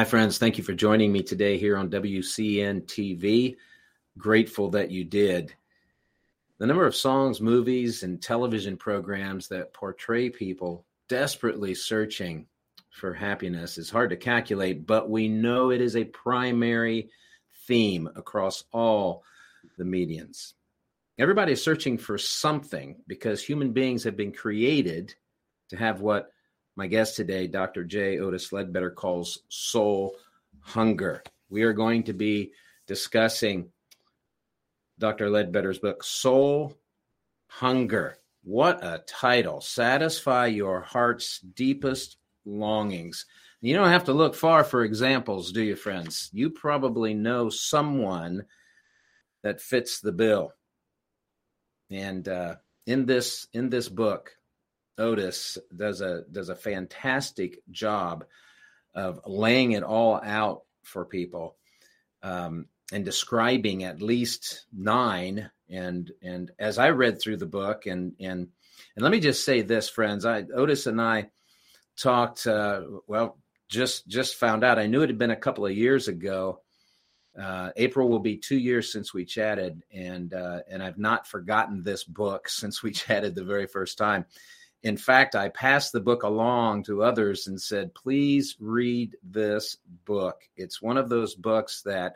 Hi, 0.00 0.04
friends. 0.04 0.38
Thank 0.38 0.56
you 0.56 0.64
for 0.64 0.72
joining 0.72 1.12
me 1.12 1.22
today 1.22 1.58
here 1.58 1.76
on 1.76 1.90
WCN 1.90 2.86
TV. 2.86 3.56
Grateful 4.16 4.70
that 4.70 4.90
you 4.90 5.04
did. 5.04 5.54
The 6.56 6.66
number 6.66 6.86
of 6.86 6.96
songs, 6.96 7.42
movies, 7.42 8.02
and 8.02 8.22
television 8.22 8.78
programs 8.78 9.46
that 9.48 9.74
portray 9.74 10.30
people 10.30 10.86
desperately 11.10 11.74
searching 11.74 12.46
for 12.88 13.12
happiness 13.12 13.76
is 13.76 13.90
hard 13.90 14.08
to 14.08 14.16
calculate, 14.16 14.86
but 14.86 15.10
we 15.10 15.28
know 15.28 15.68
it 15.68 15.82
is 15.82 15.96
a 15.96 16.04
primary 16.04 17.10
theme 17.66 18.08
across 18.16 18.64
all 18.72 19.22
the 19.76 19.84
medians. 19.84 20.54
Everybody 21.18 21.52
is 21.52 21.62
searching 21.62 21.98
for 21.98 22.16
something 22.16 22.96
because 23.06 23.42
human 23.42 23.74
beings 23.74 24.04
have 24.04 24.16
been 24.16 24.32
created 24.32 25.14
to 25.68 25.76
have 25.76 26.00
what 26.00 26.32
my 26.80 26.86
guest 26.86 27.14
today, 27.14 27.46
Dr. 27.46 27.84
J. 27.84 28.20
Otis 28.20 28.54
Ledbetter, 28.54 28.90
calls 28.90 29.40
soul 29.50 30.16
hunger. 30.60 31.22
We 31.50 31.62
are 31.64 31.74
going 31.74 32.04
to 32.04 32.14
be 32.14 32.52
discussing 32.86 33.68
Dr. 34.98 35.28
Ledbetter's 35.28 35.78
book, 35.78 36.02
Soul 36.02 36.74
Hunger. 37.48 38.16
What 38.44 38.82
a 38.82 39.04
title! 39.06 39.60
Satisfy 39.60 40.46
your 40.46 40.80
heart's 40.80 41.40
deepest 41.40 42.16
longings. 42.46 43.26
You 43.60 43.74
don't 43.74 43.90
have 43.90 44.04
to 44.04 44.14
look 44.14 44.34
far 44.34 44.64
for 44.64 44.82
examples, 44.82 45.52
do 45.52 45.62
you, 45.62 45.76
friends? 45.76 46.30
You 46.32 46.48
probably 46.48 47.12
know 47.12 47.50
someone 47.50 48.46
that 49.42 49.60
fits 49.60 50.00
the 50.00 50.12
bill. 50.12 50.54
And 51.90 52.26
uh, 52.26 52.54
in 52.86 53.04
this 53.04 53.48
in 53.52 53.68
this 53.68 53.90
book, 53.90 54.34
Otis 54.98 55.58
does 55.74 56.00
a 56.00 56.22
does 56.30 56.48
a 56.48 56.54
fantastic 56.54 57.60
job 57.70 58.24
of 58.94 59.20
laying 59.26 59.72
it 59.72 59.82
all 59.82 60.20
out 60.22 60.62
for 60.82 61.04
people 61.04 61.56
um, 62.22 62.66
and 62.92 63.04
describing 63.04 63.84
at 63.84 64.02
least 64.02 64.66
nine. 64.72 65.50
And 65.68 66.10
and 66.22 66.50
as 66.58 66.78
I 66.78 66.90
read 66.90 67.20
through 67.20 67.38
the 67.38 67.46
book, 67.46 67.86
and 67.86 68.14
and 68.20 68.48
and 68.96 69.02
let 69.02 69.12
me 69.12 69.20
just 69.20 69.44
say 69.44 69.62
this, 69.62 69.88
friends, 69.88 70.24
I 70.24 70.44
Otis 70.54 70.86
and 70.86 71.00
I 71.00 71.30
talked. 71.96 72.46
Uh, 72.46 72.82
well, 73.06 73.38
just 73.68 74.08
just 74.08 74.34
found 74.34 74.64
out. 74.64 74.78
I 74.78 74.86
knew 74.86 75.02
it 75.02 75.08
had 75.08 75.18
been 75.18 75.30
a 75.30 75.36
couple 75.36 75.64
of 75.64 75.76
years 75.76 76.08
ago. 76.08 76.60
Uh, 77.40 77.70
April 77.76 78.08
will 78.08 78.18
be 78.18 78.36
two 78.36 78.58
years 78.58 78.92
since 78.92 79.14
we 79.14 79.24
chatted, 79.24 79.84
and 79.92 80.34
uh, 80.34 80.60
and 80.68 80.82
I've 80.82 80.98
not 80.98 81.28
forgotten 81.28 81.84
this 81.84 82.02
book 82.02 82.48
since 82.48 82.82
we 82.82 82.90
chatted 82.90 83.36
the 83.36 83.44
very 83.44 83.68
first 83.68 83.96
time 83.96 84.26
in 84.82 84.96
fact, 84.96 85.34
I 85.34 85.50
passed 85.50 85.92
the 85.92 86.00
book 86.00 86.22
along 86.22 86.84
to 86.84 87.02
others 87.02 87.46
and 87.46 87.60
said, 87.60 87.94
please 87.94 88.56
read 88.58 89.16
this 89.22 89.76
book. 90.06 90.40
It's 90.56 90.80
one 90.80 90.96
of 90.96 91.08
those 91.08 91.34
books 91.34 91.82
that 91.82 92.14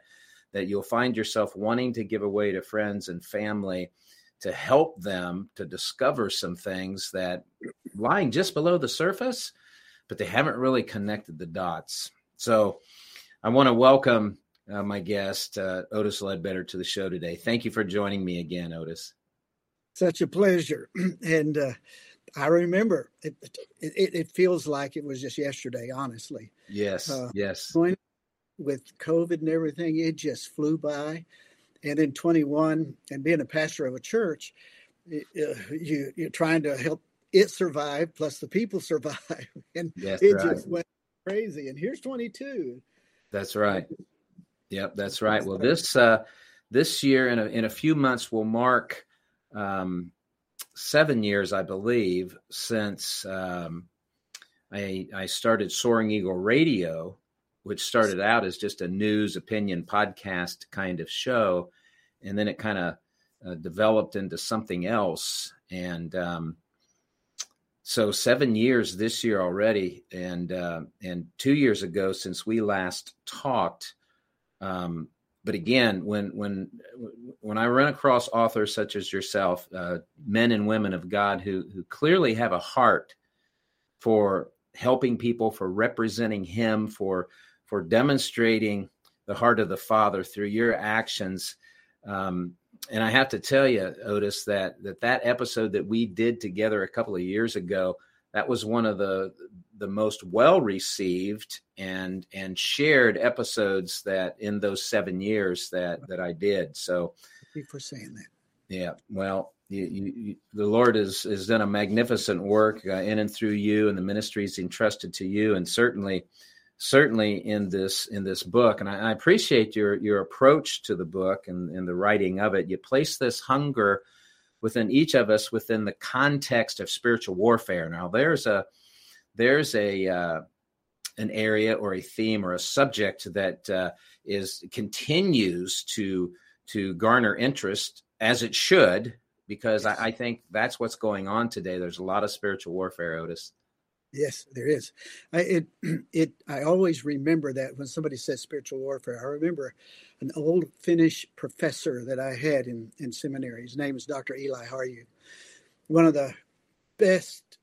that 0.52 0.68
you'll 0.68 0.84
find 0.84 1.16
yourself 1.16 1.56
wanting 1.56 1.92
to 1.92 2.04
give 2.04 2.22
away 2.22 2.52
to 2.52 2.62
friends 2.62 3.08
and 3.08 3.24
family 3.24 3.90
to 4.40 4.52
help 4.52 5.00
them 5.02 5.50
to 5.56 5.66
discover 5.66 6.30
some 6.30 6.54
things 6.54 7.10
that 7.12 7.44
lying 7.96 8.30
just 8.30 8.54
below 8.54 8.78
the 8.78 8.88
surface, 8.88 9.52
but 10.06 10.16
they 10.16 10.24
haven't 10.24 10.56
really 10.56 10.84
connected 10.84 11.38
the 11.38 11.46
dots. 11.46 12.12
So 12.36 12.78
I 13.42 13.48
want 13.48 13.66
to 13.66 13.74
welcome 13.74 14.38
uh, 14.72 14.84
my 14.84 15.00
guest, 15.00 15.58
uh, 15.58 15.82
Otis 15.90 16.22
Ledbetter, 16.22 16.62
to 16.62 16.76
the 16.76 16.84
show 16.84 17.08
today. 17.08 17.34
Thank 17.34 17.64
you 17.64 17.72
for 17.72 17.82
joining 17.82 18.24
me 18.24 18.38
again, 18.38 18.72
Otis. 18.72 19.12
Such 19.94 20.20
a 20.20 20.26
pleasure. 20.26 20.88
and 21.24 21.58
uh, 21.58 21.72
I 22.36 22.46
remember 22.46 23.10
it, 23.22 23.34
it, 23.80 24.14
it. 24.14 24.30
feels 24.32 24.66
like 24.66 24.96
it 24.96 25.04
was 25.04 25.20
just 25.20 25.38
yesterday, 25.38 25.90
honestly. 25.94 26.50
Yes. 26.68 27.10
Uh, 27.10 27.30
yes. 27.32 27.72
With 28.58 28.98
COVID 28.98 29.40
and 29.40 29.48
everything, 29.48 29.98
it 29.98 30.16
just 30.16 30.54
flew 30.54 30.76
by. 30.76 31.24
And 31.82 31.98
in 31.98 32.12
21, 32.12 32.94
and 33.10 33.24
being 33.24 33.40
a 33.40 33.44
pastor 33.44 33.86
of 33.86 33.94
a 33.94 34.00
church, 34.00 34.54
uh, 35.12 35.54
you 35.70 36.12
you're 36.16 36.30
trying 36.30 36.62
to 36.62 36.76
help 36.76 37.02
it 37.32 37.50
survive, 37.50 38.14
plus 38.14 38.38
the 38.38 38.48
people 38.48 38.80
survive, 38.80 39.48
and 39.74 39.92
yes, 39.96 40.22
it 40.22 40.34
right. 40.34 40.54
just 40.54 40.68
went 40.68 40.86
crazy. 41.26 41.68
And 41.68 41.78
here's 41.78 42.00
22. 42.00 42.80
That's 43.30 43.56
right. 43.56 43.86
Yep, 44.70 44.96
that's 44.96 45.20
right. 45.20 45.44
Well, 45.44 45.58
this 45.62 45.94
uh, 45.94 46.24
this 46.70 47.02
year 47.02 47.28
in 47.28 47.38
a 47.38 47.46
in 47.46 47.64
a 47.64 47.70
few 47.70 47.94
months 47.94 48.32
will 48.32 48.44
mark 48.44 49.04
um, 49.54 50.10
seven 50.74 51.22
years, 51.22 51.52
I 51.52 51.62
believe, 51.62 52.36
since 52.50 53.24
um, 53.24 53.88
I, 54.72 55.08
I 55.14 55.26
started 55.26 55.72
Soaring 55.72 56.10
Eagle 56.10 56.34
Radio, 56.34 57.16
which 57.62 57.84
started 57.84 58.20
out 58.20 58.44
as 58.44 58.58
just 58.58 58.80
a 58.80 58.88
news 58.88 59.36
opinion 59.36 59.84
podcast 59.84 60.70
kind 60.70 61.00
of 61.00 61.10
show, 61.10 61.70
and 62.22 62.38
then 62.38 62.48
it 62.48 62.58
kind 62.58 62.78
of 62.78 62.96
uh, 63.46 63.54
developed 63.54 64.16
into 64.16 64.36
something 64.36 64.86
else. 64.86 65.52
And 65.70 66.14
um, 66.14 66.56
so, 67.82 68.10
seven 68.10 68.56
years 68.56 68.96
this 68.96 69.22
year 69.24 69.40
already, 69.40 70.04
and 70.12 70.50
uh, 70.50 70.82
and 71.02 71.26
two 71.38 71.54
years 71.54 71.82
ago 71.82 72.12
since 72.12 72.46
we 72.46 72.60
last 72.60 73.14
talked. 73.26 73.94
Um, 74.60 75.08
but 75.44 75.54
again, 75.54 76.04
when 76.04 76.34
when 76.34 76.70
when 77.40 77.58
I 77.58 77.66
run 77.66 77.88
across 77.88 78.28
authors 78.28 78.74
such 78.74 78.96
as 78.96 79.12
yourself, 79.12 79.68
uh, 79.74 79.98
men 80.26 80.52
and 80.52 80.66
women 80.66 80.94
of 80.94 81.10
God 81.10 81.42
who 81.42 81.64
who 81.72 81.84
clearly 81.84 82.34
have 82.34 82.52
a 82.52 82.58
heart 82.58 83.14
for 84.00 84.50
helping 84.74 85.18
people, 85.18 85.50
for 85.50 85.70
representing 85.70 86.44
Him, 86.44 86.88
for 86.88 87.28
for 87.66 87.82
demonstrating 87.82 88.88
the 89.26 89.34
heart 89.34 89.60
of 89.60 89.68
the 89.68 89.76
Father 89.76 90.24
through 90.24 90.46
your 90.46 90.74
actions. 90.74 91.56
Um, 92.06 92.54
and 92.90 93.02
I 93.02 93.10
have 93.10 93.28
to 93.30 93.38
tell 93.38 93.68
you, 93.68 93.94
Otis, 94.04 94.44
that 94.44 94.82
that 94.82 95.00
that 95.02 95.22
episode 95.24 95.72
that 95.72 95.86
we 95.86 96.06
did 96.06 96.40
together 96.40 96.82
a 96.82 96.88
couple 96.88 97.14
of 97.14 97.22
years 97.22 97.54
ago, 97.56 97.96
that 98.32 98.48
was 98.48 98.64
one 98.64 98.86
of 98.86 98.96
the 98.96 99.34
the 99.78 99.86
most 99.86 100.22
well 100.24 100.60
received 100.60 101.60
and 101.78 102.26
and 102.32 102.58
shared 102.58 103.18
episodes 103.18 104.02
that 104.02 104.36
in 104.38 104.60
those 104.60 104.84
seven 104.84 105.20
years 105.20 105.70
that 105.70 106.06
that 106.08 106.20
I 106.20 106.32
did. 106.32 106.76
So, 106.76 107.14
thank 107.40 107.56
you 107.56 107.64
for 107.64 107.80
saying 107.80 108.14
that. 108.14 108.26
Yeah, 108.68 108.92
well, 109.10 109.52
you, 109.68 109.84
you, 109.84 110.36
the 110.52 110.66
Lord 110.66 110.94
has 110.96 111.22
has 111.24 111.46
done 111.46 111.60
a 111.60 111.66
magnificent 111.66 112.42
work 112.42 112.82
uh, 112.86 112.94
in 112.94 113.18
and 113.18 113.32
through 113.32 113.50
you, 113.50 113.88
and 113.88 113.98
the 113.98 114.02
ministries 114.02 114.58
entrusted 114.58 115.12
to 115.14 115.26
you, 115.26 115.54
and 115.56 115.68
certainly 115.68 116.24
certainly 116.78 117.46
in 117.46 117.68
this 117.68 118.06
in 118.06 118.24
this 118.24 118.42
book, 118.42 118.80
and 118.80 118.88
I, 118.88 119.08
I 119.08 119.12
appreciate 119.12 119.76
your 119.76 119.96
your 119.96 120.20
approach 120.20 120.82
to 120.82 120.96
the 120.96 121.04
book 121.04 121.48
and, 121.48 121.70
and 121.70 121.86
the 121.86 121.94
writing 121.94 122.40
of 122.40 122.54
it. 122.54 122.68
You 122.68 122.78
place 122.78 123.16
this 123.16 123.40
hunger 123.40 124.02
within 124.60 124.90
each 124.90 125.14
of 125.14 125.28
us 125.28 125.52
within 125.52 125.84
the 125.84 125.92
context 125.92 126.80
of 126.80 126.88
spiritual 126.88 127.34
warfare. 127.34 127.88
Now, 127.90 128.08
there's 128.08 128.46
a 128.46 128.64
there's 129.34 129.74
a 129.74 130.08
uh, 130.08 130.40
an 131.18 131.30
area 131.30 131.74
or 131.74 131.94
a 131.94 132.00
theme 132.00 132.44
or 132.44 132.54
a 132.54 132.58
subject 132.58 133.32
that 133.34 133.68
uh, 133.70 133.90
is 134.24 134.64
continues 134.72 135.84
to 135.84 136.32
to 136.68 136.94
garner 136.94 137.34
interest 137.36 138.02
as 138.20 138.42
it 138.42 138.54
should 138.54 139.14
because 139.46 139.84
I, 139.84 140.06
I, 140.06 140.10
think 140.12 140.40
that's 140.50 140.80
what's 140.80 140.94
going 140.94 141.28
on 141.28 141.50
today. 141.50 141.78
There's 141.78 141.98
a 141.98 142.04
lot 142.04 142.24
of 142.24 142.30
spiritual 142.30 142.72
warfare, 142.72 143.18
Otis. 143.18 143.52
Yes, 144.14 144.46
there 144.52 144.66
is. 144.66 144.92
I, 145.32 145.40
it 145.40 145.66
it 146.12 146.32
I 146.48 146.62
always 146.62 147.04
remember 147.04 147.52
that 147.52 147.76
when 147.76 147.86
somebody 147.86 148.16
says 148.16 148.40
spiritual 148.40 148.78
warfare. 148.78 149.20
I 149.20 149.24
remember 149.24 149.74
an 150.20 150.30
old 150.36 150.64
Finnish 150.80 151.26
professor 151.36 152.04
that 152.06 152.20
I 152.20 152.34
had 152.34 152.66
in 152.66 152.92
in 152.98 153.12
seminary. 153.12 153.62
His 153.62 153.76
name 153.76 153.96
is 153.96 154.06
Dr. 154.06 154.36
Eli 154.36 154.66
Harju. 154.66 155.04
One 155.88 156.06
of 156.06 156.14
the 156.14 156.32
best. 156.96 157.53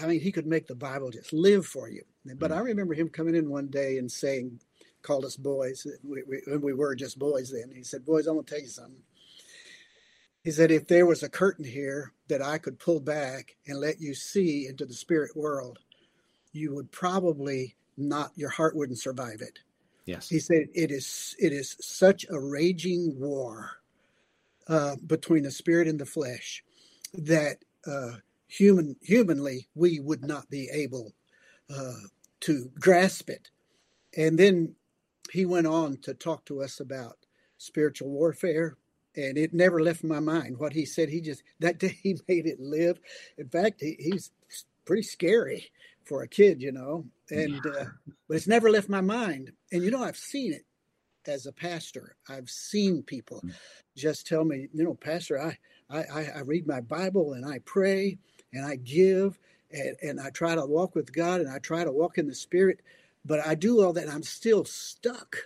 I 0.00 0.06
mean, 0.06 0.20
he 0.20 0.32
could 0.32 0.46
make 0.46 0.66
the 0.66 0.74
Bible 0.74 1.10
just 1.10 1.32
live 1.32 1.66
for 1.66 1.88
you. 1.88 2.02
But 2.38 2.52
I 2.52 2.58
remember 2.58 2.94
him 2.94 3.08
coming 3.08 3.34
in 3.34 3.50
one 3.50 3.68
day 3.68 3.98
and 3.98 4.10
saying, 4.10 4.60
called 5.02 5.24
us 5.24 5.36
boys. 5.36 5.86
We, 6.02 6.22
we, 6.26 6.56
we 6.56 6.72
were 6.72 6.94
just 6.94 7.18
boys 7.18 7.52
then. 7.52 7.70
He 7.74 7.84
said, 7.84 8.04
"Boys, 8.04 8.26
I'm 8.26 8.36
gonna 8.36 8.46
tell 8.46 8.60
you 8.60 8.68
something." 8.68 9.02
He 10.42 10.50
said, 10.50 10.70
if 10.70 10.86
there 10.86 11.06
was 11.06 11.22
a 11.22 11.28
curtain 11.28 11.64
here 11.64 12.12
that 12.28 12.42
I 12.42 12.58
could 12.58 12.78
pull 12.78 13.00
back 13.00 13.56
and 13.66 13.80
let 13.80 13.98
you 13.98 14.14
see 14.14 14.66
into 14.66 14.84
the 14.84 14.92
spirit 14.92 15.34
world, 15.34 15.78
you 16.52 16.74
would 16.74 16.92
probably 16.92 17.76
not, 17.96 18.32
your 18.36 18.50
heart 18.50 18.76
wouldn't 18.76 18.98
survive 18.98 19.40
it. 19.40 19.60
Yes. 20.04 20.28
He 20.28 20.38
said, 20.38 20.66
it 20.74 20.90
is, 20.90 21.34
it 21.38 21.54
is 21.54 21.78
such 21.80 22.26
a 22.28 22.38
raging 22.38 23.18
war 23.18 23.70
uh, 24.68 24.96
between 25.06 25.44
the 25.44 25.50
spirit 25.50 25.88
and 25.88 25.98
the 25.98 26.04
flesh 26.04 26.62
that 27.14 27.64
uh, 27.86 28.16
human, 28.56 28.96
humanly, 29.02 29.68
we 29.74 30.00
would 30.00 30.24
not 30.24 30.48
be 30.50 30.68
able 30.72 31.12
uh, 31.74 31.94
to 32.40 32.70
grasp 32.78 33.28
it. 33.28 33.50
And 34.16 34.38
then 34.38 34.74
he 35.32 35.44
went 35.44 35.66
on 35.66 35.96
to 36.02 36.14
talk 36.14 36.44
to 36.46 36.62
us 36.62 36.80
about 36.80 37.16
spiritual 37.58 38.10
warfare 38.10 38.76
and 39.16 39.38
it 39.38 39.54
never 39.54 39.80
left 39.80 40.04
my 40.04 40.20
mind 40.20 40.58
what 40.58 40.72
he 40.72 40.84
said. 40.84 41.08
He 41.08 41.20
just 41.20 41.42
that 41.60 41.78
day 41.78 41.98
he 42.02 42.18
made 42.28 42.46
it 42.46 42.60
live. 42.60 43.00
In 43.38 43.48
fact, 43.48 43.80
he, 43.80 43.96
he's 43.98 44.30
pretty 44.84 45.02
scary 45.02 45.70
for 46.04 46.22
a 46.22 46.28
kid, 46.28 46.60
you 46.60 46.72
know. 46.72 47.06
And 47.30 47.64
uh, 47.66 47.86
but 48.28 48.36
it's 48.36 48.48
never 48.48 48.70
left 48.70 48.88
my 48.88 49.00
mind. 49.00 49.52
And 49.72 49.82
you 49.82 49.90
know, 49.90 50.02
I've 50.02 50.16
seen 50.16 50.52
it 50.52 50.64
as 51.26 51.46
a 51.46 51.52
pastor. 51.52 52.16
I've 52.28 52.50
seen 52.50 53.02
people 53.02 53.40
mm. 53.44 53.52
just 53.96 54.26
tell 54.26 54.44
me, 54.44 54.68
you 54.72 54.84
know, 54.84 54.94
Pastor, 54.94 55.40
I 55.40 55.56
I, 55.90 56.28
I 56.36 56.40
read 56.40 56.66
my 56.66 56.80
Bible 56.80 57.34
and 57.34 57.46
I 57.46 57.60
pray 57.64 58.18
and 58.54 58.64
I 58.64 58.76
give 58.76 59.38
and, 59.70 59.96
and 60.02 60.20
I 60.20 60.30
try 60.30 60.54
to 60.54 60.64
walk 60.64 60.94
with 60.94 61.12
God 61.12 61.40
and 61.40 61.50
I 61.50 61.58
try 61.58 61.84
to 61.84 61.92
walk 61.92 62.18
in 62.18 62.28
the 62.28 62.34
Spirit, 62.34 62.80
but 63.24 63.44
I 63.46 63.54
do 63.54 63.82
all 63.82 63.92
that. 63.92 64.04
and 64.04 64.12
I'm 64.12 64.22
still 64.22 64.64
stuck 64.64 65.36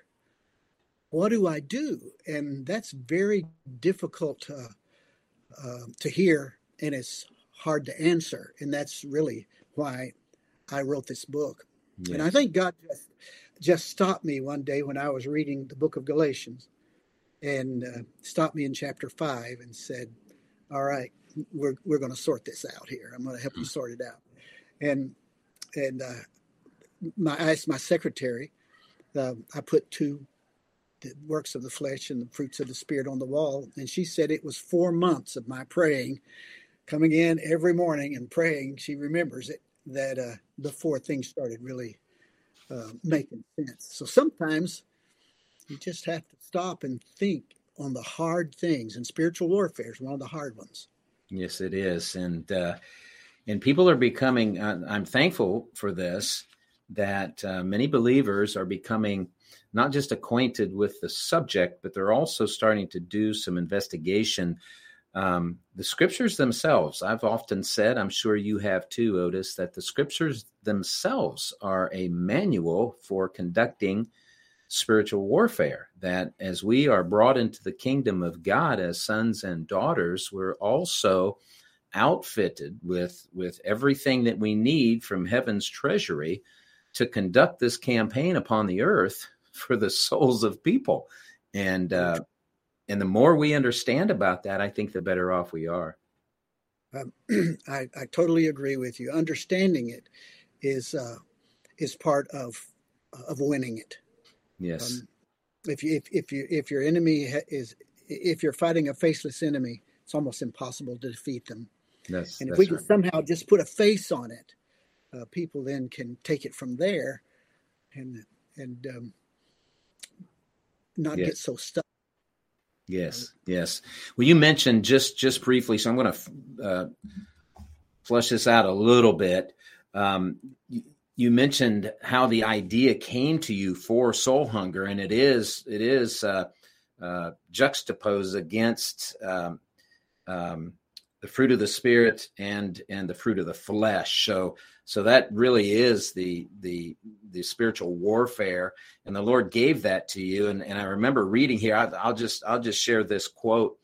what 1.11 1.31
do 1.31 1.47
I 1.47 1.61
do? 1.61 2.13
And 2.27 2.67
that's 2.67 2.91
very 2.91 3.47
difficult 3.81 4.49
uh, 4.51 4.69
uh, 5.63 5.87
to 6.01 6.11
hear, 6.11 6.59
and 6.81 6.95
it's 6.95 7.27
hard 7.57 7.87
to 7.87 8.01
answer. 8.01 8.53
And 8.61 8.73
that's 8.73 9.05
really 9.05 9.47
why 9.75 10.13
I 10.71 10.83
wrote 10.83 11.07
this 11.07 11.25
book. 11.25 11.67
Yes. 11.99 12.15
And 12.15 12.23
I 12.23 12.31
think 12.31 12.53
God 12.53 12.75
just, 12.87 13.09
just 13.61 13.89
stopped 13.89 14.25
me 14.25 14.41
one 14.41 14.63
day 14.63 14.83
when 14.83 14.99
I 14.99 15.09
was 15.09 15.27
reading 15.27 15.67
the 15.67 15.77
book 15.77 15.97
of 15.97 16.05
Galatians 16.05 16.69
and 17.43 17.85
uh, 17.85 18.03
stopped 18.23 18.55
me 18.55 18.65
in 18.65 18.75
chapter 18.75 19.09
five 19.09 19.61
and 19.61 19.75
said, 19.75 20.11
All 20.71 20.83
right, 20.85 21.13
we're, 21.53 21.75
we're 21.85 21.99
going 21.99 22.13
to 22.13 22.17
sort 22.17 22.45
this 22.45 22.65
out 22.77 22.89
here. 22.89 23.13
I'm 23.15 23.25
going 23.25 23.37
to 23.37 23.43
help 23.43 23.57
you 23.57 23.63
hmm. 23.63 23.67
sort 23.67 23.93
it 23.93 24.01
out. 24.07 24.21
And, 24.81 25.15
and 25.75 26.03
uh, 26.03 27.11
my, 27.17 27.37
I 27.37 27.53
asked 27.53 27.69
my 27.69 27.77
secretary, 27.77 28.53
uh, 29.17 29.35
I 29.55 29.61
put 29.61 29.91
two 29.91 30.27
the 31.01 31.13
works 31.27 31.55
of 31.55 31.63
the 31.63 31.71
flesh 31.71 32.11
and 32.11 32.23
the 32.23 32.31
fruits 32.33 32.61
of 32.61 32.69
the 32.69 32.75
spirit 32.75 33.07
on 33.07 33.19
the 33.19 33.27
wall. 33.27 33.69
And 33.77 33.89
she 33.89 34.05
said 34.05 34.31
it 34.31 34.45
was 34.45 34.57
four 34.57 34.93
months 34.93 35.37
of 35.37 35.49
my 35.49 35.65
praying, 35.65 36.21
coming 36.87 37.13
in 37.13 37.41
every 37.45 37.73
morning 37.73 38.17
and 38.17 38.31
praying. 38.31 38.77
She 38.79 38.97
remembers 38.97 39.49
it 39.49 39.63
that 39.87 40.19
uh, 40.19 40.37
before 40.61 40.99
things 40.99 41.29
started 41.29 41.63
really 41.63 41.99
uh, 42.71 42.91
making 43.05 43.45
sense. 43.57 43.89
So 43.91 44.05
sometimes 44.05 44.83
you 45.69 45.79
just 45.79 46.05
have 46.07 46.27
to 46.29 46.37
stop 46.41 46.85
and 46.85 47.03
think 47.19 47.45
on 47.79 47.95
the 47.95 48.03
hard 48.03 48.55
things, 48.57 48.97
and 48.97 49.07
spiritual 49.07 49.49
warfare 49.49 49.93
is 49.93 50.01
one 50.01 50.13
of 50.13 50.19
the 50.19 50.27
hard 50.27 50.57
ones. 50.57 50.89
Yes, 51.31 51.61
it 51.61 51.75
is, 51.75 52.17
and 52.17 52.51
uh, 52.51 52.77
and 53.47 53.61
people 53.61 53.89
are 53.89 53.97
becoming. 53.97 54.59
Uh, 54.59 54.81
I'm 54.89 55.05
thankful 55.05 55.69
for 55.75 55.93
this 55.93 56.45
that 56.91 57.45
uh, 57.45 57.63
many 57.63 57.87
believers 57.87 58.57
are 58.57 58.65
becoming 58.65 59.29
not 59.75 59.93
just 59.93 60.11
acquainted 60.11 60.75
with 60.75 60.99
the 61.01 61.09
subject, 61.09 61.83
but 61.83 61.93
they're 61.93 62.13
also 62.13 62.47
starting 62.47 62.89
to 62.89 63.01
do 63.01 63.35
some 63.35 63.59
investigation. 63.59 64.59
Um, 65.15 65.59
the 65.75 65.85
scriptures 65.85 66.37
themselves, 66.37 67.03
I've 67.03 67.25
often 67.25 67.63
said, 67.63 67.99
I'm 67.99 68.09
sure 68.09 68.37
you 68.37 68.59
have 68.59 68.89
too, 68.89 69.21
Otis, 69.21 69.55
that 69.57 69.75
the 69.75 69.83
scriptures 69.83 70.47
themselves 70.63 71.53
are 71.61 71.91
a 71.93 72.09
manual 72.09 72.97
for 73.03 73.29
conducting 73.29 74.09
spiritual 74.69 75.27
warfare. 75.27 75.89
That 76.01 76.33
as 76.39 76.63
we 76.63 76.89
are 76.89 77.03
brought 77.03 77.37
into 77.37 77.63
the 77.63 77.73
kingdom 77.73 78.23
of 78.23 78.43
God 78.43 78.79
as 78.79 79.03
sons 79.03 79.45
and 79.45 79.67
daughters, 79.67 80.31
we're 80.31 80.55
also 80.55 81.39
outfitted 81.95 82.79
with 82.83 83.27
with 83.33 83.61
everything 83.65 84.25
that 84.25 84.39
we 84.39 84.55
need 84.55 85.03
from 85.03 85.27
heaven's 85.27 85.67
treasury 85.67 86.43
to 86.95 87.07
conduct 87.07 87.59
this 87.59 87.77
campaign 87.77 88.37
upon 88.37 88.67
the 88.67 88.83
earth 88.83 89.27
for 89.53 89.77
the 89.77 89.91
souls 89.91 90.45
of 90.45 90.63
people. 90.63 91.09
And 91.55 91.93
uh, 91.93 92.21
and 92.89 93.01
the 93.01 93.07
more 93.07 93.37
we 93.37 93.55
understand 93.55 94.11
about 94.11 94.45
that, 94.45 94.61
I 94.61 94.69
think 94.69 94.93
the 94.93 95.03
better 95.03 95.33
off 95.33 95.53
we 95.53 95.67
are. 95.67 95.97
Um, 96.95 97.13
I, 97.69 97.89
I 97.99 98.07
totally 98.11 98.47
agree 98.47 98.77
with 98.77 98.99
you. 98.99 99.11
Understanding 99.11 99.91
it 99.91 100.09
is 100.63 100.95
uh, 100.95 101.17
is 101.79 101.97
part 101.97 102.29
of 102.29 102.61
of 103.29 103.41
winning 103.41 103.79
it. 103.79 103.99
Yes. 104.59 105.01
Um, 105.01 105.09
if 105.67 105.83
you 105.83 105.97
if, 105.97 106.09
if 106.13 106.33
you 106.33 106.47
if 106.51 106.71
your 106.71 106.83
enemy 106.83 107.27
is 107.49 107.75
if 108.09 108.43
you're 108.43 108.53
fighting 108.53 108.89
a 108.89 108.95
faceless 108.95 109.43
enemy, 109.43 109.83
it's 110.05 110.15
almost 110.15 110.43
impossible 110.43 110.97
to 110.99 111.11
defeat 111.11 111.47
them. 111.47 111.69
That's, 112.09 112.41
and 112.41 112.51
if 112.51 112.59
we 112.59 112.67
can 112.67 112.77
right. 112.77 112.87
somehow 112.87 113.21
just 113.21 113.49
put 113.49 113.61
a 113.61 113.67
face 113.67 114.11
on 114.11 114.31
it, 114.31 114.55
uh, 115.15 115.25
people 115.31 115.63
then 115.63 115.89
can 115.89 116.17
take 116.25 116.45
it 116.45 116.55
from 116.55 116.77
there, 116.77 117.23
and 117.95 118.25
and 118.57 118.87
um, 118.87 119.13
not 120.97 121.19
yes. 121.19 121.27
get 121.27 121.37
so 121.37 121.57
stuck. 121.57 121.85
Yes, 122.87 123.35
yes. 123.47 123.83
Well, 124.17 124.27
you 124.27 124.35
mentioned 124.35 124.85
just 124.85 125.19
just 125.19 125.43
briefly, 125.43 125.77
so 125.77 125.91
I'm 125.91 125.97
going 125.97 126.13
to 126.13 126.65
uh, 126.65 126.87
flush 128.05 128.31
this 128.31 128.47
out 128.47 128.65
a 128.65 128.73
little 128.73 129.13
bit. 129.13 129.55
Um, 129.93 130.37
you, 131.19 131.31
mentioned 131.31 131.93
how 132.03 132.27
the 132.27 132.45
idea 132.45 132.95
came 132.95 133.39
to 133.41 133.55
you 133.55 133.75
for 133.75 134.13
soul 134.13 134.47
hunger, 134.47 134.85
and 134.85 135.01
it 135.01 135.13
is 135.13 135.65
it 135.67 135.81
is 135.81 136.23
uh, 136.25 136.45
uh, 137.03 137.31
juxtaposed 137.51 138.37
against 138.37 139.17
um, 139.23 139.61
um, 140.27 140.75
the 141.21 141.29
fruit 141.29 141.53
of 141.53 141.59
the 141.59 141.67
spirit 141.67 142.29
and 142.39 142.81
and 142.89 143.09
the 143.09 143.15
fruit 143.15 143.39
of 143.39 143.47
the 143.47 143.55
flesh. 143.55 144.25
So 144.25 144.57
so 144.85 145.03
that 145.03 145.29
really 145.33 145.73
is 145.73 146.15
the 146.15 146.49
the 146.61 146.97
the 147.31 147.43
spiritual 147.43 147.95
warfare, 147.95 148.73
and 149.05 149.15
the 149.15 149.21
Lord 149.21 149.51
gave 149.51 149.83
that 149.83 150.09
to 150.09 150.23
you. 150.23 150.49
And, 150.49 150.63
and 150.63 150.79
I 150.79 150.85
remember 150.85 151.27
reading 151.27 151.59
here. 151.59 151.77
I, 151.77 152.09
will 152.09 152.15
just 152.15 152.43
I'll 152.47 152.59
just 152.61 152.83
share 152.83 153.05
this 153.05 153.29
quote, 153.29 153.77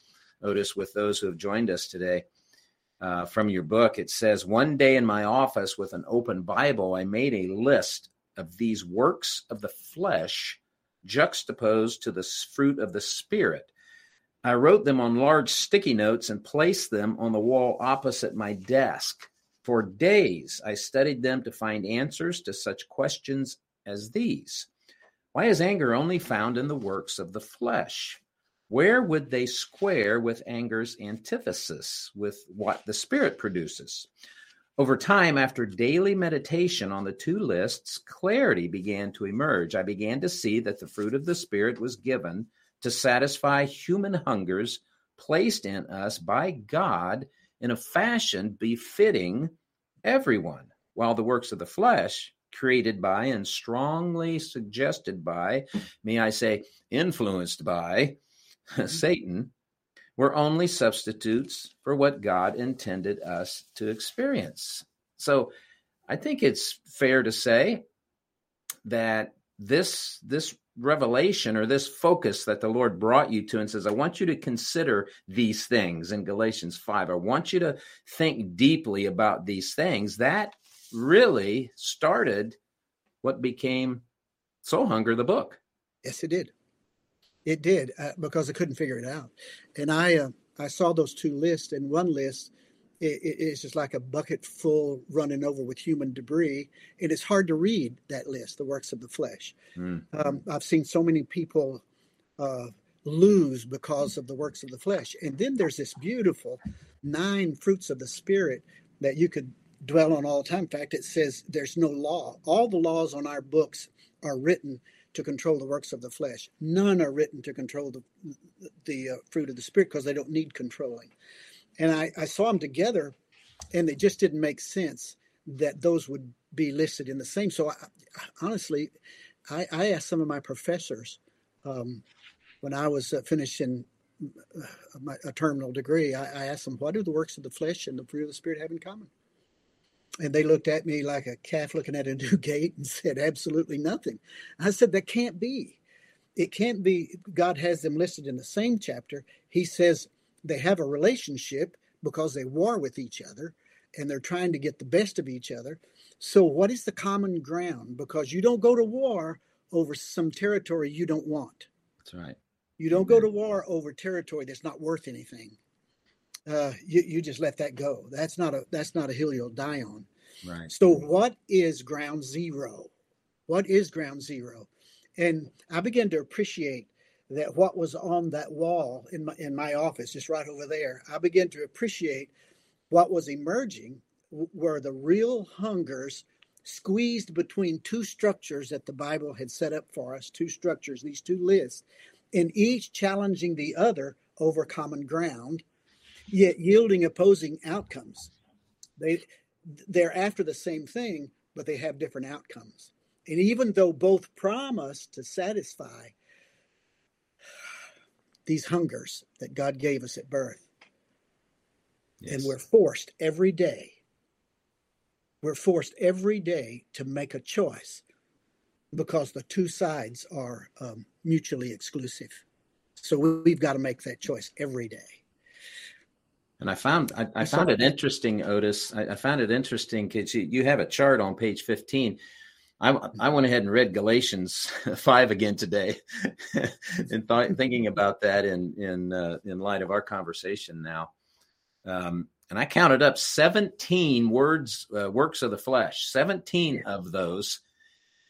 Otis, 0.42 0.74
with 0.74 0.94
those 0.94 1.18
who 1.18 1.26
have 1.26 1.36
joined 1.36 1.68
us 1.68 1.88
today. 1.88 2.24
Uh, 3.00 3.24
from 3.26 3.48
your 3.48 3.62
book, 3.62 3.98
it 3.98 4.10
says, 4.10 4.46
"One 4.46 4.76
day 4.76 4.96
in 4.96 5.04
my 5.04 5.24
office 5.24 5.76
with 5.76 5.92
an 5.92 6.04
open 6.06 6.42
Bible, 6.42 6.94
I 6.94 7.04
made 7.04 7.34
a 7.34 7.54
list 7.54 8.08
of 8.36 8.56
these 8.56 8.84
works 8.84 9.44
of 9.50 9.60
the 9.60 9.68
flesh 9.68 10.60
juxtaposed 11.04 12.02
to 12.02 12.12
the 12.12 12.22
fruit 12.22 12.78
of 12.78 12.92
the 12.92 13.00
spirit." 13.00 13.70
I 14.42 14.54
wrote 14.54 14.84
them 14.84 15.00
on 15.00 15.16
large 15.16 15.50
sticky 15.50 15.94
notes 15.94 16.28
and 16.28 16.44
placed 16.44 16.90
them 16.90 17.18
on 17.18 17.32
the 17.32 17.40
wall 17.40 17.78
opposite 17.80 18.34
my 18.34 18.52
desk. 18.52 19.28
For 19.62 19.80
days, 19.80 20.60
I 20.64 20.74
studied 20.74 21.22
them 21.22 21.42
to 21.44 21.50
find 21.50 21.86
answers 21.86 22.42
to 22.42 22.52
such 22.52 22.86
questions 22.90 23.56
as 23.86 24.10
these 24.10 24.66
Why 25.32 25.46
is 25.46 25.62
anger 25.62 25.94
only 25.94 26.18
found 26.18 26.58
in 26.58 26.68
the 26.68 26.76
works 26.76 27.18
of 27.18 27.32
the 27.32 27.40
flesh? 27.40 28.20
Where 28.68 29.02
would 29.02 29.30
they 29.30 29.46
square 29.46 30.18
with 30.20 30.42
anger's 30.46 30.96
antithesis, 31.00 32.10
with 32.14 32.44
what 32.48 32.84
the 32.86 32.94
Spirit 32.94 33.38
produces? 33.38 34.08
Over 34.76 34.96
time, 34.96 35.38
after 35.38 35.66
daily 35.66 36.14
meditation 36.14 36.90
on 36.90 37.04
the 37.04 37.12
two 37.12 37.38
lists, 37.38 37.98
clarity 37.98 38.66
began 38.66 39.12
to 39.12 39.26
emerge. 39.26 39.74
I 39.74 39.82
began 39.82 40.20
to 40.22 40.28
see 40.28 40.60
that 40.60 40.80
the 40.80 40.88
fruit 40.88 41.14
of 41.14 41.24
the 41.24 41.34
Spirit 41.34 41.80
was 41.80 41.96
given 41.96 42.46
to 42.82 42.90
satisfy 42.90 43.66
human 43.66 44.14
hungers 44.14 44.80
placed 45.16 45.64
in 45.64 45.86
us 45.86 46.18
by 46.18 46.50
God 46.50 47.26
in 47.60 47.70
a 47.70 47.76
fashion 47.76 48.56
befitting 48.58 49.50
everyone, 50.02 50.72
while 50.94 51.14
the 51.14 51.22
works 51.22 51.52
of 51.52 51.58
the 51.58 51.66
flesh, 51.66 52.34
created 52.52 53.00
by 53.00 53.26
and 53.26 53.46
strongly 53.46 54.38
suggested 54.38 55.24
by, 55.24 55.66
may 56.02 56.18
I 56.18 56.30
say, 56.30 56.64
influenced 56.90 57.64
by. 57.64 58.16
Satan, 58.86 59.52
were 60.16 60.34
only 60.34 60.66
substitutes 60.66 61.74
for 61.82 61.94
what 61.94 62.20
God 62.20 62.56
intended 62.56 63.20
us 63.20 63.64
to 63.76 63.88
experience. 63.88 64.84
So 65.16 65.52
I 66.08 66.16
think 66.16 66.42
it's 66.42 66.78
fair 66.86 67.22
to 67.22 67.32
say 67.32 67.84
that 68.86 69.34
this 69.58 70.18
this 70.22 70.54
revelation 70.76 71.56
or 71.56 71.66
this 71.66 71.86
focus 71.86 72.44
that 72.44 72.60
the 72.60 72.68
Lord 72.68 72.98
brought 72.98 73.30
you 73.30 73.46
to 73.46 73.60
and 73.60 73.70
says, 73.70 73.86
I 73.86 73.92
want 73.92 74.18
you 74.18 74.26
to 74.26 74.36
consider 74.36 75.08
these 75.28 75.66
things 75.66 76.10
in 76.10 76.24
Galatians 76.24 76.76
5. 76.76 77.10
I 77.10 77.14
want 77.14 77.52
you 77.52 77.60
to 77.60 77.76
think 78.08 78.56
deeply 78.56 79.06
about 79.06 79.46
these 79.46 79.74
things. 79.74 80.16
That 80.16 80.54
really 80.92 81.70
started 81.76 82.56
what 83.22 83.40
became 83.40 84.02
Soul 84.62 84.86
Hunger, 84.86 85.14
the 85.14 85.24
book. 85.24 85.60
Yes, 86.04 86.24
it 86.24 86.28
did. 86.28 86.50
It 87.44 87.62
did 87.62 87.92
uh, 87.98 88.12
because 88.18 88.48
I 88.48 88.54
couldn't 88.54 88.76
figure 88.76 88.98
it 88.98 89.04
out, 89.04 89.30
and 89.76 89.90
I 89.90 90.16
uh, 90.16 90.28
I 90.58 90.68
saw 90.68 90.92
those 90.92 91.14
two 91.14 91.34
lists, 91.34 91.72
and 91.72 91.90
one 91.90 92.12
list 92.12 92.52
it, 93.00 93.20
it's 93.22 93.62
just 93.62 93.76
like 93.76 93.94
a 93.94 94.00
bucket 94.00 94.44
full 94.44 95.02
running 95.10 95.44
over 95.44 95.62
with 95.62 95.78
human 95.78 96.12
debris, 96.12 96.68
and 97.00 97.12
it's 97.12 97.22
hard 97.22 97.48
to 97.48 97.54
read 97.54 97.96
that 98.08 98.26
list, 98.26 98.58
the 98.58 98.64
works 98.64 98.92
of 98.92 99.00
the 99.00 99.08
flesh. 99.08 99.54
Mm. 99.76 100.04
Um, 100.12 100.42
I've 100.50 100.62
seen 100.62 100.84
so 100.84 101.02
many 101.02 101.22
people 101.22 101.82
uh, 102.38 102.66
lose 103.04 103.64
because 103.64 104.16
of 104.16 104.26
the 104.26 104.34
works 104.34 104.62
of 104.62 104.70
the 104.70 104.78
flesh, 104.78 105.14
and 105.20 105.36
then 105.38 105.56
there's 105.56 105.76
this 105.76 105.94
beautiful 105.94 106.60
nine 107.02 107.54
fruits 107.54 107.90
of 107.90 107.98
the 107.98 108.06
spirit 108.06 108.62
that 109.00 109.16
you 109.16 109.28
could 109.28 109.52
dwell 109.84 110.16
on 110.16 110.24
all 110.24 110.42
the 110.42 110.48
time. 110.48 110.60
In 110.60 110.68
fact, 110.68 110.94
it 110.94 111.04
says 111.04 111.44
there's 111.48 111.76
no 111.76 111.88
law. 111.88 112.36
All 112.46 112.68
the 112.68 112.78
laws 112.78 113.12
on 113.12 113.26
our 113.26 113.42
books 113.42 113.88
are 114.22 114.38
written 114.38 114.80
to 115.14 115.22
control 115.22 115.58
the 115.58 115.66
works 115.66 115.92
of 115.92 116.00
the 116.00 116.10
flesh. 116.10 116.50
None 116.60 117.00
are 117.00 117.12
written 117.12 117.42
to 117.42 117.54
control 117.54 117.90
the 117.90 118.02
the 118.84 119.10
uh, 119.10 119.16
fruit 119.30 119.50
of 119.50 119.56
the 119.56 119.62
spirit 119.62 119.90
because 119.90 120.04
they 120.04 120.12
don't 120.12 120.30
need 120.30 120.54
controlling. 120.54 121.10
And 121.78 121.90
I, 121.90 122.10
I 122.16 122.24
saw 122.24 122.46
them 122.46 122.58
together, 122.58 123.14
and 123.72 123.88
it 123.88 123.98
just 123.98 124.20
didn't 124.20 124.40
make 124.40 124.60
sense 124.60 125.16
that 125.46 125.80
those 125.80 126.08
would 126.08 126.32
be 126.54 126.72
listed 126.72 127.08
in 127.08 127.18
the 127.18 127.24
same. 127.24 127.50
So 127.50 127.70
I, 127.70 127.74
honestly, 128.40 128.90
I, 129.50 129.66
I, 129.72 129.92
asked 129.92 130.08
some 130.08 130.20
of 130.20 130.28
my 130.28 130.40
professors 130.40 131.18
um, 131.64 132.02
when 132.60 132.72
I 132.72 132.88
was 132.88 133.12
uh, 133.12 133.22
finishing 133.26 133.84
uh, 134.24 134.66
my, 135.00 135.16
a 135.24 135.32
terminal 135.32 135.72
degree. 135.72 136.14
I, 136.14 136.44
I 136.44 136.46
asked 136.46 136.64
them, 136.64 136.76
"What 136.78 136.94
do 136.94 137.02
the 137.02 137.10
works 137.10 137.36
of 137.36 137.42
the 137.42 137.50
flesh 137.50 137.86
and 137.86 137.98
the 137.98 138.04
fruit 138.04 138.22
of 138.22 138.28
the 138.28 138.34
spirit 138.34 138.60
have 138.60 138.70
in 138.70 138.78
common?" 138.78 139.08
And 140.20 140.32
they 140.32 140.44
looked 140.44 140.68
at 140.68 140.86
me 140.86 141.02
like 141.02 141.26
a 141.26 141.36
calf 141.36 141.74
looking 141.74 141.96
at 141.96 142.06
a 142.06 142.14
new 142.14 142.36
gate 142.36 142.74
and 142.76 142.86
said, 142.86 143.18
absolutely 143.18 143.78
nothing. 143.78 144.18
I 144.60 144.70
said, 144.70 144.92
that 144.92 145.06
can't 145.06 145.40
be. 145.40 145.78
It 146.36 146.52
can't 146.52 146.82
be. 146.82 147.16
God 147.32 147.58
has 147.58 147.82
them 147.82 147.96
listed 147.96 148.26
in 148.26 148.36
the 148.36 148.44
same 148.44 148.78
chapter. 148.78 149.24
He 149.50 149.64
says 149.64 150.08
they 150.42 150.58
have 150.58 150.80
a 150.80 150.84
relationship 150.84 151.76
because 152.02 152.34
they 152.34 152.44
war 152.44 152.78
with 152.78 152.98
each 152.98 153.22
other 153.22 153.54
and 153.96 154.10
they're 154.10 154.20
trying 154.20 154.52
to 154.52 154.58
get 154.58 154.78
the 154.78 154.84
best 154.84 155.18
of 155.18 155.28
each 155.28 155.52
other. 155.52 155.78
So, 156.18 156.42
what 156.42 156.70
is 156.70 156.84
the 156.84 156.92
common 156.92 157.40
ground? 157.40 157.96
Because 157.96 158.32
you 158.32 158.42
don't 158.42 158.60
go 158.60 158.74
to 158.74 158.84
war 158.84 159.38
over 159.72 159.94
some 159.94 160.30
territory 160.30 160.90
you 160.90 161.06
don't 161.06 161.26
want. 161.26 161.68
That's 161.98 162.14
right. 162.14 162.36
You 162.78 162.90
don't 162.90 163.08
go 163.08 163.20
to 163.20 163.28
war 163.28 163.64
over 163.68 163.92
territory 163.92 164.44
that's 164.44 164.64
not 164.64 164.80
worth 164.80 165.06
anything 165.06 165.56
uh, 166.46 166.72
you, 166.86 167.02
you 167.06 167.22
just 167.22 167.40
let 167.40 167.56
that 167.58 167.74
go. 167.74 168.04
That's 168.10 168.38
not 168.38 168.54
a 168.54 168.64
that's 168.70 168.94
not 168.94 169.10
a 169.10 169.14
hill 169.14 169.32
you'll 169.32 169.50
die 169.50 169.82
on. 169.82 170.04
Right. 170.46 170.70
So 170.70 170.90
what 170.90 171.36
is 171.48 171.82
ground 171.82 172.24
zero? 172.24 172.86
What 173.46 173.66
is 173.66 173.90
ground 173.90 174.22
zero? 174.22 174.68
And 175.16 175.50
I 175.70 175.80
began 175.80 176.10
to 176.10 176.18
appreciate 176.18 176.88
that 177.30 177.56
what 177.56 177.76
was 177.76 177.94
on 177.94 178.30
that 178.30 178.50
wall 178.50 179.06
in 179.12 179.24
my 179.24 179.34
in 179.38 179.54
my 179.54 179.74
office, 179.74 180.12
just 180.12 180.28
right 180.28 180.46
over 180.46 180.66
there. 180.66 181.02
I 181.12 181.18
began 181.18 181.48
to 181.50 181.64
appreciate 181.64 182.30
what 182.90 183.10
was 183.10 183.28
emerging 183.28 184.00
were 184.30 184.80
the 184.80 184.92
real 184.92 185.44
hungers 185.44 186.24
squeezed 186.64 187.34
between 187.34 187.78
two 187.80 188.02
structures 188.02 188.70
that 188.70 188.86
the 188.86 188.92
Bible 188.92 189.32
had 189.32 189.50
set 189.50 189.72
up 189.72 189.86
for 189.92 190.16
us, 190.16 190.30
two 190.30 190.48
structures, 190.48 191.02
these 191.02 191.20
two 191.20 191.38
lists, 191.44 191.84
and 192.32 192.50
each 192.54 192.92
challenging 192.92 193.54
the 193.54 193.76
other 193.76 194.16
over 194.40 194.64
common 194.64 195.06
ground 195.06 195.62
yet 196.26 196.58
yielding 196.58 197.04
opposing 197.04 197.58
outcomes. 197.64 198.30
They 199.00 199.24
they're 199.88 200.16
after 200.16 200.42
the 200.42 200.54
same 200.54 200.86
thing, 200.86 201.30
but 201.56 201.66
they 201.66 201.76
have 201.76 201.98
different 201.98 202.26
outcomes. 202.26 202.92
And 203.26 203.38
even 203.38 203.72
though 203.72 203.92
both 203.92 204.34
promise 204.36 205.06
to 205.12 205.24
satisfy 205.24 206.08
these 208.46 208.66
hungers 208.66 209.24
that 209.40 209.54
God 209.54 209.78
gave 209.78 210.02
us 210.02 210.18
at 210.18 210.28
birth, 210.28 210.68
yes. 212.20 212.34
and 212.34 212.44
we're 212.44 212.58
forced 212.58 213.12
every 213.18 213.52
day, 213.52 213.92
we're 215.42 215.54
forced 215.54 215.94
every 215.98 216.40
day 216.40 216.84
to 216.92 217.04
make 217.04 217.34
a 217.34 217.40
choice 217.40 218.02
because 218.94 219.32
the 219.32 219.42
two 219.42 219.68
sides 219.68 220.26
are 220.34 220.68
um, 220.80 221.06
mutually 221.24 221.72
exclusive. 221.72 222.30
So 222.94 223.18
we've 223.18 223.60
got 223.60 223.74
to 223.74 223.78
make 223.78 224.02
that 224.02 224.20
choice 224.20 224.50
every 224.58 224.88
day. 224.88 225.23
And 226.64 226.70
I 226.70 226.76
found 226.76 227.12
I, 227.14 227.26
I 227.34 227.44
found 227.44 227.68
it 227.68 227.82
interesting, 227.82 228.42
Otis. 228.42 228.94
I, 228.94 229.02
I 229.02 229.14
found 229.16 229.42
it 229.42 229.50
interesting 229.50 230.08
because 230.08 230.34
you, 230.34 230.40
you 230.40 230.64
have 230.64 230.80
a 230.80 230.86
chart 230.86 231.20
on 231.20 231.34
page 231.34 231.60
15. 231.60 232.18
I, 232.80 232.98
I 233.20 233.28
went 233.28 233.46
ahead 233.46 233.60
and 233.60 233.70
read 233.70 233.92
Galatians 233.92 234.72
five 234.96 235.30
again 235.30 235.56
today, 235.56 235.96
and 237.10 237.28
th- 237.28 237.56
thinking 237.58 237.86
about 237.86 238.22
that 238.22 238.46
in 238.46 238.76
in 238.78 239.12
uh, 239.12 239.36
in 239.44 239.58
light 239.58 239.82
of 239.82 239.90
our 239.90 240.00
conversation 240.00 240.82
now. 240.82 241.10
Um, 241.84 242.28
and 242.48 242.58
I 242.58 242.64
counted 242.64 243.02
up 243.02 243.18
17 243.18 244.30
words, 244.30 244.86
uh, 244.98 245.10
works 245.10 245.42
of 245.42 245.50
the 245.50 245.58
flesh, 245.58 246.06
17 246.12 246.84
of 246.86 247.12
those 247.12 247.60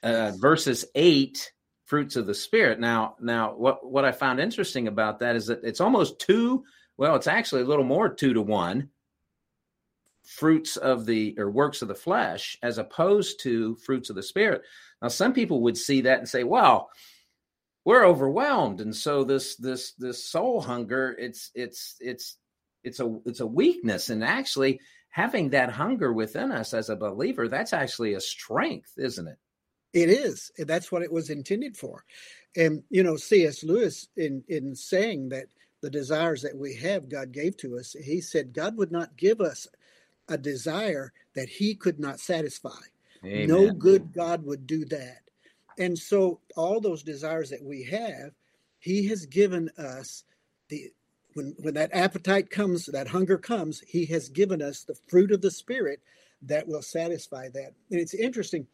uh, 0.02 0.32
versus 0.40 0.84
eight 0.96 1.52
fruits 1.84 2.16
of 2.16 2.26
the 2.26 2.34
spirit. 2.34 2.80
Now, 2.80 3.14
now 3.20 3.54
what 3.54 3.88
what 3.88 4.04
I 4.04 4.10
found 4.10 4.40
interesting 4.40 4.88
about 4.88 5.20
that 5.20 5.36
is 5.36 5.46
that 5.46 5.62
it's 5.62 5.80
almost 5.80 6.18
two 6.18 6.64
well, 6.96 7.16
it's 7.16 7.26
actually 7.26 7.62
a 7.62 7.66
little 7.66 7.84
more 7.84 8.08
two 8.08 8.34
to 8.34 8.42
one 8.42 8.90
fruits 10.24 10.76
of 10.76 11.04
the 11.04 11.34
or 11.38 11.50
works 11.50 11.82
of 11.82 11.88
the 11.88 11.94
flesh 11.94 12.56
as 12.62 12.78
opposed 12.78 13.40
to 13.40 13.76
fruits 13.76 14.10
of 14.10 14.16
the 14.16 14.22
spirit. 14.22 14.62
Now, 15.02 15.08
some 15.08 15.32
people 15.32 15.62
would 15.62 15.76
see 15.76 16.02
that 16.02 16.18
and 16.18 16.28
say, 16.28 16.44
"Well, 16.44 16.90
we're 17.84 18.06
overwhelmed, 18.06 18.80
and 18.80 18.94
so 18.94 19.24
this 19.24 19.56
this 19.56 19.92
this 19.92 20.24
soul 20.24 20.60
hunger 20.60 21.14
it's 21.18 21.50
it's 21.54 21.96
it's 22.00 22.36
it's 22.82 23.00
a 23.00 23.20
it's 23.26 23.40
a 23.40 23.46
weakness, 23.46 24.10
and 24.10 24.24
actually." 24.24 24.80
Having 25.10 25.50
that 25.50 25.70
hunger 25.70 26.12
within 26.12 26.50
us 26.50 26.74
as 26.74 26.90
a 26.90 26.96
believer, 26.96 27.46
that's 27.46 27.72
actually 27.72 28.14
a 28.14 28.20
strength, 28.20 28.94
isn't 28.96 29.28
it? 29.28 29.38
It 29.92 30.10
is. 30.10 30.50
That's 30.58 30.90
what 30.90 31.02
it 31.02 31.12
was 31.12 31.30
intended 31.30 31.76
for. 31.76 32.04
And 32.56 32.82
you 32.90 33.04
know, 33.04 33.16
C.S. 33.16 33.62
Lewis 33.62 34.08
in 34.16 34.42
in 34.48 34.74
saying 34.74 35.28
that 35.28 35.46
the 35.84 35.90
desires 35.90 36.40
that 36.40 36.56
we 36.56 36.74
have, 36.76 37.10
God 37.10 37.30
gave 37.30 37.58
to 37.58 37.76
us. 37.76 37.94
He 38.02 38.22
said 38.22 38.54
God 38.54 38.78
would 38.78 38.90
not 38.90 39.18
give 39.18 39.42
us 39.42 39.68
a 40.30 40.38
desire 40.38 41.12
that 41.34 41.50
He 41.50 41.74
could 41.74 42.00
not 42.00 42.20
satisfy. 42.20 42.70
Amen. 43.22 43.48
No 43.48 43.70
good 43.70 44.14
God 44.14 44.46
would 44.46 44.66
do 44.66 44.86
that. 44.86 45.18
And 45.78 45.98
so, 45.98 46.40
all 46.56 46.80
those 46.80 47.02
desires 47.02 47.50
that 47.50 47.62
we 47.62 47.82
have, 47.82 48.30
He 48.78 49.08
has 49.08 49.26
given 49.26 49.68
us 49.76 50.24
the 50.70 50.90
when 51.34 51.54
when 51.58 51.74
that 51.74 51.90
appetite 51.92 52.48
comes, 52.48 52.86
that 52.86 53.08
hunger 53.08 53.36
comes, 53.36 53.80
He 53.80 54.06
has 54.06 54.30
given 54.30 54.62
us 54.62 54.84
the 54.84 54.96
fruit 55.08 55.32
of 55.32 55.42
the 55.42 55.50
Spirit 55.50 56.00
that 56.40 56.66
will 56.66 56.80
satisfy 56.80 57.50
that. 57.50 57.74
And 57.90 58.00
it's 58.00 58.14
interesting. 58.14 58.66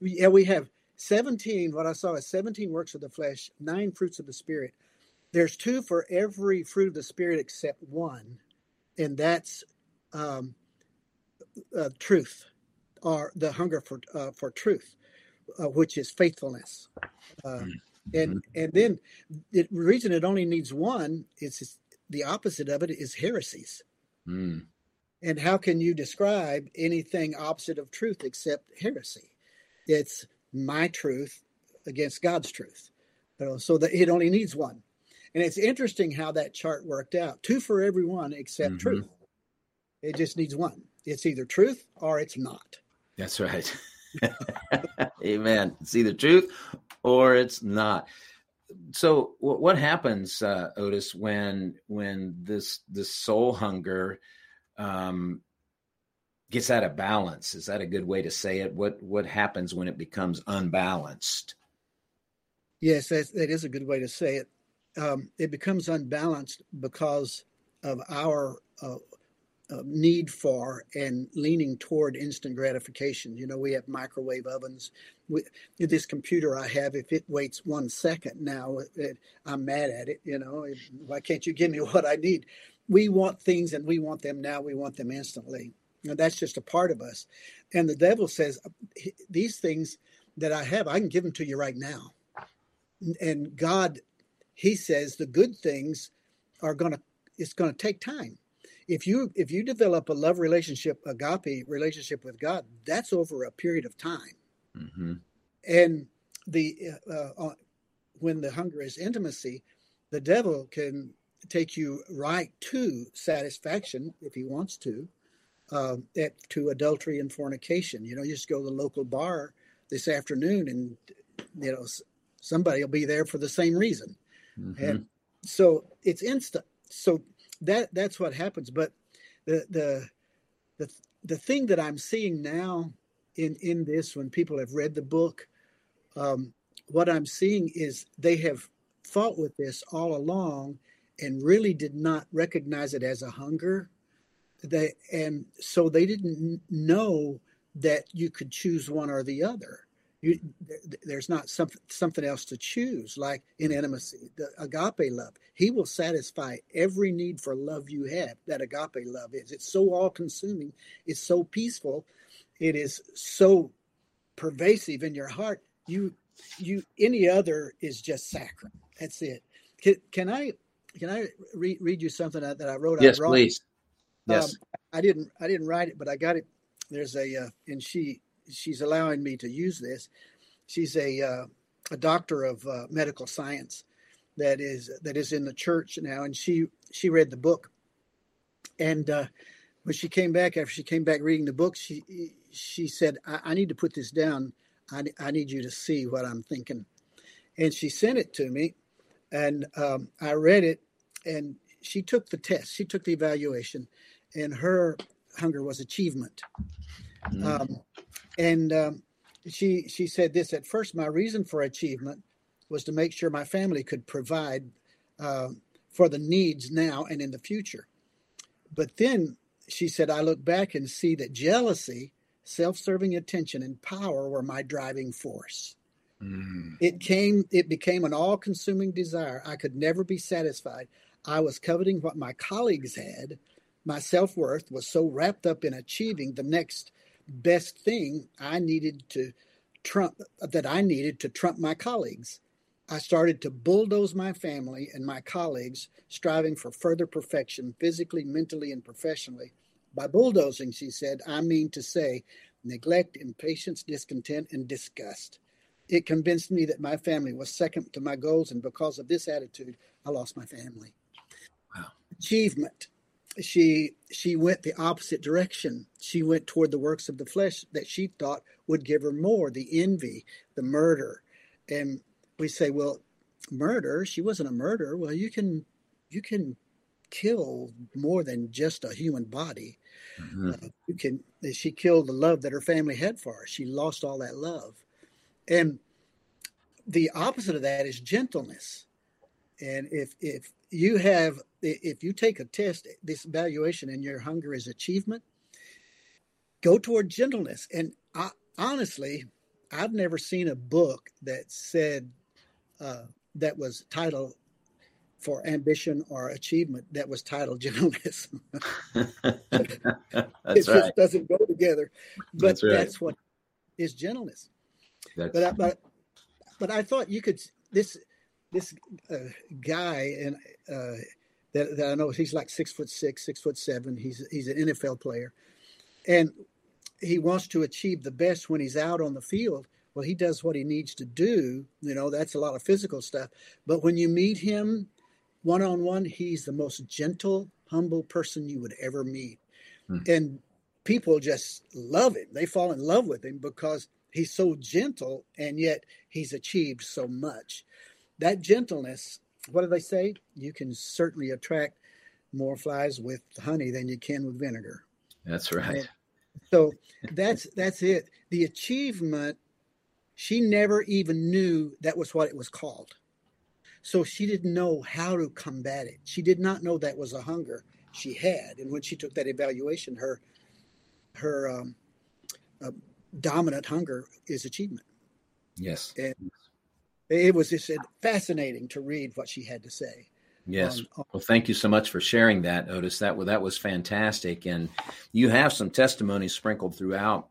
Yeah, 0.00 0.26
we 0.26 0.44
have 0.46 0.68
17, 0.96 1.70
what 1.72 1.86
I 1.86 1.92
saw 1.92 2.14
is 2.14 2.26
17 2.26 2.72
works 2.72 2.96
of 2.96 3.00
the 3.00 3.08
flesh, 3.08 3.52
nine 3.60 3.92
fruits 3.92 4.18
of 4.18 4.26
the 4.26 4.32
Spirit. 4.32 4.74
There's 5.32 5.56
two 5.56 5.82
for 5.82 6.06
every 6.10 6.62
fruit 6.62 6.88
of 6.88 6.94
the 6.94 7.02
Spirit 7.02 7.38
except 7.38 7.82
one, 7.82 8.38
and 8.96 9.16
that's 9.16 9.62
um, 10.12 10.54
uh, 11.76 11.90
truth, 11.98 12.46
or 13.02 13.32
the 13.36 13.52
hunger 13.52 13.80
for 13.80 14.00
uh, 14.14 14.30
for 14.30 14.50
truth, 14.50 14.96
uh, 15.58 15.68
which 15.68 15.98
is 15.98 16.10
faithfulness. 16.10 16.88
Uh, 17.44 17.48
mm-hmm. 17.48 17.70
And 18.14 18.42
and 18.54 18.72
then 18.72 18.98
the 19.52 19.68
reason 19.70 20.12
it 20.12 20.24
only 20.24 20.46
needs 20.46 20.72
one 20.72 21.26
is 21.40 21.78
the 22.08 22.24
opposite 22.24 22.68
of 22.68 22.82
it 22.82 22.90
is 22.90 23.14
heresies. 23.14 23.82
Mm. 24.26 24.66
And 25.22 25.38
how 25.38 25.56
can 25.56 25.80
you 25.80 25.94
describe 25.94 26.68
anything 26.76 27.34
opposite 27.34 27.78
of 27.78 27.90
truth 27.90 28.22
except 28.24 28.64
heresy? 28.80 29.32
It's 29.86 30.26
my 30.52 30.88
truth 30.88 31.42
against 31.86 32.22
God's 32.22 32.50
truth. 32.50 32.90
You 33.38 33.46
know, 33.46 33.56
so 33.58 33.78
that 33.78 33.92
it 33.92 34.08
only 34.08 34.30
needs 34.30 34.56
one. 34.56 34.82
And 35.38 35.46
it's 35.46 35.56
interesting 35.56 36.10
how 36.10 36.32
that 36.32 36.52
chart 36.52 36.84
worked 36.84 37.14
out. 37.14 37.40
Two 37.44 37.60
for 37.60 37.80
everyone 37.80 38.32
except 38.32 38.70
mm-hmm. 38.70 38.78
truth. 38.78 39.08
It 40.02 40.16
just 40.16 40.36
needs 40.36 40.56
one. 40.56 40.82
It's 41.06 41.26
either 41.26 41.44
truth 41.44 41.86
or 41.94 42.18
it's 42.18 42.36
not. 42.36 42.78
That's 43.16 43.38
right. 43.38 43.72
Amen. 45.24 45.76
It's 45.80 45.94
either 45.94 46.12
truth 46.12 46.50
or 47.04 47.36
it's 47.36 47.62
not. 47.62 48.08
So, 48.90 49.36
what 49.38 49.78
happens, 49.78 50.42
uh, 50.42 50.70
Otis, 50.76 51.14
when 51.14 51.76
when 51.86 52.34
this 52.42 52.80
this 52.88 53.14
soul 53.14 53.52
hunger 53.52 54.18
um, 54.76 55.42
gets 56.50 56.68
out 56.68 56.82
of 56.82 56.96
balance? 56.96 57.54
Is 57.54 57.66
that 57.66 57.80
a 57.80 57.86
good 57.86 58.08
way 58.08 58.22
to 58.22 58.30
say 58.32 58.58
it? 58.58 58.74
What 58.74 59.00
what 59.00 59.24
happens 59.24 59.72
when 59.72 59.86
it 59.86 59.98
becomes 59.98 60.42
unbalanced? 60.48 61.54
Yes, 62.80 63.10
that, 63.10 63.32
that 63.34 63.50
is 63.50 63.62
a 63.62 63.68
good 63.68 63.86
way 63.86 64.00
to 64.00 64.08
say 64.08 64.34
it. 64.34 64.48
Um, 64.96 65.30
it 65.38 65.50
becomes 65.50 65.88
unbalanced 65.88 66.62
because 66.80 67.44
of 67.84 68.00
our 68.08 68.58
uh, 68.82 68.96
uh, 69.70 69.82
need 69.84 70.30
for 70.30 70.84
and 70.94 71.28
leaning 71.34 71.76
toward 71.78 72.16
instant 72.16 72.56
gratification. 72.56 73.36
You 73.36 73.46
know, 73.46 73.58
we 73.58 73.72
have 73.72 73.86
microwave 73.86 74.46
ovens. 74.46 74.90
We, 75.28 75.42
this 75.78 76.06
computer 76.06 76.58
I 76.58 76.68
have, 76.68 76.94
if 76.94 77.12
it 77.12 77.24
waits 77.28 77.64
one 77.64 77.88
second 77.88 78.40
now, 78.40 78.78
it, 78.96 79.18
I'm 79.46 79.64
mad 79.64 79.90
at 79.90 80.08
it. 80.08 80.20
You 80.24 80.38
know, 80.38 80.66
why 81.06 81.20
can't 81.20 81.46
you 81.46 81.52
give 81.52 81.70
me 81.70 81.78
what 81.80 82.06
I 82.06 82.16
need? 82.16 82.46
We 82.88 83.08
want 83.08 83.40
things 83.42 83.74
and 83.74 83.84
we 83.84 83.98
want 83.98 84.22
them 84.22 84.40
now. 84.40 84.60
We 84.60 84.74
want 84.74 84.96
them 84.96 85.10
instantly. 85.10 85.72
Know, 86.04 86.14
that's 86.14 86.36
just 86.36 86.56
a 86.56 86.62
part 86.62 86.90
of 86.90 87.02
us. 87.02 87.26
And 87.74 87.88
the 87.88 87.96
devil 87.96 88.28
says, 88.28 88.58
these 89.28 89.58
things 89.58 89.98
that 90.38 90.52
I 90.52 90.64
have, 90.64 90.88
I 90.88 90.98
can 91.00 91.08
give 91.08 91.24
them 91.24 91.32
to 91.32 91.46
you 91.46 91.58
right 91.58 91.76
now. 91.76 92.14
And 93.20 93.56
God, 93.56 94.00
He 94.58 94.74
says, 94.74 95.14
the 95.14 95.24
good 95.24 95.56
things 95.56 96.10
are 96.62 96.74
going 96.74 96.90
to, 96.90 97.00
it's 97.36 97.52
going 97.52 97.70
to 97.70 97.76
take 97.76 98.00
time. 98.00 98.38
If 98.88 99.06
you 99.06 99.30
if 99.36 99.52
you 99.52 99.62
develop 99.62 100.08
a 100.08 100.14
love 100.14 100.40
relationship 100.40 100.98
agape 101.06 101.68
relationship 101.68 102.24
with 102.24 102.40
god 102.40 102.64
that's 102.86 103.12
over 103.12 103.44
a 103.44 103.52
period 103.52 103.84
of 103.84 103.96
time. 103.98 104.36
Mm-hmm. 104.76 105.12
and 105.68 106.06
the 106.46 106.76
uh, 107.08 107.30
uh, 107.38 107.54
when 108.18 108.40
the 108.40 108.50
hunger 108.50 108.80
is 108.80 108.96
intimacy 108.96 109.62
the 110.10 110.20
devil 110.20 110.66
can 110.70 111.12
take 111.48 111.76
you 111.76 112.02
right 112.10 112.50
to 112.60 113.04
satisfaction 113.12 114.14
if 114.22 114.34
he 114.34 114.42
wants 114.42 114.76
to 114.78 115.06
uh, 115.70 115.96
at, 116.16 116.32
to 116.48 116.70
adultery 116.70 117.20
and 117.20 117.32
fornication. 117.32 118.04
You 118.04 118.16
know 118.16 118.22
you 118.22 118.34
just 118.34 118.48
go 118.48 118.58
to 118.58 118.64
the 118.64 118.82
local 118.82 119.04
bar 119.04 119.52
this 119.90 120.08
afternoon 120.08 120.68
and 120.68 120.96
you 121.60 121.72
know 121.72 121.86
somebody 122.40 122.82
will 122.82 122.90
be 122.90 123.04
there 123.04 123.26
for 123.26 123.38
the 123.38 123.48
same 123.48 123.76
reason 123.76 124.16
mm-hmm. 124.58 124.84
and 124.84 125.06
so 125.42 125.84
it's 126.02 126.22
instant 126.22 126.64
so 126.90 127.22
that 127.60 127.92
that's 127.92 128.20
what 128.20 128.34
happens. 128.34 128.70
But 128.70 128.92
the 129.44 129.66
the 129.70 130.08
the 130.78 130.90
the 131.24 131.36
thing 131.36 131.66
that 131.66 131.80
I'm 131.80 131.98
seeing 131.98 132.42
now 132.42 132.92
in 133.36 133.56
in 133.60 133.84
this, 133.84 134.16
when 134.16 134.30
people 134.30 134.58
have 134.58 134.72
read 134.72 134.94
the 134.94 135.02
book, 135.02 135.46
um, 136.16 136.52
what 136.88 137.08
I'm 137.08 137.26
seeing 137.26 137.70
is 137.74 138.06
they 138.18 138.36
have 138.38 138.68
fought 139.04 139.38
with 139.38 139.56
this 139.56 139.82
all 139.92 140.14
along 140.16 140.78
and 141.20 141.42
really 141.42 141.74
did 141.74 141.94
not 141.94 142.26
recognize 142.32 142.94
it 142.94 143.02
as 143.02 143.22
a 143.22 143.30
hunger. 143.30 143.90
They 144.62 144.94
and 145.12 145.44
so 145.60 145.88
they 145.88 146.06
didn't 146.06 146.60
know 146.70 147.40
that 147.76 148.04
you 148.12 148.30
could 148.30 148.50
choose 148.50 148.90
one 148.90 149.10
or 149.10 149.22
the 149.22 149.42
other. 149.44 149.80
You, 150.20 150.40
there's 151.04 151.28
not 151.28 151.48
something 151.48 151.80
something 151.86 152.24
else 152.24 152.44
to 152.46 152.56
choose 152.56 153.16
like 153.16 153.44
in 153.60 153.70
intimacy 153.70 154.30
the 154.36 154.48
agape 154.58 155.12
love. 155.12 155.34
He 155.54 155.70
will 155.70 155.86
satisfy 155.86 156.56
every 156.74 157.12
need 157.12 157.40
for 157.40 157.54
love 157.54 157.88
you 157.88 158.04
have 158.04 158.34
that 158.48 158.60
agape 158.60 159.06
love 159.06 159.32
is. 159.32 159.52
It's 159.52 159.72
so 159.72 159.94
all 159.94 160.10
consuming 160.10 160.72
it's 161.06 161.20
so 161.20 161.44
peaceful 161.44 162.04
it 162.58 162.74
is 162.74 163.00
so 163.14 163.70
pervasive 164.34 165.04
in 165.04 165.14
your 165.14 165.28
heart 165.28 165.62
you 165.86 166.12
you 166.58 166.82
any 166.98 167.28
other 167.28 167.74
is 167.80 168.00
just 168.00 168.30
saccharine 168.30 168.72
that's 168.98 169.22
it. 169.22 169.42
Can, 169.80 169.96
can 170.10 170.28
i 170.28 170.52
can 170.98 171.10
i 171.10 171.26
re- 171.54 171.78
read 171.80 172.02
you 172.02 172.08
something 172.08 172.40
that, 172.40 172.58
that 172.58 172.68
i 172.68 172.74
wrote 172.74 173.00
yes 173.00 173.18
please. 173.20 173.60
Yes. 174.26 174.44
Um, 174.44 174.50
i 174.92 175.00
didn't 175.00 175.30
i 175.40 175.46
didn't 175.46 175.66
write 175.66 175.88
it 175.88 175.98
but 175.98 176.08
i 176.08 176.16
got 176.16 176.36
it. 176.36 176.46
There's 176.90 177.16
a 177.16 177.36
uh, 177.36 177.48
and 177.66 177.82
she 177.82 178.20
she's 178.50 178.80
allowing 178.80 179.22
me 179.22 179.36
to 179.38 179.48
use 179.48 179.78
this. 179.78 180.08
She's 180.66 180.96
a 180.96 181.22
uh, 181.22 181.46
a 181.90 181.96
doctor 181.96 182.44
of 182.44 182.66
uh, 182.66 182.86
medical 182.90 183.26
science 183.26 183.84
that 184.36 184.60
is 184.60 184.90
that 185.02 185.16
is 185.16 185.32
in 185.32 185.44
the 185.44 185.52
church 185.52 185.98
now, 186.00 186.22
and 186.24 186.36
she 186.36 186.66
she 186.92 187.10
read 187.10 187.30
the 187.30 187.36
book, 187.36 187.70
and 188.78 189.08
uh, 189.10 189.26
when 189.84 189.94
she 189.94 190.08
came 190.08 190.32
back 190.32 190.56
after 190.56 190.70
she 190.70 190.82
came 190.82 191.04
back 191.04 191.20
reading 191.22 191.46
the 191.46 191.52
book, 191.52 191.76
she 191.76 192.02
she 192.50 192.88
said, 192.88 193.18
I, 193.26 193.40
I 193.44 193.54
need 193.54 193.68
to 193.68 193.74
put 193.74 193.94
this 193.94 194.10
down. 194.10 194.52
I, 194.90 195.04
I 195.20 195.30
need 195.30 195.50
you 195.50 195.62
to 195.62 195.70
see 195.70 196.06
what 196.06 196.24
I'm 196.24 196.42
thinking," 196.42 196.86
and 197.56 197.72
she 197.72 197.88
sent 197.88 198.18
it 198.18 198.32
to 198.34 198.48
me, 198.48 198.74
and 199.32 199.66
um, 199.76 200.08
I 200.20 200.32
read 200.32 200.64
it, 200.64 200.80
and 201.26 201.56
she 201.82 202.02
took 202.02 202.28
the 202.28 202.36
test. 202.36 202.74
She 202.74 202.84
took 202.84 203.04
the 203.04 203.12
evaluation, 203.12 203.88
and 204.34 204.54
her 204.54 204.96
hunger 205.38 205.62
was 205.62 205.80
achievement. 205.80 206.42
Mm. 207.32 207.60
Um, 207.60 207.68
and 208.38 208.72
um, 208.72 209.02
she 209.46 209.88
she 209.88 210.06
said 210.06 210.32
this 210.32 210.52
at 210.52 210.66
first. 210.66 210.94
My 210.94 211.06
reason 211.06 211.44
for 211.44 211.62
achievement 211.62 212.22
was 212.68 212.84
to 212.84 212.92
make 212.92 213.12
sure 213.12 213.30
my 213.30 213.44
family 213.44 213.82
could 213.82 214.06
provide 214.06 214.64
uh, 215.18 215.48
for 215.90 216.08
the 216.08 216.18
needs 216.18 216.70
now 216.70 217.04
and 217.10 217.20
in 217.20 217.30
the 217.30 217.38
future. 217.38 217.88
But 218.74 218.96
then 218.96 219.36
she 219.68 219.88
said, 219.88 220.10
I 220.10 220.20
look 220.20 220.44
back 220.44 220.74
and 220.74 220.88
see 220.88 221.14
that 221.16 221.32
jealousy, 221.32 222.12
self-serving 222.44 223.16
attention, 223.16 223.62
and 223.62 223.80
power 223.82 224.28
were 224.28 224.42
my 224.42 224.62
driving 224.62 225.12
force. 225.12 225.76
Mm. 226.22 226.76
It 226.80 227.00
came. 227.00 227.44
It 227.50 227.68
became 227.68 228.04
an 228.04 228.14
all-consuming 228.14 228.92
desire. 228.92 229.42
I 229.46 229.56
could 229.56 229.76
never 229.76 230.04
be 230.04 230.18
satisfied. 230.18 230.88
I 231.24 231.40
was 231.40 231.58
coveting 231.58 232.00
what 232.00 232.16
my 232.16 232.32
colleagues 232.32 232.96
had. 232.96 233.38
My 233.84 233.98
self-worth 233.98 234.70
was 234.70 234.86
so 234.86 235.06
wrapped 235.06 235.46
up 235.46 235.64
in 235.64 235.74
achieving 235.74 236.34
the 236.34 236.42
next 236.42 236.92
best 237.28 237.78
thing 237.78 238.28
I 238.40 238.58
needed 238.58 239.04
to 239.10 239.32
trump 239.84 240.20
that 240.40 240.66
I 240.66 240.80
needed 240.80 241.20
to 241.20 241.28
trump 241.28 241.58
my 241.58 241.74
colleagues. 241.74 242.40
I 242.90 242.98
started 242.98 243.42
to 243.42 243.50
bulldoze 243.50 244.14
my 244.14 244.32
family 244.32 244.88
and 244.94 245.04
my 245.04 245.20
colleagues, 245.20 245.88
striving 246.08 246.56
for 246.56 246.70
further 246.70 247.06
perfection 247.06 247.74
physically, 247.78 248.24
mentally, 248.24 248.72
and 248.72 248.82
professionally. 248.82 249.52
By 249.94 250.06
bulldozing, 250.06 250.72
she 250.72 250.90
said, 250.90 251.20
I 251.26 251.42
mean 251.42 251.68
to 251.70 251.82
say 251.82 252.24
neglect, 252.64 253.16
impatience, 253.16 253.82
discontent, 253.82 254.48
and 254.52 254.66
disgust. 254.66 255.38
It 255.88 256.06
convinced 256.06 256.50
me 256.50 256.64
that 256.66 256.80
my 256.80 256.96
family 256.96 257.32
was 257.32 257.50
second 257.50 257.92
to 257.92 258.00
my 258.00 258.16
goals, 258.16 258.52
and 258.52 258.62
because 258.62 258.98
of 258.98 259.08
this 259.08 259.28
attitude, 259.28 259.76
I 260.06 260.10
lost 260.10 260.36
my 260.36 260.44
family. 260.44 260.92
Wow. 261.74 261.86
Achievement 262.18 262.88
she 263.40 263.92
she 264.10 264.36
went 264.36 264.62
the 264.62 264.80
opposite 264.80 265.22
direction. 265.22 265.86
She 266.00 266.22
went 266.22 266.46
toward 266.46 266.70
the 266.70 266.78
works 266.78 267.08
of 267.08 267.18
the 267.18 267.26
flesh 267.26 267.64
that 267.72 267.86
she 267.86 268.08
thought 268.18 268.42
would 268.66 268.84
give 268.84 269.02
her 269.02 269.12
more, 269.12 269.50
the 269.50 269.82
envy, 269.82 270.24
the 270.54 270.62
murder. 270.62 271.22
And 271.68 272.00
we 272.38 272.48
say, 272.48 272.70
well, 272.70 273.00
murder, 273.50 274.04
she 274.04 274.20
wasn't 274.20 274.48
a 274.48 274.52
murderer. 274.52 274.96
Well, 274.96 275.12
you 275.12 275.30
can 275.30 275.64
you 276.10 276.22
can 276.22 276.56
kill 277.10 277.70
more 277.94 278.22
than 278.22 278.52
just 278.52 278.84
a 278.84 278.94
human 278.94 279.24
body. 279.24 279.78
Mm-hmm. 280.20 280.50
Uh, 280.50 280.68
you 280.86 280.94
can 280.94 281.20
she 281.52 281.70
killed 281.70 282.06
the 282.06 282.12
love 282.12 282.42
that 282.42 282.52
her 282.52 282.60
family 282.60 282.96
had 282.96 283.18
for 283.18 283.34
her. 283.34 283.46
She 283.46 283.64
lost 283.64 284.04
all 284.04 284.18
that 284.18 284.36
love. 284.36 284.74
And 285.48 285.78
the 286.86 287.10
opposite 287.14 287.56
of 287.56 287.62
that 287.62 287.86
is 287.86 288.00
gentleness. 288.00 288.86
And 289.60 289.88
if 289.90 290.14
if 290.20 290.52
you 290.70 290.98
have 290.98 291.40
if 291.62 292.02
you 292.02 292.12
take 292.12 292.40
a 292.40 292.44
test, 292.44 292.86
this 293.02 293.24
evaluation, 293.24 293.88
and 293.88 294.02
your 294.02 294.20
hunger 294.20 294.54
is 294.54 294.66
achievement, 294.66 295.22
go 296.62 296.78
toward 296.78 297.08
gentleness. 297.08 297.68
And 297.72 297.92
I, 298.14 298.30
honestly, 298.56 299.24
I've 299.72 299.92
never 299.92 300.18
seen 300.18 300.48
a 300.48 300.54
book 300.54 301.10
that 301.22 301.44
said 301.50 302.10
uh, 302.80 303.02
that 303.36 303.58
was 303.58 303.84
titled 303.90 304.34
for 305.18 305.44
ambition 305.46 306.04
or 306.08 306.28
achievement 306.28 306.86
that 306.92 307.08
was 307.08 307.22
titled 307.22 307.60
gentleness. 307.60 308.28
it 308.94 310.54
just 310.54 310.68
right. 310.68 310.92
doesn't 310.96 311.28
go 311.28 311.38
together. 311.38 311.90
But 312.34 312.46
that's, 312.46 312.62
right. 312.62 312.72
that's 312.72 313.00
what 313.00 313.16
is 313.76 313.94
gentleness. 313.94 314.50
That's... 315.16 315.32
But 315.32 315.42
I, 315.42 315.52
but 315.52 315.80
but 316.58 316.70
I 316.70 316.82
thought 316.82 317.08
you 317.08 317.22
could 317.22 317.40
this 317.70 317.96
this 318.52 318.74
uh, 319.10 319.16
guy 319.60 320.14
and 320.20 320.36
uh, 320.72 321.00
that, 321.58 321.76
that 321.76 321.92
I 321.92 321.94
know 321.94 322.10
he's 322.10 322.32
like 322.32 322.48
six 322.48 322.72
foot 322.72 322.88
six, 322.88 323.26
six 323.26 323.40
foot 323.40 323.58
seven. 323.58 323.96
He's 323.96 324.26
he's 324.30 324.48
an 324.48 324.58
NFL 324.58 325.00
player, 325.00 325.32
and 326.06 326.30
he 327.00 327.18
wants 327.18 327.48
to 327.48 327.62
achieve 327.62 328.02
the 328.02 328.10
best 328.10 328.48
when 328.48 328.60
he's 328.60 328.76
out 328.76 329.00
on 329.00 329.14
the 329.14 329.20
field. 329.20 329.66
Well, 329.94 330.04
he 330.04 330.14
does 330.14 330.44
what 330.44 330.56
he 330.56 330.64
needs 330.64 330.94
to 330.96 331.04
do. 331.04 331.64
You 331.80 331.94
know, 331.94 332.10
that's 332.10 332.34
a 332.34 332.38
lot 332.38 332.54
of 332.54 332.62
physical 332.62 333.02
stuff. 333.02 333.30
But 333.66 333.82
when 333.82 333.96
you 333.96 334.08
meet 334.08 334.38
him 334.38 334.88
one 335.42 335.62
on 335.62 335.82
one, 335.82 336.04
he's 336.04 336.44
the 336.44 336.52
most 336.52 336.86
gentle, 336.86 337.48
humble 337.70 338.04
person 338.04 338.48
you 338.48 338.60
would 338.60 338.74
ever 338.80 339.02
meet. 339.02 339.38
Hmm. 339.88 339.98
And 340.06 340.38
people 340.84 341.18
just 341.18 341.64
love 341.74 342.16
him. 342.16 342.26
They 342.32 342.46
fall 342.46 342.72
in 342.72 342.80
love 342.80 343.06
with 343.06 343.24
him 343.24 343.38
because 343.38 343.88
he's 344.12 344.32
so 344.32 344.56
gentle 344.58 345.24
and 345.36 345.58
yet 345.58 345.84
he's 346.08 346.32
achieved 346.32 346.82
so 346.82 347.06
much. 347.06 347.64
That 348.18 348.40
gentleness, 348.40 349.20
what 349.50 349.62
do 349.62 349.68
they 349.68 349.78
say? 349.78 350.14
You 350.34 350.52
can 350.52 350.74
certainly 350.74 351.30
attract 351.30 351.78
more 352.32 352.56
flies 352.56 353.00
with 353.00 353.22
honey 353.42 353.70
than 353.70 353.88
you 353.88 353.98
can 353.98 354.24
with 354.24 354.38
vinegar. 354.38 354.84
That's 355.24 355.52
right. 355.52 355.76
And 355.76 355.88
so 356.50 356.72
that's 357.12 357.46
that's 357.54 357.82
it. 357.82 358.08
The 358.30 358.44
achievement, 358.44 359.38
she 360.14 360.40
never 360.40 360.82
even 360.82 361.30
knew 361.30 361.76
that 361.80 361.96
was 361.96 362.14
what 362.14 362.28
it 362.28 362.36
was 362.36 362.48
called. 362.48 362.94
So 363.82 364.04
she 364.04 364.26
didn't 364.26 364.52
know 364.52 364.82
how 364.82 365.16
to 365.16 365.30
combat 365.30 365.86
it. 365.86 365.98
She 366.04 366.20
did 366.20 366.38
not 366.38 366.62
know 366.62 366.78
that 366.78 366.98
was 366.98 367.12
a 367.12 367.22
hunger 367.22 367.64
she 367.92 368.14
had. 368.14 368.58
And 368.58 368.70
when 368.70 368.82
she 368.82 368.96
took 368.96 369.14
that 369.14 369.26
evaluation, 369.26 369.96
her 369.96 370.20
her 371.14 371.50
um, 371.50 371.74
uh, 372.62 372.70
dominant 373.20 373.66
hunger 373.66 374.04
is 374.26 374.44
achievement. 374.44 374.86
Yes. 375.56 375.94
And 375.96 376.14
it 377.10 377.34
was 377.34 377.50
just 377.50 377.70
fascinating 378.02 378.68
to 378.68 378.80
read 378.80 379.12
what 379.14 379.28
she 379.28 379.44
had 379.44 379.62
to 379.62 379.70
say. 379.70 380.08
Yes. 380.46 380.80
Um, 380.96 381.04
well, 381.12 381.20
thank 381.20 381.48
you 381.48 381.54
so 381.54 381.68
much 381.68 381.90
for 381.90 382.00
sharing 382.00 382.42
that, 382.42 382.70
Otis. 382.70 382.98
That 383.00 383.18
that 383.26 383.42
was 383.42 383.58
fantastic, 383.58 384.46
and 384.46 384.70
you 385.12 385.28
have 385.28 385.52
some 385.52 385.70
testimonies 385.70 386.34
sprinkled 386.34 386.76
throughout 386.76 387.28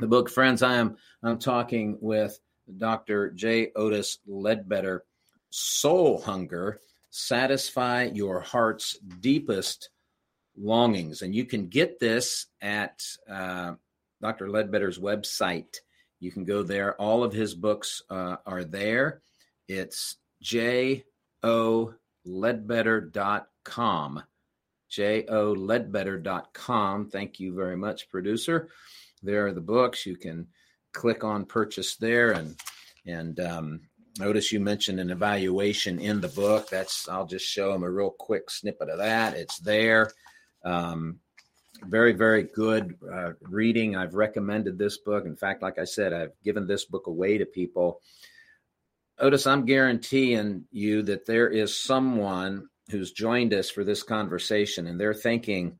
the 0.00 0.08
book. 0.08 0.28
Friends, 0.28 0.62
I 0.62 0.74
am 0.74 0.96
I'm 1.22 1.38
talking 1.38 1.96
with 2.00 2.38
Dr. 2.78 3.30
J. 3.30 3.70
Otis 3.76 4.18
Ledbetter. 4.26 5.04
Soul 5.50 6.20
hunger 6.20 6.80
satisfy 7.10 8.04
your 8.04 8.40
heart's 8.40 8.98
deepest 9.20 9.90
longings, 10.56 11.22
and 11.22 11.34
you 11.34 11.44
can 11.44 11.68
get 11.68 12.00
this 12.00 12.46
at 12.60 13.02
uh, 13.28 13.74
Dr. 14.20 14.48
Ledbetter's 14.48 14.98
website. 14.98 15.76
You 16.20 16.30
can 16.30 16.44
go 16.44 16.62
there. 16.62 16.94
All 16.96 17.24
of 17.24 17.32
his 17.32 17.54
books 17.54 18.02
uh, 18.10 18.36
are 18.46 18.64
there. 18.64 19.22
It's 19.68 20.16
J 20.42 21.04
O 21.42 21.94
ledbetter.com. 22.24 24.22
J 24.90 25.26
O 25.26 25.52
ledbetter.com. 25.52 27.08
Thank 27.10 27.40
you 27.40 27.54
very 27.54 27.76
much, 27.76 28.08
producer. 28.10 28.68
There 29.22 29.46
are 29.46 29.52
the 29.52 29.60
books. 29.60 30.06
You 30.06 30.16
can 30.16 30.48
click 30.92 31.24
on 31.24 31.44
purchase 31.46 31.96
there 31.96 32.32
and 32.32 32.56
and 33.06 33.40
um, 33.40 33.80
notice 34.18 34.52
you 34.52 34.60
mentioned 34.60 35.00
an 35.00 35.10
evaluation 35.10 35.98
in 35.98 36.20
the 36.20 36.28
book. 36.28 36.68
That's 36.68 37.08
I'll 37.08 37.26
just 37.26 37.46
show 37.46 37.72
them 37.72 37.82
a 37.82 37.90
real 37.90 38.10
quick 38.10 38.50
snippet 38.50 38.90
of 38.90 38.98
that. 38.98 39.36
It's 39.36 39.58
there. 39.58 40.10
Um, 40.64 41.20
very 41.86 42.12
very 42.12 42.44
good 42.44 42.96
uh, 43.12 43.32
reading. 43.42 43.96
I've 43.96 44.14
recommended 44.14 44.78
this 44.78 44.98
book. 44.98 45.26
In 45.26 45.36
fact, 45.36 45.62
like 45.62 45.78
I 45.78 45.84
said, 45.84 46.12
I've 46.12 46.32
given 46.44 46.66
this 46.66 46.84
book 46.84 47.06
away 47.06 47.38
to 47.38 47.46
people 47.46 48.00
Otis, 49.20 49.46
I'm 49.46 49.66
guaranteeing 49.66 50.64
you 50.72 51.02
that 51.02 51.26
there 51.26 51.48
is 51.48 51.78
someone 51.78 52.68
who's 52.90 53.12
joined 53.12 53.52
us 53.52 53.68
for 53.68 53.84
this 53.84 54.02
conversation 54.02 54.86
and 54.86 54.98
they're 54.98 55.14
thinking 55.14 55.78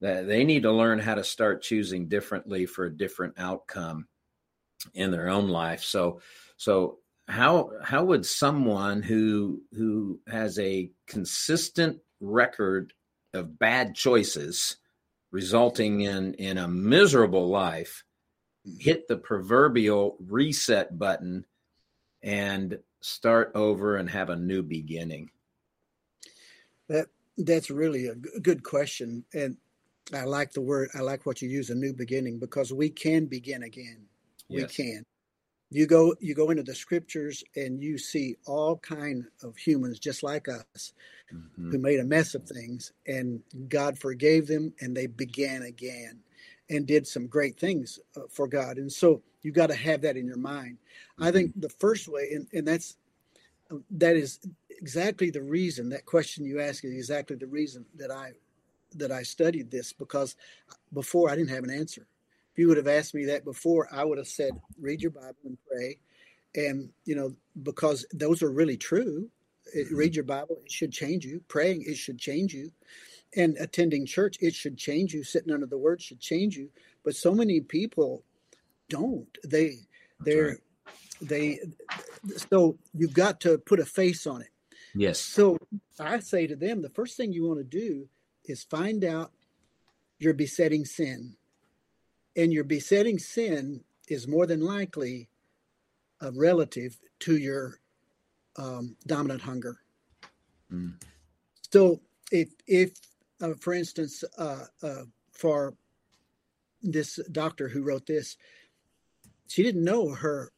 that 0.00 0.28
they 0.28 0.44
need 0.44 0.62
to 0.62 0.72
learn 0.72 1.00
how 1.00 1.16
to 1.16 1.24
start 1.24 1.62
choosing 1.62 2.08
differently 2.08 2.64
for 2.64 2.84
a 2.84 2.96
different 2.96 3.34
outcome 3.38 4.06
in 4.94 5.10
their 5.10 5.28
own 5.28 5.48
life. 5.48 5.82
So, 5.82 6.20
so 6.56 6.98
how 7.26 7.70
how 7.82 8.04
would 8.04 8.24
someone 8.24 9.02
who 9.02 9.62
who 9.72 10.20
has 10.28 10.58
a 10.58 10.90
consistent 11.08 11.98
record 12.20 12.92
of 13.32 13.58
bad 13.58 13.94
choices 13.94 14.76
resulting 15.34 16.02
in 16.02 16.32
in 16.34 16.58
a 16.58 16.68
miserable 16.68 17.48
life 17.48 18.04
hmm. 18.64 18.76
hit 18.78 19.08
the 19.08 19.16
proverbial 19.16 20.16
reset 20.20 20.96
button 20.96 21.44
and 22.22 22.78
start 23.00 23.50
over 23.56 23.96
and 23.96 24.08
have 24.08 24.30
a 24.30 24.36
new 24.36 24.62
beginning? 24.62 25.28
That 26.88 27.08
that's 27.36 27.68
really 27.68 28.06
a 28.06 28.14
good 28.14 28.62
question, 28.62 29.24
and 29.34 29.56
I 30.12 30.22
like 30.22 30.52
the 30.52 30.60
word. 30.60 30.90
I 30.94 31.00
like 31.00 31.26
what 31.26 31.42
you 31.42 31.48
use, 31.48 31.68
a 31.70 31.74
new 31.74 31.92
beginning, 31.92 32.38
because 32.38 32.72
we 32.72 32.88
can 32.88 33.26
begin 33.26 33.64
again. 33.64 34.06
Yes. 34.48 34.78
We 34.78 34.84
can. 34.84 35.04
You 35.70 35.86
go 35.86 36.14
you 36.20 36.34
go 36.34 36.50
into 36.50 36.62
the 36.62 36.74
scriptures 36.74 37.42
and 37.56 37.82
you 37.82 37.98
see 37.98 38.36
all 38.46 38.76
kind 38.76 39.24
of 39.42 39.56
humans 39.56 39.98
just 39.98 40.22
like 40.22 40.48
us 40.48 40.92
mm-hmm. 41.32 41.70
who 41.70 41.78
made 41.78 42.00
a 42.00 42.04
mess 42.04 42.34
of 42.34 42.44
things 42.44 42.92
and 43.06 43.42
God 43.68 43.98
forgave 43.98 44.46
them 44.46 44.72
and 44.80 44.96
they 44.96 45.06
began 45.06 45.62
again 45.62 46.20
and 46.70 46.86
did 46.86 47.06
some 47.06 47.26
great 47.26 47.58
things 47.58 47.98
uh, 48.16 48.22
for 48.30 48.46
God. 48.46 48.78
And 48.78 48.90
so 48.90 49.22
you 49.42 49.52
got 49.52 49.68
to 49.68 49.74
have 49.74 50.00
that 50.02 50.16
in 50.16 50.26
your 50.26 50.38
mind. 50.38 50.78
I 51.18 51.30
think 51.30 51.50
mm-hmm. 51.50 51.60
the 51.60 51.68
first 51.68 52.08
way, 52.08 52.30
and, 52.32 52.46
and 52.52 52.66
that's 52.66 52.96
uh, 53.70 53.76
that 53.92 54.16
is 54.16 54.40
exactly 54.70 55.30
the 55.30 55.42
reason 55.42 55.88
that 55.90 56.06
question 56.06 56.44
you 56.44 56.60
ask 56.60 56.84
is 56.84 56.92
exactly 56.92 57.36
the 57.36 57.46
reason 57.46 57.84
that 57.96 58.10
I 58.10 58.32
that 58.96 59.10
I 59.10 59.22
studied 59.22 59.70
this 59.70 59.92
because 59.92 60.36
before 60.92 61.30
I 61.30 61.36
didn't 61.36 61.50
have 61.50 61.64
an 61.64 61.70
answer. 61.70 62.06
If 62.54 62.58
you 62.58 62.68
would 62.68 62.76
have 62.76 62.88
asked 62.88 63.14
me 63.14 63.26
that 63.26 63.44
before, 63.44 63.88
I 63.92 64.04
would 64.04 64.18
have 64.18 64.28
said, 64.28 64.52
read 64.80 65.02
your 65.02 65.10
Bible 65.10 65.34
and 65.44 65.58
pray. 65.68 65.98
And, 66.54 66.90
you 67.04 67.16
know, 67.16 67.34
because 67.62 68.06
those 68.14 68.42
are 68.42 68.50
really 68.50 68.76
true. 68.76 69.28
It, 69.74 69.88
mm-hmm. 69.88 69.96
read 69.96 70.14
your 70.14 70.24
Bible, 70.24 70.58
it 70.64 70.70
should 70.70 70.92
change 70.92 71.24
you. 71.24 71.42
Praying, 71.48 71.82
it 71.86 71.96
should 71.96 72.18
change 72.18 72.54
you 72.54 72.70
and 73.36 73.56
attending 73.58 74.06
church 74.06 74.36
it 74.40 74.54
should 74.54 74.76
change 74.76 75.12
you 75.12 75.22
sitting 75.22 75.52
under 75.52 75.66
the 75.66 75.78
word 75.78 76.00
should 76.00 76.20
change 76.20 76.56
you 76.56 76.68
but 77.04 77.14
so 77.14 77.34
many 77.34 77.60
people 77.60 78.22
don't 78.88 79.38
they 79.44 79.76
they're 80.20 80.48
right. 80.48 80.58
they 81.20 81.58
so 82.50 82.76
you've 82.92 83.14
got 83.14 83.40
to 83.40 83.58
put 83.58 83.80
a 83.80 83.84
face 83.84 84.26
on 84.26 84.40
it 84.40 84.50
yes 84.94 85.18
so 85.18 85.58
i 85.98 86.18
say 86.18 86.46
to 86.46 86.56
them 86.56 86.82
the 86.82 86.90
first 86.90 87.16
thing 87.16 87.32
you 87.32 87.46
want 87.46 87.58
to 87.58 87.64
do 87.64 88.08
is 88.44 88.62
find 88.62 89.04
out 89.04 89.32
your 90.18 90.34
besetting 90.34 90.84
sin 90.84 91.34
and 92.36 92.52
your 92.52 92.64
besetting 92.64 93.18
sin 93.18 93.82
is 94.08 94.28
more 94.28 94.46
than 94.46 94.60
likely 94.60 95.28
a 96.20 96.30
relative 96.32 96.98
to 97.20 97.36
your 97.36 97.78
um, 98.56 98.96
dominant 99.06 99.42
hunger 99.42 99.76
mm. 100.70 100.92
so 101.70 102.00
if 102.30 102.48
if 102.66 102.92
uh, 103.40 103.54
for 103.60 103.72
instance, 103.72 104.24
uh, 104.38 104.64
uh, 104.82 105.02
for 105.32 105.74
this 106.82 107.18
doctor 107.32 107.68
who 107.68 107.82
wrote 107.82 108.06
this, 108.06 108.36
she 109.48 109.62
didn't 109.62 109.84
know 109.84 110.10
her 110.10 110.50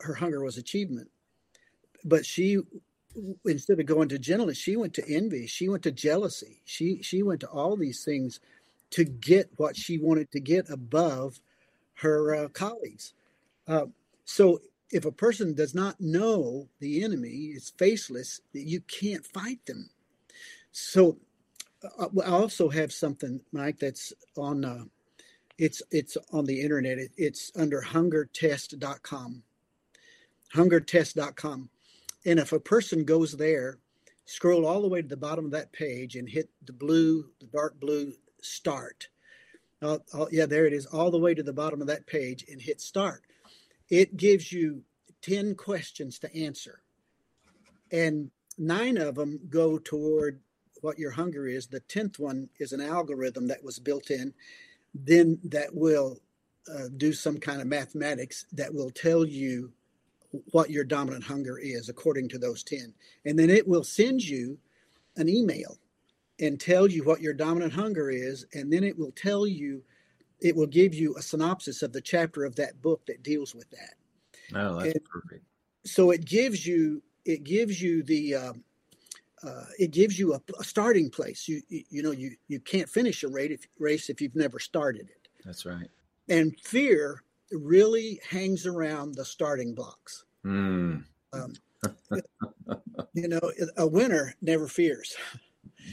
her 0.00 0.14
hunger 0.14 0.42
was 0.42 0.56
achievement, 0.56 1.10
but 2.04 2.24
she 2.24 2.58
instead 3.44 3.80
of 3.80 3.86
going 3.86 4.08
to 4.08 4.18
gentleness, 4.18 4.58
she 4.58 4.76
went 4.76 4.94
to 4.94 5.08
envy. 5.08 5.46
She 5.46 5.68
went 5.68 5.82
to 5.84 5.92
jealousy. 5.92 6.62
She 6.64 7.02
she 7.02 7.22
went 7.22 7.40
to 7.40 7.48
all 7.48 7.76
these 7.76 8.04
things 8.04 8.40
to 8.90 9.04
get 9.04 9.50
what 9.56 9.76
she 9.76 9.98
wanted 9.98 10.30
to 10.32 10.40
get 10.40 10.70
above 10.70 11.40
her 11.94 12.34
uh, 12.34 12.48
colleagues. 12.48 13.12
Uh, 13.66 13.86
so 14.24 14.60
if 14.90 15.04
a 15.04 15.12
person 15.12 15.54
does 15.54 15.74
not 15.74 16.00
know 16.00 16.68
the 16.80 17.04
enemy 17.04 17.52
is 17.54 17.72
faceless, 17.76 18.40
you 18.52 18.80
can't 18.80 19.26
fight 19.26 19.64
them. 19.66 19.90
So 20.72 21.18
uh, 21.98 22.06
I 22.24 22.30
also 22.30 22.68
have 22.70 22.92
something, 22.92 23.40
Mike, 23.52 23.78
that's 23.78 24.12
on. 24.36 24.64
Uh, 24.64 24.84
it's 25.58 25.82
it's 25.90 26.16
on 26.32 26.46
the 26.46 26.60
internet. 26.60 26.98
It, 26.98 27.10
it's 27.16 27.52
under 27.56 27.82
hungertest.com. 27.82 29.42
Hungertest.com, 30.54 31.68
and 32.24 32.38
if 32.38 32.52
a 32.52 32.60
person 32.60 33.04
goes 33.04 33.36
there, 33.36 33.78
scroll 34.24 34.64
all 34.64 34.80
the 34.80 34.88
way 34.88 35.02
to 35.02 35.08
the 35.08 35.16
bottom 35.16 35.44
of 35.44 35.50
that 35.50 35.72
page 35.72 36.16
and 36.16 36.26
hit 36.28 36.48
the 36.64 36.72
blue, 36.72 37.26
the 37.40 37.46
dark 37.46 37.78
blue 37.78 38.14
start. 38.42 39.08
Uh, 39.80 39.98
yeah, 40.30 40.46
there 40.46 40.66
it 40.66 40.72
is, 40.72 40.86
all 40.86 41.10
the 41.10 41.18
way 41.18 41.34
to 41.34 41.42
the 41.42 41.52
bottom 41.52 41.80
of 41.80 41.86
that 41.86 42.06
page 42.06 42.44
and 42.50 42.60
hit 42.60 42.80
start. 42.80 43.22
It 43.88 44.16
gives 44.16 44.52
you 44.52 44.82
10 45.22 45.54
questions 45.54 46.18
to 46.20 46.36
answer. 46.36 46.82
And 47.92 48.30
nine 48.56 48.96
of 48.98 49.14
them 49.14 49.40
go 49.48 49.78
toward 49.78 50.40
what 50.80 50.98
your 50.98 51.12
hunger 51.12 51.46
is. 51.46 51.66
The 51.66 51.80
tenth 51.80 52.18
one 52.18 52.48
is 52.58 52.72
an 52.72 52.80
algorithm 52.80 53.48
that 53.48 53.62
was 53.64 53.78
built 53.78 54.10
in, 54.10 54.34
then 54.94 55.38
that 55.44 55.74
will 55.74 56.18
uh, 56.72 56.88
do 56.96 57.12
some 57.12 57.38
kind 57.38 57.60
of 57.60 57.66
mathematics 57.66 58.44
that 58.52 58.74
will 58.74 58.90
tell 58.90 59.24
you 59.24 59.72
what 60.50 60.70
your 60.70 60.84
dominant 60.84 61.24
hunger 61.24 61.58
is 61.58 61.88
according 61.88 62.28
to 62.28 62.38
those 62.38 62.62
10 62.62 62.92
and 63.24 63.38
then 63.38 63.48
it 63.48 63.66
will 63.66 63.84
send 63.84 64.22
you 64.22 64.58
an 65.16 65.28
email 65.28 65.78
and 66.40 66.60
tell 66.60 66.88
you 66.88 67.04
what 67.04 67.20
your 67.20 67.34
dominant 67.34 67.72
hunger 67.72 68.10
is, 68.10 68.46
and 68.54 68.72
then 68.72 68.84
it 68.84 68.96
will 68.96 69.12
tell 69.12 69.46
you, 69.46 69.82
it 70.40 70.54
will 70.54 70.66
give 70.66 70.94
you 70.94 71.16
a 71.16 71.22
synopsis 71.22 71.82
of 71.82 71.92
the 71.92 72.00
chapter 72.00 72.44
of 72.44 72.54
that 72.56 72.80
book 72.80 73.04
that 73.06 73.22
deals 73.22 73.54
with 73.54 73.68
that. 73.70 73.94
Oh, 74.54 74.78
that's 74.78 74.94
and 74.94 75.04
perfect. 75.04 75.44
So 75.84 76.10
it 76.10 76.24
gives 76.24 76.66
you 76.66 77.02
it 77.24 77.44
gives 77.44 77.82
you 77.82 78.02
the 78.02 78.34
um, 78.34 78.64
uh, 79.42 79.64
it 79.78 79.90
gives 79.90 80.18
you 80.18 80.34
a, 80.34 80.40
a, 80.58 80.64
starting 80.64 81.10
place. 81.10 81.46
You, 81.46 81.60
you, 81.68 81.82
you 81.90 82.02
know 82.02 82.10
you 82.10 82.32
you 82.48 82.60
can't 82.60 82.88
finish 82.88 83.22
a 83.22 83.28
race 83.28 83.52
if, 83.52 83.66
race 83.78 84.10
if 84.10 84.20
you've 84.20 84.36
never 84.36 84.58
started 84.58 85.08
it. 85.10 85.28
That's 85.44 85.66
right. 85.66 85.88
And 86.28 86.58
fear 86.60 87.22
really 87.50 88.20
hangs 88.28 88.66
around 88.66 89.14
the 89.14 89.24
starting 89.24 89.74
blocks. 89.74 90.24
Mm. 90.44 91.04
Um, 91.32 91.52
you 93.14 93.28
know, 93.28 93.40
a 93.76 93.86
winner 93.86 94.34
never 94.42 94.66
fears. 94.66 95.16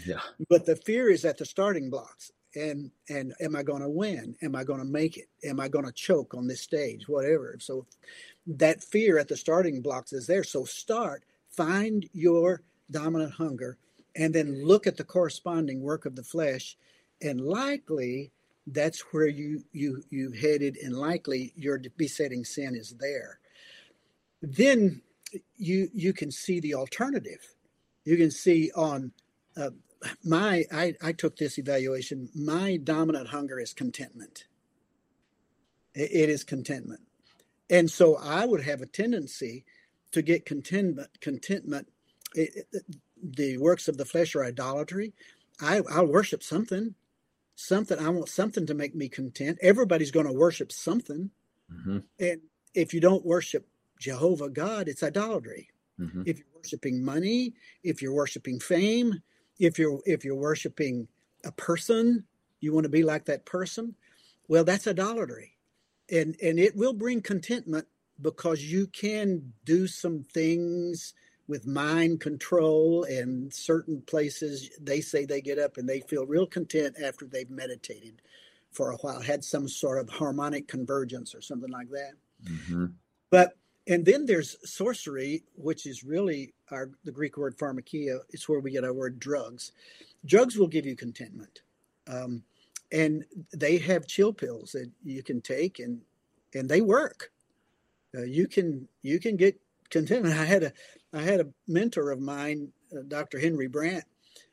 Yeah. 0.05 0.21
But 0.49 0.65
the 0.65 0.75
fear 0.75 1.09
is 1.09 1.25
at 1.25 1.37
the 1.37 1.45
starting 1.45 1.89
blocks. 1.89 2.31
And 2.55 2.91
and 3.09 3.33
am 3.41 3.55
I 3.55 3.63
going 3.63 3.81
to 3.81 3.89
win? 3.89 4.35
Am 4.41 4.55
I 4.55 4.63
going 4.63 4.79
to 4.79 4.85
make 4.85 5.17
it? 5.17 5.27
Am 5.43 5.59
I 5.59 5.67
going 5.67 5.85
to 5.85 5.91
choke 5.91 6.33
on 6.33 6.47
this 6.47 6.61
stage? 6.61 7.07
Whatever. 7.07 7.57
So 7.59 7.85
that 8.47 8.81
fear 8.81 9.17
at 9.17 9.27
the 9.27 9.35
starting 9.35 9.81
blocks 9.81 10.13
is 10.13 10.25
there. 10.25 10.43
So 10.43 10.63
start, 10.63 11.23
find 11.49 12.07
your 12.13 12.63
dominant 12.91 13.33
hunger, 13.33 13.77
and 14.15 14.33
then 14.33 14.63
look 14.65 14.87
at 14.87 14.95
the 14.95 15.03
corresponding 15.03 15.81
work 15.81 16.05
of 16.05 16.15
the 16.15 16.23
flesh, 16.23 16.77
and 17.21 17.41
likely 17.41 18.31
that's 18.67 19.01
where 19.11 19.27
you 19.27 19.63
you 19.73 20.01
you 20.09 20.31
headed, 20.31 20.77
and 20.77 20.95
likely 20.95 21.51
your 21.57 21.79
besetting 21.97 22.45
sin 22.45 22.73
is 22.75 22.95
there. 22.99 23.39
Then 24.41 25.01
you 25.57 25.89
you 25.93 26.13
can 26.13 26.31
see 26.31 26.61
the 26.61 26.75
alternative. 26.75 27.53
You 28.05 28.15
can 28.15 28.31
see 28.31 28.71
on 28.75 29.11
uh, 29.57 29.71
my 30.23 30.65
I, 30.71 30.93
I 31.01 31.11
took 31.13 31.37
this 31.37 31.57
evaluation. 31.57 32.29
My 32.35 32.77
dominant 32.77 33.29
hunger 33.29 33.59
is 33.59 33.73
contentment. 33.73 34.45
it, 35.95 36.11
it 36.11 36.29
is 36.29 36.43
contentment, 36.43 37.01
and 37.69 37.89
so 37.89 38.17
I 38.17 38.45
would 38.45 38.63
have 38.63 38.81
a 38.81 38.85
tendency 38.85 39.65
to 40.11 40.21
get 40.21 40.45
contentment. 40.45 41.09
Contentment. 41.21 41.87
It, 42.35 42.67
it, 42.71 42.85
the 43.23 43.57
works 43.57 43.87
of 43.87 43.97
the 43.97 44.05
flesh 44.05 44.35
are 44.35 44.45
idolatry. 44.45 45.13
I, 45.61 45.81
I'll 45.89 46.05
worship 46.05 46.43
something, 46.43 46.95
something. 47.55 47.97
I 47.97 48.09
want 48.09 48.29
something 48.29 48.65
to 48.67 48.73
make 48.73 48.93
me 48.93 49.07
content. 49.07 49.57
Everybody's 49.61 50.11
going 50.11 50.27
to 50.27 50.33
worship 50.33 50.71
something, 50.71 51.31
mm-hmm. 51.73 51.99
and 52.19 52.41
if 52.73 52.93
you 52.93 52.99
don't 52.99 53.25
worship 53.25 53.67
Jehovah 53.99 54.49
God, 54.49 54.89
it's 54.89 55.01
idolatry. 55.01 55.69
Mm-hmm. 55.99 56.23
If 56.25 56.39
you're 56.39 56.47
worshiping 56.55 57.05
money, 57.05 57.53
if 57.83 58.01
you're 58.01 58.13
worshiping 58.13 58.59
fame, 58.59 59.21
if 59.59 59.79
you're 59.79 60.01
if 60.05 60.25
you're 60.25 60.35
worshiping 60.35 61.07
a 61.43 61.51
person, 61.51 62.25
you 62.59 62.73
want 62.73 62.85
to 62.85 62.89
be 62.89 63.03
like 63.03 63.25
that 63.25 63.45
person. 63.45 63.95
Well, 64.47 64.63
that's 64.63 64.87
idolatry, 64.87 65.57
and 66.09 66.35
and 66.41 66.59
it 66.59 66.75
will 66.75 66.93
bring 66.93 67.21
contentment 67.21 67.87
because 68.21 68.61
you 68.63 68.87
can 68.87 69.53
do 69.65 69.87
some 69.87 70.23
things 70.23 71.13
with 71.47 71.67
mind 71.67 72.21
control 72.21 73.03
and 73.03 73.53
certain 73.53 74.01
places 74.01 74.69
they 74.81 75.01
say 75.01 75.25
they 75.25 75.41
get 75.41 75.59
up 75.59 75.77
and 75.77 75.87
they 75.87 75.99
feel 75.99 76.25
real 76.25 76.47
content 76.47 76.95
after 77.03 77.25
they've 77.25 77.49
meditated 77.49 78.21
for 78.71 78.91
a 78.91 78.97
while 78.97 79.21
had 79.21 79.43
some 79.43 79.67
sort 79.67 79.99
of 79.99 80.09
harmonic 80.09 80.67
convergence 80.67 81.35
or 81.35 81.41
something 81.41 81.69
like 81.69 81.89
that 81.89 82.13
mm-hmm. 82.43 82.85
but 83.29 83.57
and 83.87 84.05
then 84.05 84.25
there's 84.25 84.57
sorcery, 84.69 85.43
which 85.55 85.85
is 85.85 86.03
really 86.03 86.53
our 86.71 86.89
the 87.03 87.11
Greek 87.11 87.37
word 87.37 87.57
pharmakeia. 87.57 88.19
It's 88.29 88.49
where 88.49 88.59
we 88.59 88.71
get 88.71 88.83
our 88.83 88.93
word 88.93 89.19
drugs. 89.19 89.71
Drugs 90.25 90.57
will 90.57 90.67
give 90.67 90.85
you 90.85 90.95
contentment, 90.95 91.61
um, 92.07 92.43
and 92.91 93.25
they 93.53 93.77
have 93.77 94.07
chill 94.07 94.33
pills 94.33 94.71
that 94.71 94.89
you 95.03 95.21
can 95.21 95.41
take, 95.41 95.79
and 95.79 96.01
and 96.53 96.67
they 96.67 96.81
work. 96.81 97.31
Uh, 98.17 98.23
you 98.23 98.47
can 98.47 98.87
you 99.03 99.19
can 99.19 99.35
get 99.35 99.59
contentment. 99.89 100.35
I 100.35 100.45
had 100.45 100.63
a 100.63 100.73
I 101.13 101.21
had 101.21 101.39
a 101.39 101.47
mentor 101.67 102.11
of 102.11 102.19
mine, 102.19 102.71
uh, 102.91 103.03
Dr. 103.07 103.39
Henry 103.39 103.67
Brandt, 103.67 104.05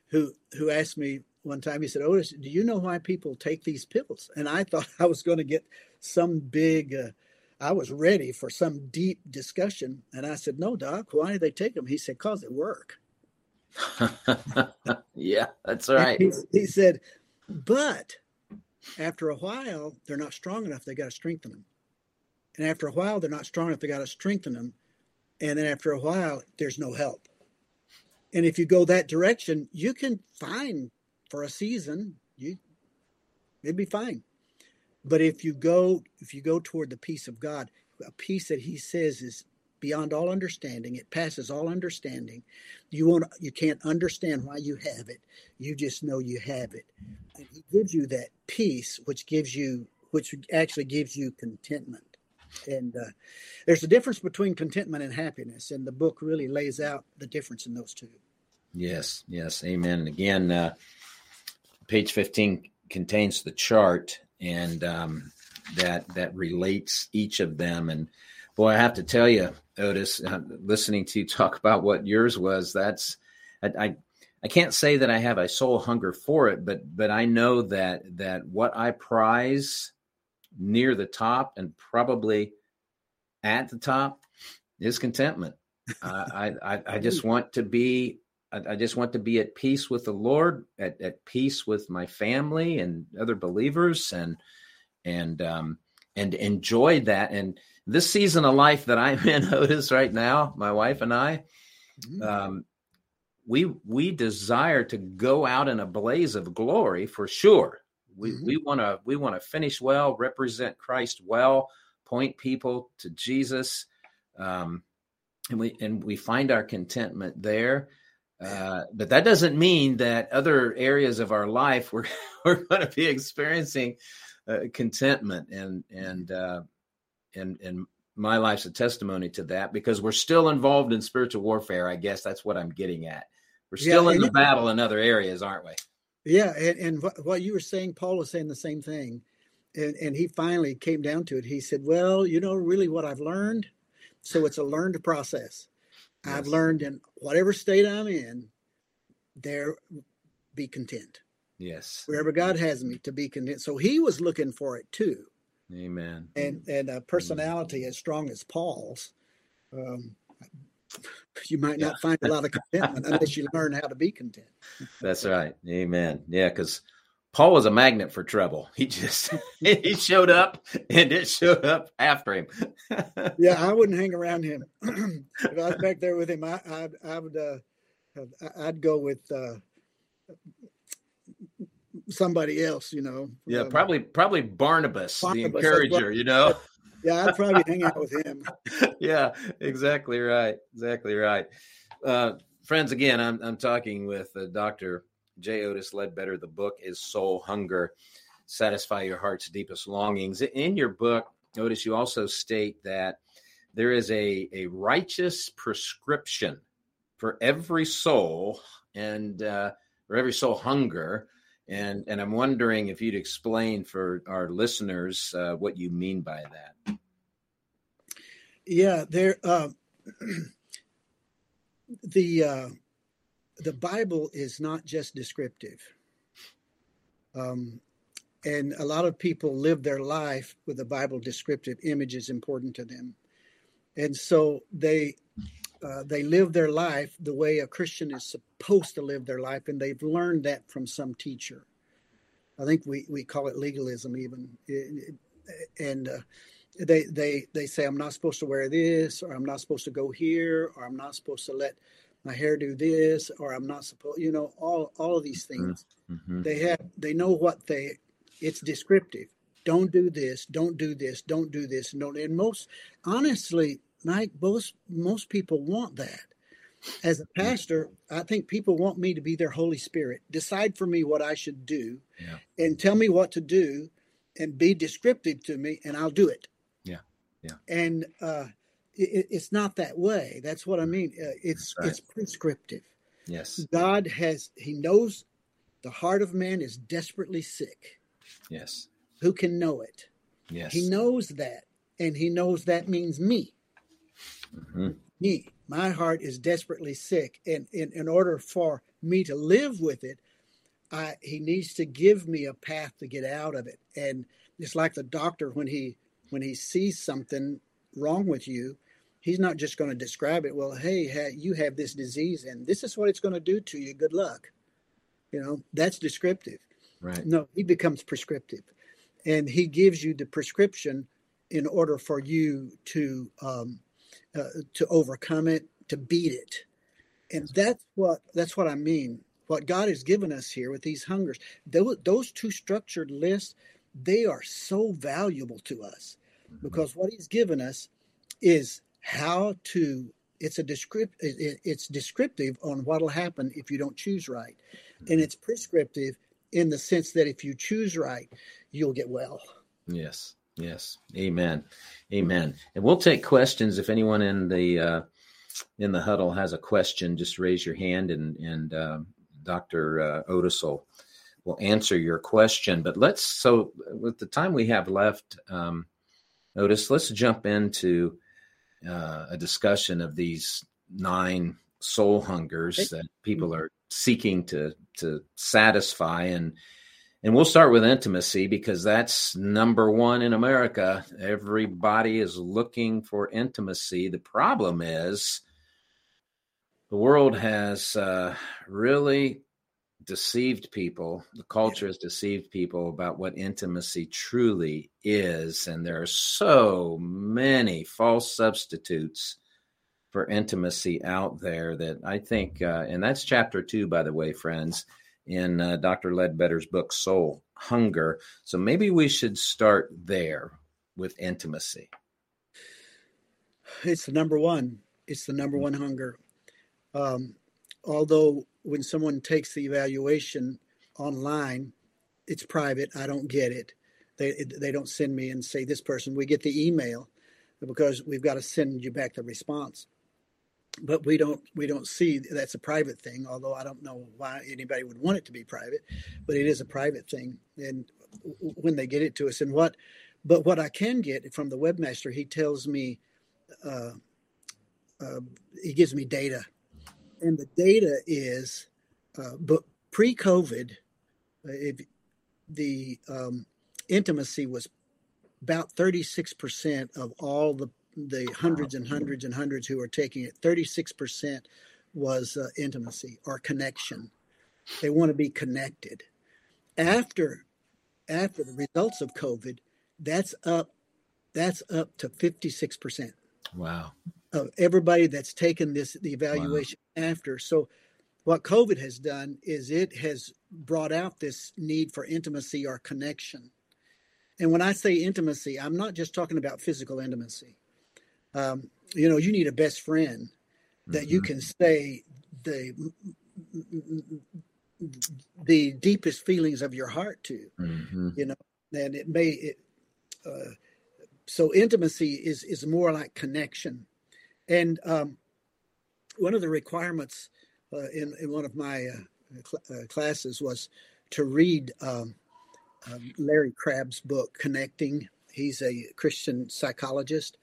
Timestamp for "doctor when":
305.03-305.67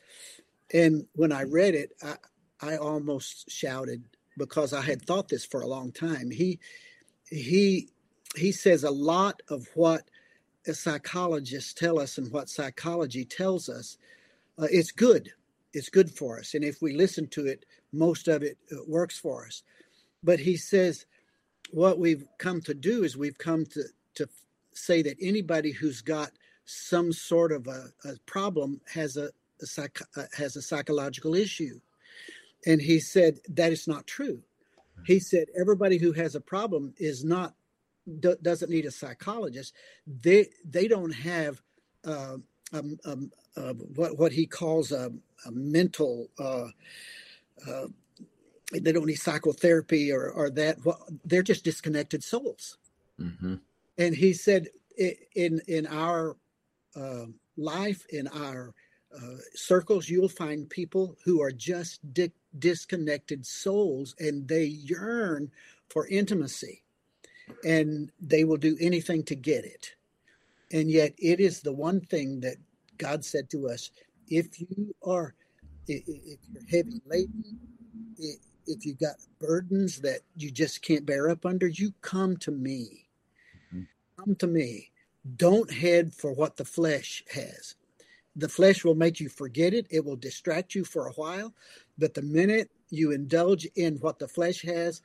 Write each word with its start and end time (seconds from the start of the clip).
and 0.71 1.07
when 1.15 1.31
I 1.31 1.43
read 1.45 1.73
it, 1.73 1.93
I, 2.03 2.17
I 2.61 2.77
almost 2.77 3.49
shouted 3.49 4.03
because 4.37 4.71
I 4.71 4.81
had 4.81 5.01
thought 5.01 5.29
this 5.29 5.45
for 5.45 5.61
a 5.61 5.67
long 5.67 5.91
time. 5.91 6.29
He 6.29 6.59
he 7.27 7.89
he 8.35 8.51
says 8.51 8.83
a 8.83 8.91
lot 8.91 9.41
of 9.49 9.67
what 9.73 10.03
psychologists 10.65 11.73
tell 11.73 11.99
us 11.99 12.17
and 12.17 12.31
what 12.31 12.49
psychology 12.49 13.25
tells 13.25 13.69
us 13.69 13.97
uh, 14.57 14.67
it's 14.69 14.91
good. 14.91 15.31
It's 15.73 15.89
good 15.89 16.11
for 16.11 16.39
us. 16.39 16.53
And 16.53 16.63
if 16.63 16.81
we 16.81 16.93
listen 16.93 17.27
to 17.29 17.47
it 17.47 17.65
most 17.91 18.27
of 18.27 18.43
it 18.43 18.57
uh, 18.71 18.77
works 18.87 19.17
for 19.17 19.45
us. 19.45 19.63
But 20.23 20.39
he 20.39 20.57
says 20.57 21.05
what 21.71 21.99
we've 21.99 22.25
come 22.37 22.61
to 22.61 22.73
do 22.73 23.03
is 23.03 23.15
we've 23.15 23.37
come 23.37 23.65
to 23.67 23.83
to 24.15 24.27
say 24.73 25.01
that 25.01 25.17
anybody 25.21 25.71
who's 25.71 26.01
got 26.01 26.31
some 26.65 27.11
sort 27.11 27.51
of 27.51 27.67
a, 27.67 27.89
a 28.05 28.13
problem 28.25 28.81
has 28.93 29.17
a, 29.17 29.29
a 29.61 29.65
psych, 29.65 29.99
uh, 30.15 30.23
has 30.37 30.55
a 30.55 30.61
psychological 30.61 31.35
issue. 31.35 31.79
And 32.65 32.81
he 32.81 32.99
said 32.99 33.39
that 33.49 33.71
is 33.71 33.87
not 33.87 34.07
true. 34.07 34.41
He 35.05 35.19
said 35.19 35.47
everybody 35.59 35.97
who 35.97 36.11
has 36.13 36.35
a 36.35 36.41
problem 36.41 36.93
is 36.97 37.23
not 37.23 37.53
d- 38.19 38.35
doesn't 38.41 38.69
need 38.69 38.85
a 38.85 38.91
psychologist. 38.91 39.73
They 40.05 40.47
they 40.65 40.87
don't 40.87 41.11
have 41.11 41.61
uh, 42.05 42.37
um, 42.73 42.97
um, 43.05 43.31
uh, 43.55 43.73
what 43.73 44.17
what 44.17 44.31
he 44.31 44.45
calls 44.45 44.91
a, 44.91 45.11
a 45.45 45.51
mental. 45.51 46.29
Uh, 46.37 46.67
uh 47.67 47.87
they 48.71 48.91
don't 48.91 49.07
need 49.07 49.15
psychotherapy 49.15 50.11
or 50.11 50.29
or 50.29 50.49
that. 50.51 50.83
Well, 50.85 51.05
they're 51.25 51.43
just 51.43 51.63
disconnected 51.63 52.23
souls. 52.23 52.77
Mm-hmm. 53.19 53.55
And 53.97 54.15
he 54.15 54.33
said 54.33 54.67
in 55.35 55.61
in 55.67 55.87
our 55.87 56.37
uh, 56.95 57.25
life 57.57 58.05
in 58.09 58.27
our 58.27 58.73
uh, 59.15 59.37
circles, 59.55 60.07
you'll 60.07 60.29
find 60.29 60.69
people 60.69 61.17
who 61.25 61.41
are 61.41 61.51
just 61.51 62.13
di- 62.13 62.31
disconnected 62.59 63.45
souls 63.45 64.15
and 64.19 64.47
they 64.47 64.65
yearn 64.65 65.51
for 65.89 66.07
intimacy 66.07 66.83
and 67.63 68.11
they 68.19 68.43
will 68.43 68.57
do 68.57 68.77
anything 68.79 69.23
to 69.23 69.35
get 69.35 69.65
it. 69.65 69.93
And 70.71 70.89
yet, 70.89 71.13
it 71.17 71.39
is 71.39 71.61
the 71.61 71.73
one 71.73 72.01
thing 72.01 72.39
that 72.41 72.57
God 72.97 73.25
said 73.25 73.49
to 73.51 73.69
us 73.69 73.91
if 74.27 74.59
you 74.59 74.95
are, 75.03 75.33
if 75.87 76.03
you're 76.07 76.63
heavy 76.69 77.01
laden, 77.05 77.59
if 78.67 78.85
you've 78.85 78.99
got 78.99 79.15
burdens 79.39 79.99
that 80.01 80.19
you 80.35 80.51
just 80.51 80.83
can't 80.83 81.05
bear 81.05 81.29
up 81.29 81.45
under, 81.45 81.67
you 81.67 81.91
come 82.01 82.37
to 82.37 82.51
me. 82.51 83.07
Mm-hmm. 83.73 83.83
Come 84.23 84.35
to 84.35 84.47
me. 84.47 84.91
Don't 85.37 85.71
head 85.71 86.13
for 86.13 86.31
what 86.31 86.57
the 86.57 86.65
flesh 86.65 87.23
has 87.33 87.75
the 88.39 88.49
flesh 88.49 88.83
will 88.83 88.95
make 88.95 89.19
you 89.19 89.29
forget 89.29 89.73
it. 89.73 89.85
It 89.89 90.03
will 90.03 90.15
distract 90.15 90.73
you 90.73 90.83
for 90.83 91.07
a 91.07 91.13
while. 91.13 91.53
But 91.97 92.13
the 92.13 92.21
minute 92.21 92.69
you 92.89 93.11
indulge 93.11 93.65
in 93.75 93.97
what 93.97 94.19
the 94.19 94.27
flesh 94.27 94.61
has, 94.63 95.01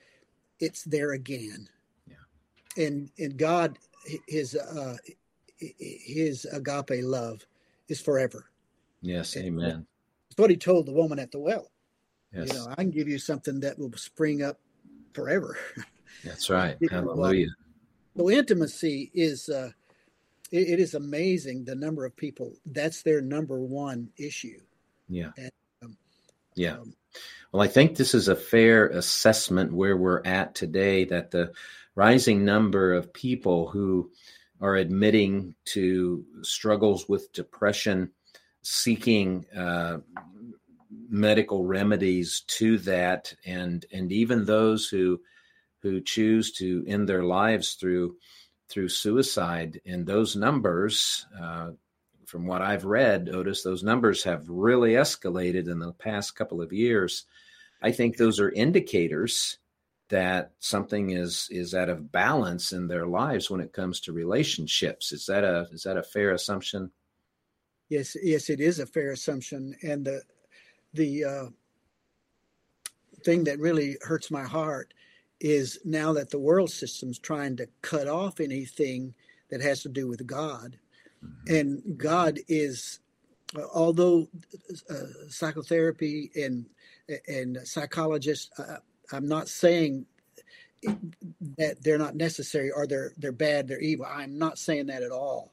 it's 0.61 0.85
there 0.85 1.13
again. 1.13 1.69
And 2.77 3.11
and 3.19 3.37
God, 3.37 3.79
his 4.27 4.57
uh, 4.57 4.97
his 5.59 6.45
agape 6.47 7.03
love 7.03 7.47
is 7.89 8.01
forever. 8.01 8.47
Yes, 9.01 9.37
and 9.37 9.47
amen. 9.47 9.87
It's 10.31 10.39
what 10.39 10.51
he 10.51 10.57
told 10.57 10.87
the 10.87 10.93
woman 10.93 11.19
at 11.19 11.31
the 11.31 11.39
well. 11.39 11.71
Yes. 12.33 12.53
You 12.53 12.59
know, 12.59 12.67
I 12.71 12.77
can 12.77 12.91
give 12.91 13.09
you 13.09 13.19
something 13.19 13.61
that 13.61 13.79
will 13.79 13.93
spring 13.93 14.43
up 14.43 14.59
forever. 15.13 15.57
That's 16.25 16.51
right. 16.51 16.77
Hallelujah. 16.91 17.49
So 18.17 18.31
intimacy 18.31 19.11
is 19.15 19.49
uh, 19.49 19.71
it, 20.51 20.69
it 20.71 20.81
is 20.81 20.95
amazing 20.95 21.65
the 21.65 21.75
number 21.75 22.05
of 22.05 22.17
people 22.17 22.53
that's 22.67 23.03
their 23.03 23.21
number 23.21 23.59
one 23.59 24.11
issue. 24.17 24.61
Yeah. 25.09 25.31
And, 25.37 25.51
um, 25.83 25.97
yeah. 26.55 26.75
Um, 26.79 26.95
well, 27.53 27.63
I 27.63 27.69
think 27.69 27.97
this 27.97 28.15
is 28.15 28.29
a 28.29 28.37
fair 28.37 28.87
assessment 28.87 29.73
where 29.73 29.97
we're 29.97 30.23
at 30.25 30.55
today 30.55 31.05
that 31.07 31.31
the 31.31 31.53
rising 31.95 32.45
number 32.45 32.93
of 32.95 33.13
people 33.13 33.69
who 33.69 34.11
are 34.61 34.77
admitting 34.77 35.55
to 35.67 36.25
struggles 36.43 37.09
with 37.09 37.33
depression, 37.33 38.11
seeking 38.63 39.47
uh, 39.57 39.99
medical 41.09 41.65
remedies 41.65 42.43
to 42.47 42.79
that, 42.79 43.35
and 43.45 43.85
and 43.93 44.13
even 44.13 44.45
those 44.45 44.89
who 44.89 45.21
who 45.83 46.01
choose 46.01 46.53
to 46.53 46.85
end 46.87 47.09
their 47.09 47.25
lives 47.25 47.75
through 47.75 48.17
through 48.69 48.89
suicide. 48.89 49.81
And 49.85 50.07
those 50.07 50.35
numbers, 50.35 51.27
uh, 51.39 51.73
from 52.27 52.47
what 52.47 52.63
I've 52.63 52.85
read, 52.85 53.29
Otis, 53.29 53.63
those 53.63 53.83
numbers 53.83 54.25
have 54.25 54.49
really 54.49 54.93
escalated 54.93 55.69
in 55.69 55.79
the 55.79 55.93
past 55.93 56.35
couple 56.35 56.63
of 56.63 56.73
years. 56.73 57.27
I 57.83 57.93
think 57.93 58.17
those 58.17 58.41
are 58.41 58.51
indicators 58.51 59.59
that 60.15 60.53
something 60.61 61.11
is 61.11 61.49
is 61.51 61.75
out 61.75 61.89
of 61.89 62.13
balance 62.13 62.73
in 62.73 62.87
their 62.87 63.05
lives 63.05 63.51
when 63.51 63.61
it 63.61 63.73
comes 63.73 63.99
to 63.99 64.13
relationships. 64.13 65.11
Is 65.11 65.27
that 65.27 65.43
a 65.43 65.67
is 65.73 65.83
that 65.83 65.97
a 65.97 66.05
fair 66.05 66.31
assumption? 66.31 66.93
Yes, 67.89 68.17
yes, 68.23 68.49
it 68.49 68.61
is 68.61 68.79
a 68.79 68.87
fair 68.87 69.11
assumption. 69.11 69.75
And 69.83 70.05
the 70.05 70.23
the 70.93 71.25
uh, 71.25 71.47
thing 73.25 73.43
that 73.45 73.59
really 73.59 73.97
hurts 74.03 74.31
my 74.31 74.45
heart 74.45 74.95
is 75.41 75.81
now 75.85 76.13
that 76.13 76.31
the 76.31 76.39
world 76.39 76.71
system's 76.71 77.19
trying 77.19 77.57
to 77.57 77.67
cut 77.83 78.07
off 78.07 78.39
anything 78.39 79.15
that 79.51 79.63
has 79.63 79.83
to 79.83 79.89
do 79.89 80.07
with 80.07 80.25
God. 80.29 80.79
Mm-hmm. 81.25 81.57
And 81.57 81.99
God 81.99 82.39
is, 82.47 83.01
uh, 83.59 83.63
although 83.75 84.29
uh, 84.89 84.95
psychotherapy 85.29 86.31
and 86.37 86.67
and 87.27 87.59
psychologists, 87.65 88.49
uh, 88.61 88.77
I'm 89.13 89.29
not 89.29 89.49
saying 89.49 90.07
that 90.83 91.83
they're 91.83 91.99
not 91.99 92.15
necessary 92.15 92.71
or 92.71 92.87
they're 92.87 93.13
they're 93.17 93.33
bad, 93.33 93.69
they're 93.69 93.81
evil. 93.81 94.07
I'm 94.07 94.39
not 94.39 94.59
saying 94.59 94.87
that 94.87 95.03
at 95.03 95.13
all. 95.13 95.53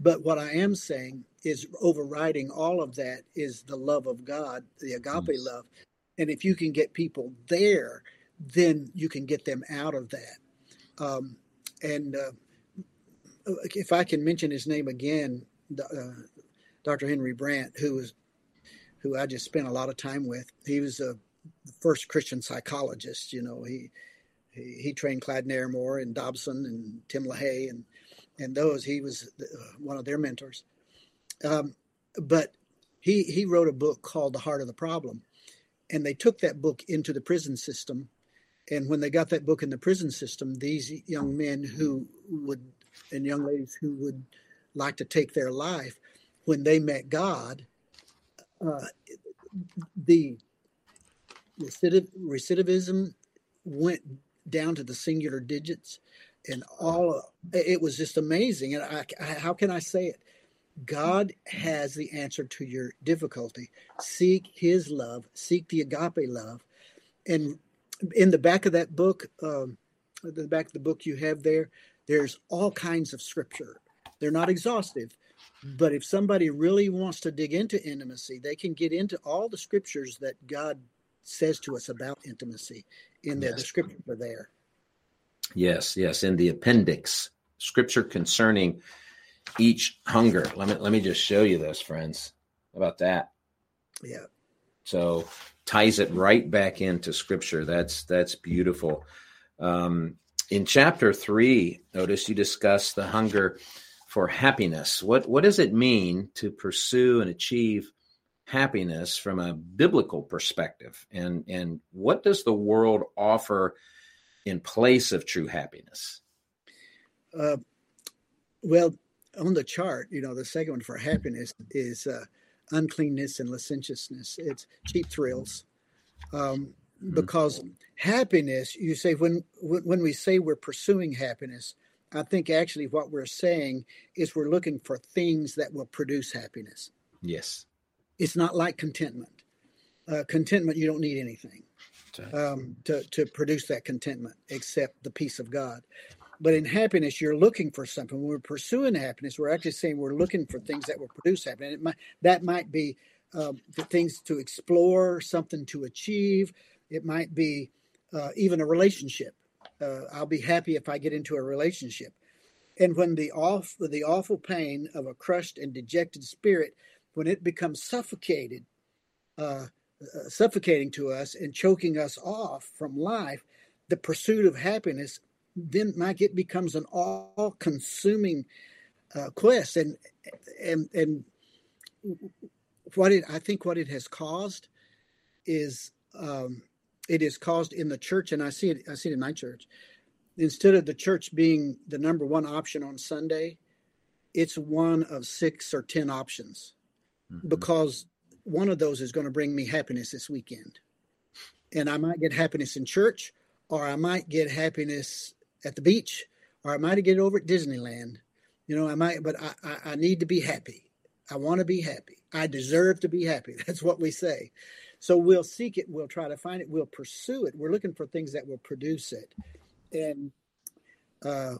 But 0.00 0.24
what 0.24 0.38
I 0.38 0.52
am 0.52 0.74
saying 0.74 1.24
is 1.44 1.66
overriding 1.80 2.50
all 2.50 2.82
of 2.82 2.94
that 2.96 3.22
is 3.34 3.62
the 3.62 3.76
love 3.76 4.06
of 4.06 4.24
God, 4.24 4.64
the 4.80 4.94
agape 4.94 5.28
yes. 5.28 5.46
love. 5.46 5.66
And 6.18 6.30
if 6.30 6.44
you 6.44 6.54
can 6.54 6.72
get 6.72 6.92
people 6.92 7.32
there 7.48 8.02
then 8.40 8.90
you 8.94 9.08
can 9.08 9.26
get 9.26 9.44
them 9.44 9.62
out 9.70 9.94
of 9.94 10.08
that. 10.10 10.38
Um, 10.98 11.36
and 11.82 12.16
uh, 12.16 12.32
if 13.74 13.92
I 13.92 14.04
can 14.04 14.24
mention 14.24 14.50
his 14.50 14.66
name 14.66 14.88
again, 14.88 15.44
uh, 15.78 16.22
Dr. 16.84 17.08
Henry 17.08 17.32
Brandt, 17.32 17.78
who 17.78 17.94
was 17.94 18.14
who 18.98 19.18
I 19.18 19.26
just 19.26 19.46
spent 19.46 19.66
a 19.66 19.72
lot 19.72 19.88
of 19.88 19.96
time 19.96 20.26
with. 20.26 20.50
He 20.66 20.80
was 20.80 21.00
a 21.00 21.14
first 21.80 22.08
Christian 22.08 22.42
psychologist. 22.42 23.32
You 23.32 23.42
know, 23.42 23.62
he 23.64 23.90
he, 24.50 24.80
he 24.82 24.92
trained 24.92 25.22
Clyde 25.22 25.46
Narramore 25.46 26.02
and 26.02 26.14
Dobson 26.14 26.64
and 26.66 27.00
Tim 27.08 27.24
LaHaye 27.24 27.70
and 27.70 27.84
and 28.38 28.54
those. 28.54 28.84
He 28.84 29.00
was 29.00 29.30
the, 29.38 29.46
uh, 29.46 29.72
one 29.78 29.96
of 29.96 30.04
their 30.04 30.18
mentors. 30.18 30.64
Um, 31.44 31.74
but 32.16 32.52
he 33.00 33.22
he 33.24 33.44
wrote 33.44 33.68
a 33.68 33.72
book 33.72 34.02
called 34.02 34.32
The 34.32 34.40
Heart 34.40 34.60
of 34.60 34.66
the 34.66 34.72
Problem, 34.72 35.22
and 35.90 36.04
they 36.04 36.14
took 36.14 36.38
that 36.40 36.60
book 36.60 36.84
into 36.88 37.12
the 37.12 37.20
prison 37.20 37.56
system 37.56 38.08
and 38.70 38.88
when 38.88 39.00
they 39.00 39.10
got 39.10 39.30
that 39.30 39.44
book 39.44 39.62
in 39.62 39.70
the 39.70 39.78
prison 39.78 40.10
system, 40.10 40.54
these 40.54 41.02
young 41.08 41.36
men 41.36 41.64
who 41.64 42.06
would 42.28 42.60
and 43.12 43.26
young 43.26 43.44
ladies 43.44 43.76
who 43.80 43.94
would 43.96 44.24
like 44.74 44.96
to 44.96 45.04
take 45.04 45.34
their 45.34 45.50
life, 45.50 45.98
when 46.44 46.62
they 46.62 46.78
met 46.78 47.08
God, 47.08 47.66
uh, 48.64 48.86
the 49.96 50.38
recidiv- 51.60 52.10
recidivism 52.18 53.14
went 53.64 54.02
down 54.48 54.74
to 54.74 54.84
the 54.84 54.94
singular 54.94 55.40
digits 55.40 56.00
and 56.48 56.64
all 56.80 57.22
it 57.52 57.80
was 57.80 57.96
just 57.96 58.16
amazing. 58.16 58.74
And 58.74 58.82
I, 58.82 59.04
I, 59.20 59.24
how 59.34 59.52
can 59.54 59.70
i 59.70 59.78
say 59.78 60.06
it? 60.06 60.22
God 60.86 61.32
has 61.46 61.94
the 61.94 62.12
answer 62.12 62.44
to 62.44 62.64
your 62.64 62.92
difficulty. 63.02 63.70
Seek 64.00 64.50
his 64.54 64.90
love 64.90 65.26
seek 65.34 65.68
the 65.68 65.82
agape 65.82 66.28
love. 66.28 66.62
And 67.26 67.58
in 68.14 68.30
the 68.30 68.38
back 68.38 68.66
of 68.66 68.72
that 68.72 68.96
book 68.96 69.26
um, 69.42 69.76
the 70.22 70.48
back 70.48 70.66
of 70.66 70.72
the 70.72 70.80
book 70.80 71.06
you 71.06 71.16
have 71.16 71.42
there 71.42 71.70
there's 72.06 72.40
all 72.48 72.72
kinds 72.72 73.12
of 73.12 73.22
scripture. 73.22 73.80
They're 74.20 74.30
not 74.30 74.50
exhaustive 74.50 75.16
but 75.62 75.92
if 75.92 76.04
somebody 76.04 76.50
really 76.50 76.88
wants 76.88 77.20
to 77.20 77.30
dig 77.30 77.52
into 77.54 77.82
intimacy 77.84 78.40
they 78.42 78.56
can 78.56 78.72
get 78.74 78.92
into 78.92 79.18
all 79.24 79.48
the 79.48 79.58
scriptures 79.58 80.18
that 80.20 80.34
god 80.46 80.80
says 81.30 81.60
to 81.60 81.76
us 81.76 81.88
about 81.88 82.18
intimacy 82.24 82.84
in 83.22 83.40
there. 83.40 83.50
Yes. 83.50 83.60
The 83.60 83.66
scriptures 83.66 84.02
are 84.08 84.16
there. 84.16 84.50
Yes, 85.54 85.96
yes. 85.96 86.22
In 86.22 86.36
the 86.36 86.48
appendix, 86.48 87.30
scripture 87.58 88.02
concerning 88.02 88.82
each 89.58 90.00
hunger. 90.06 90.46
Let 90.56 90.68
me 90.68 90.74
let 90.74 90.92
me 90.92 91.00
just 91.00 91.20
show 91.20 91.42
you 91.42 91.58
this, 91.58 91.80
friends. 91.80 92.32
About 92.74 92.98
that? 92.98 93.30
Yeah. 94.02 94.26
So 94.84 95.28
ties 95.66 95.98
it 95.98 96.12
right 96.12 96.48
back 96.48 96.80
into 96.80 97.12
scripture. 97.12 97.64
That's 97.64 98.04
that's 98.04 98.34
beautiful. 98.34 99.04
Um, 99.58 100.16
in 100.50 100.66
chapter 100.66 101.12
three, 101.12 101.80
Otis 101.94 102.28
you 102.28 102.34
discuss 102.34 102.92
the 102.92 103.06
hunger 103.06 103.58
for 104.06 104.26
happiness. 104.26 105.02
What 105.02 105.28
what 105.28 105.44
does 105.44 105.58
it 105.58 105.72
mean 105.72 106.30
to 106.34 106.50
pursue 106.50 107.20
and 107.20 107.30
achieve 107.30 107.90
happiness 108.50 109.16
from 109.16 109.38
a 109.38 109.54
biblical 109.54 110.22
perspective? 110.22 111.06
And 111.12 111.44
and 111.48 111.80
what 111.92 112.22
does 112.22 112.42
the 112.42 112.52
world 112.52 113.02
offer 113.16 113.76
in 114.44 114.60
place 114.60 115.12
of 115.12 115.24
true 115.24 115.46
happiness? 115.46 116.20
Uh, 117.38 117.58
well 118.62 118.92
on 119.38 119.54
the 119.54 119.62
chart 119.62 120.08
you 120.10 120.20
know 120.20 120.34
the 120.34 120.44
second 120.44 120.72
one 120.72 120.80
for 120.80 120.98
happiness 120.98 121.54
is 121.70 122.06
uh, 122.08 122.24
uncleanness 122.72 123.38
and 123.38 123.48
licentiousness. 123.48 124.36
It's 124.38 124.66
cheap 124.86 125.08
thrills. 125.08 125.64
Um, 126.32 126.74
mm-hmm. 127.02 127.14
because 127.14 127.60
mm-hmm. 127.60 127.70
happiness 127.94 128.74
you 128.74 128.94
say 128.96 129.14
when 129.14 129.44
when 129.62 130.02
we 130.02 130.12
say 130.12 130.38
we're 130.38 130.56
pursuing 130.56 131.12
happiness 131.12 131.74
i 132.12 132.22
think 132.22 132.50
actually 132.50 132.86
what 132.86 133.10
we're 133.10 133.24
saying 133.24 133.86
is 134.16 134.34
we're 134.34 134.50
looking 134.50 134.78
for 134.80 134.98
things 134.98 135.54
that 135.54 135.72
will 135.72 135.86
produce 135.86 136.32
happiness. 136.32 136.90
Yes 137.22 137.66
it's 138.20 138.36
not 138.36 138.54
like 138.54 138.76
contentment. 138.76 139.32
Uh, 140.06 140.22
contentment, 140.28 140.76
you 140.76 140.86
don't 140.86 141.00
need 141.00 141.18
anything 141.18 141.62
um, 142.34 142.76
to, 142.84 143.02
to 143.10 143.24
produce 143.24 143.66
that 143.68 143.84
contentment 143.84 144.34
except 144.50 145.02
the 145.02 145.10
peace 145.10 145.38
of 145.38 145.50
God. 145.50 145.80
But 146.38 146.54
in 146.54 146.64
happiness, 146.64 147.20
you're 147.20 147.36
looking 147.36 147.70
for 147.70 147.86
something. 147.86 148.18
When 148.18 148.28
we're 148.28 148.38
pursuing 148.38 148.94
happiness, 148.94 149.38
we're 149.38 149.52
actually 149.52 149.72
saying 149.72 149.96
we're 149.96 150.14
looking 150.14 150.46
for 150.46 150.60
things 150.60 150.84
that 150.86 150.98
will 150.98 151.08
produce 151.08 151.44
happiness. 151.44 151.78
Might, 151.80 151.96
that 152.22 152.42
might 152.42 152.70
be 152.70 152.96
um, 153.34 153.58
the 153.76 153.84
things 153.84 154.20
to 154.22 154.38
explore, 154.38 155.20
something 155.20 155.64
to 155.66 155.84
achieve. 155.84 156.52
It 156.90 157.04
might 157.04 157.34
be 157.34 157.70
uh, 158.12 158.30
even 158.36 158.60
a 158.60 158.66
relationship. 158.66 159.34
Uh, 159.80 160.00
I'll 160.12 160.26
be 160.26 160.40
happy 160.40 160.76
if 160.76 160.88
I 160.88 160.98
get 160.98 161.12
into 161.14 161.36
a 161.36 161.42
relationship. 161.42 162.12
And 162.78 162.96
when 162.96 163.14
the 163.14 163.32
off 163.32 163.76
the 163.78 164.04
awful 164.04 164.38
pain 164.38 164.88
of 164.94 165.06
a 165.06 165.14
crushed 165.14 165.58
and 165.58 165.72
dejected 165.72 166.24
spirit 166.24 166.74
when 167.14 167.26
it 167.26 167.42
becomes 167.42 167.82
suffocated, 167.82 168.64
uh, 169.38 169.66
uh, 170.02 170.28
suffocating 170.28 170.90
to 170.92 171.10
us 171.10 171.34
and 171.34 171.54
choking 171.54 171.98
us 171.98 172.18
off 172.18 172.70
from 172.78 172.96
life, 172.96 173.42
the 173.88 173.96
pursuit 173.96 174.46
of 174.46 174.56
happiness, 174.56 175.20
then 175.56 175.92
Mike, 175.96 176.20
it 176.20 176.34
becomes 176.34 176.74
an 176.74 176.84
all-consuming 176.92 178.44
uh, 179.14 179.30
quest, 179.34 179.76
and 179.76 179.96
and 180.62 180.88
and 180.94 181.24
what 182.94 183.12
it 183.12 183.24
I 183.28 183.40
think 183.40 183.64
what 183.64 183.78
it 183.78 183.88
has 183.88 184.06
caused 184.06 184.68
is 185.46 185.90
um, 186.16 186.62
it 187.08 187.20
is 187.20 187.36
caused 187.36 187.72
in 187.72 187.88
the 187.88 187.98
church, 187.98 188.30
and 188.32 188.42
I 188.42 188.50
see 188.50 188.70
it 188.70 188.84
I 188.88 188.94
see 188.94 189.10
it 189.10 189.14
in 189.14 189.20
my 189.20 189.32
church. 189.32 189.66
Instead 190.36 190.74
of 190.74 190.86
the 190.86 190.94
church 190.94 191.34
being 191.34 191.76
the 191.88 191.98
number 191.98 192.24
one 192.24 192.46
option 192.46 192.84
on 192.84 192.96
Sunday, 192.96 193.58
it's 194.32 194.56
one 194.56 195.02
of 195.02 195.26
six 195.26 195.74
or 195.74 195.82
ten 195.82 196.08
options 196.08 196.74
mm-hmm. 197.32 197.48
because 197.48 198.06
one 198.44 198.68
of 198.68 198.78
those 198.78 199.00
is 199.00 199.12
going 199.12 199.26
to 199.26 199.32
bring 199.32 199.54
me 199.54 199.66
happiness 199.66 200.10
this 200.10 200.30
weekend. 200.30 200.78
And 201.72 201.88
I 201.88 201.98
might 201.98 202.20
get 202.20 202.32
happiness 202.32 202.76
in 202.76 202.84
church, 202.84 203.32
or 203.68 203.86
I 203.86 203.96
might 203.96 204.28
get 204.28 204.50
happiness 204.50 205.34
at 205.64 205.76
the 205.76 205.82
beach, 205.82 206.24
or 206.64 206.74
I 206.74 206.78
might 206.78 207.02
get 207.04 207.18
it 207.18 207.20
over 207.20 207.38
at 207.38 207.46
Disneyland. 207.46 208.16
You 208.66 208.76
know, 208.76 208.88
I 208.88 208.94
might, 208.94 209.22
but 209.22 209.36
I, 209.40 209.52
I, 209.62 209.76
I 209.92 209.94
need 209.96 210.20
to 210.20 210.26
be 210.26 210.40
happy. 210.40 210.84
I 211.30 211.36
want 211.36 211.60
to 211.60 211.64
be 211.64 211.80
happy. 211.80 212.18
I 212.32 212.46
deserve 212.46 213.00
to 213.00 213.08
be 213.08 213.24
happy. 213.24 213.56
That's 213.66 213.82
what 213.82 214.00
we 214.00 214.10
say. 214.10 214.50
So 214.98 215.16
we'll 215.16 215.44
seek 215.44 215.78
it, 215.78 215.86
we'll 215.88 216.08
try 216.08 216.28
to 216.28 216.36
find 216.36 216.60
it, 216.60 216.68
we'll 216.68 216.86
pursue 216.86 217.46
it. 217.46 217.54
We're 217.56 217.72
looking 217.72 217.94
for 217.94 218.06
things 218.06 218.32
that 218.32 218.46
will 218.46 218.58
produce 218.58 219.12
it. 219.12 219.34
And 219.92 220.30
uh, 221.24 221.54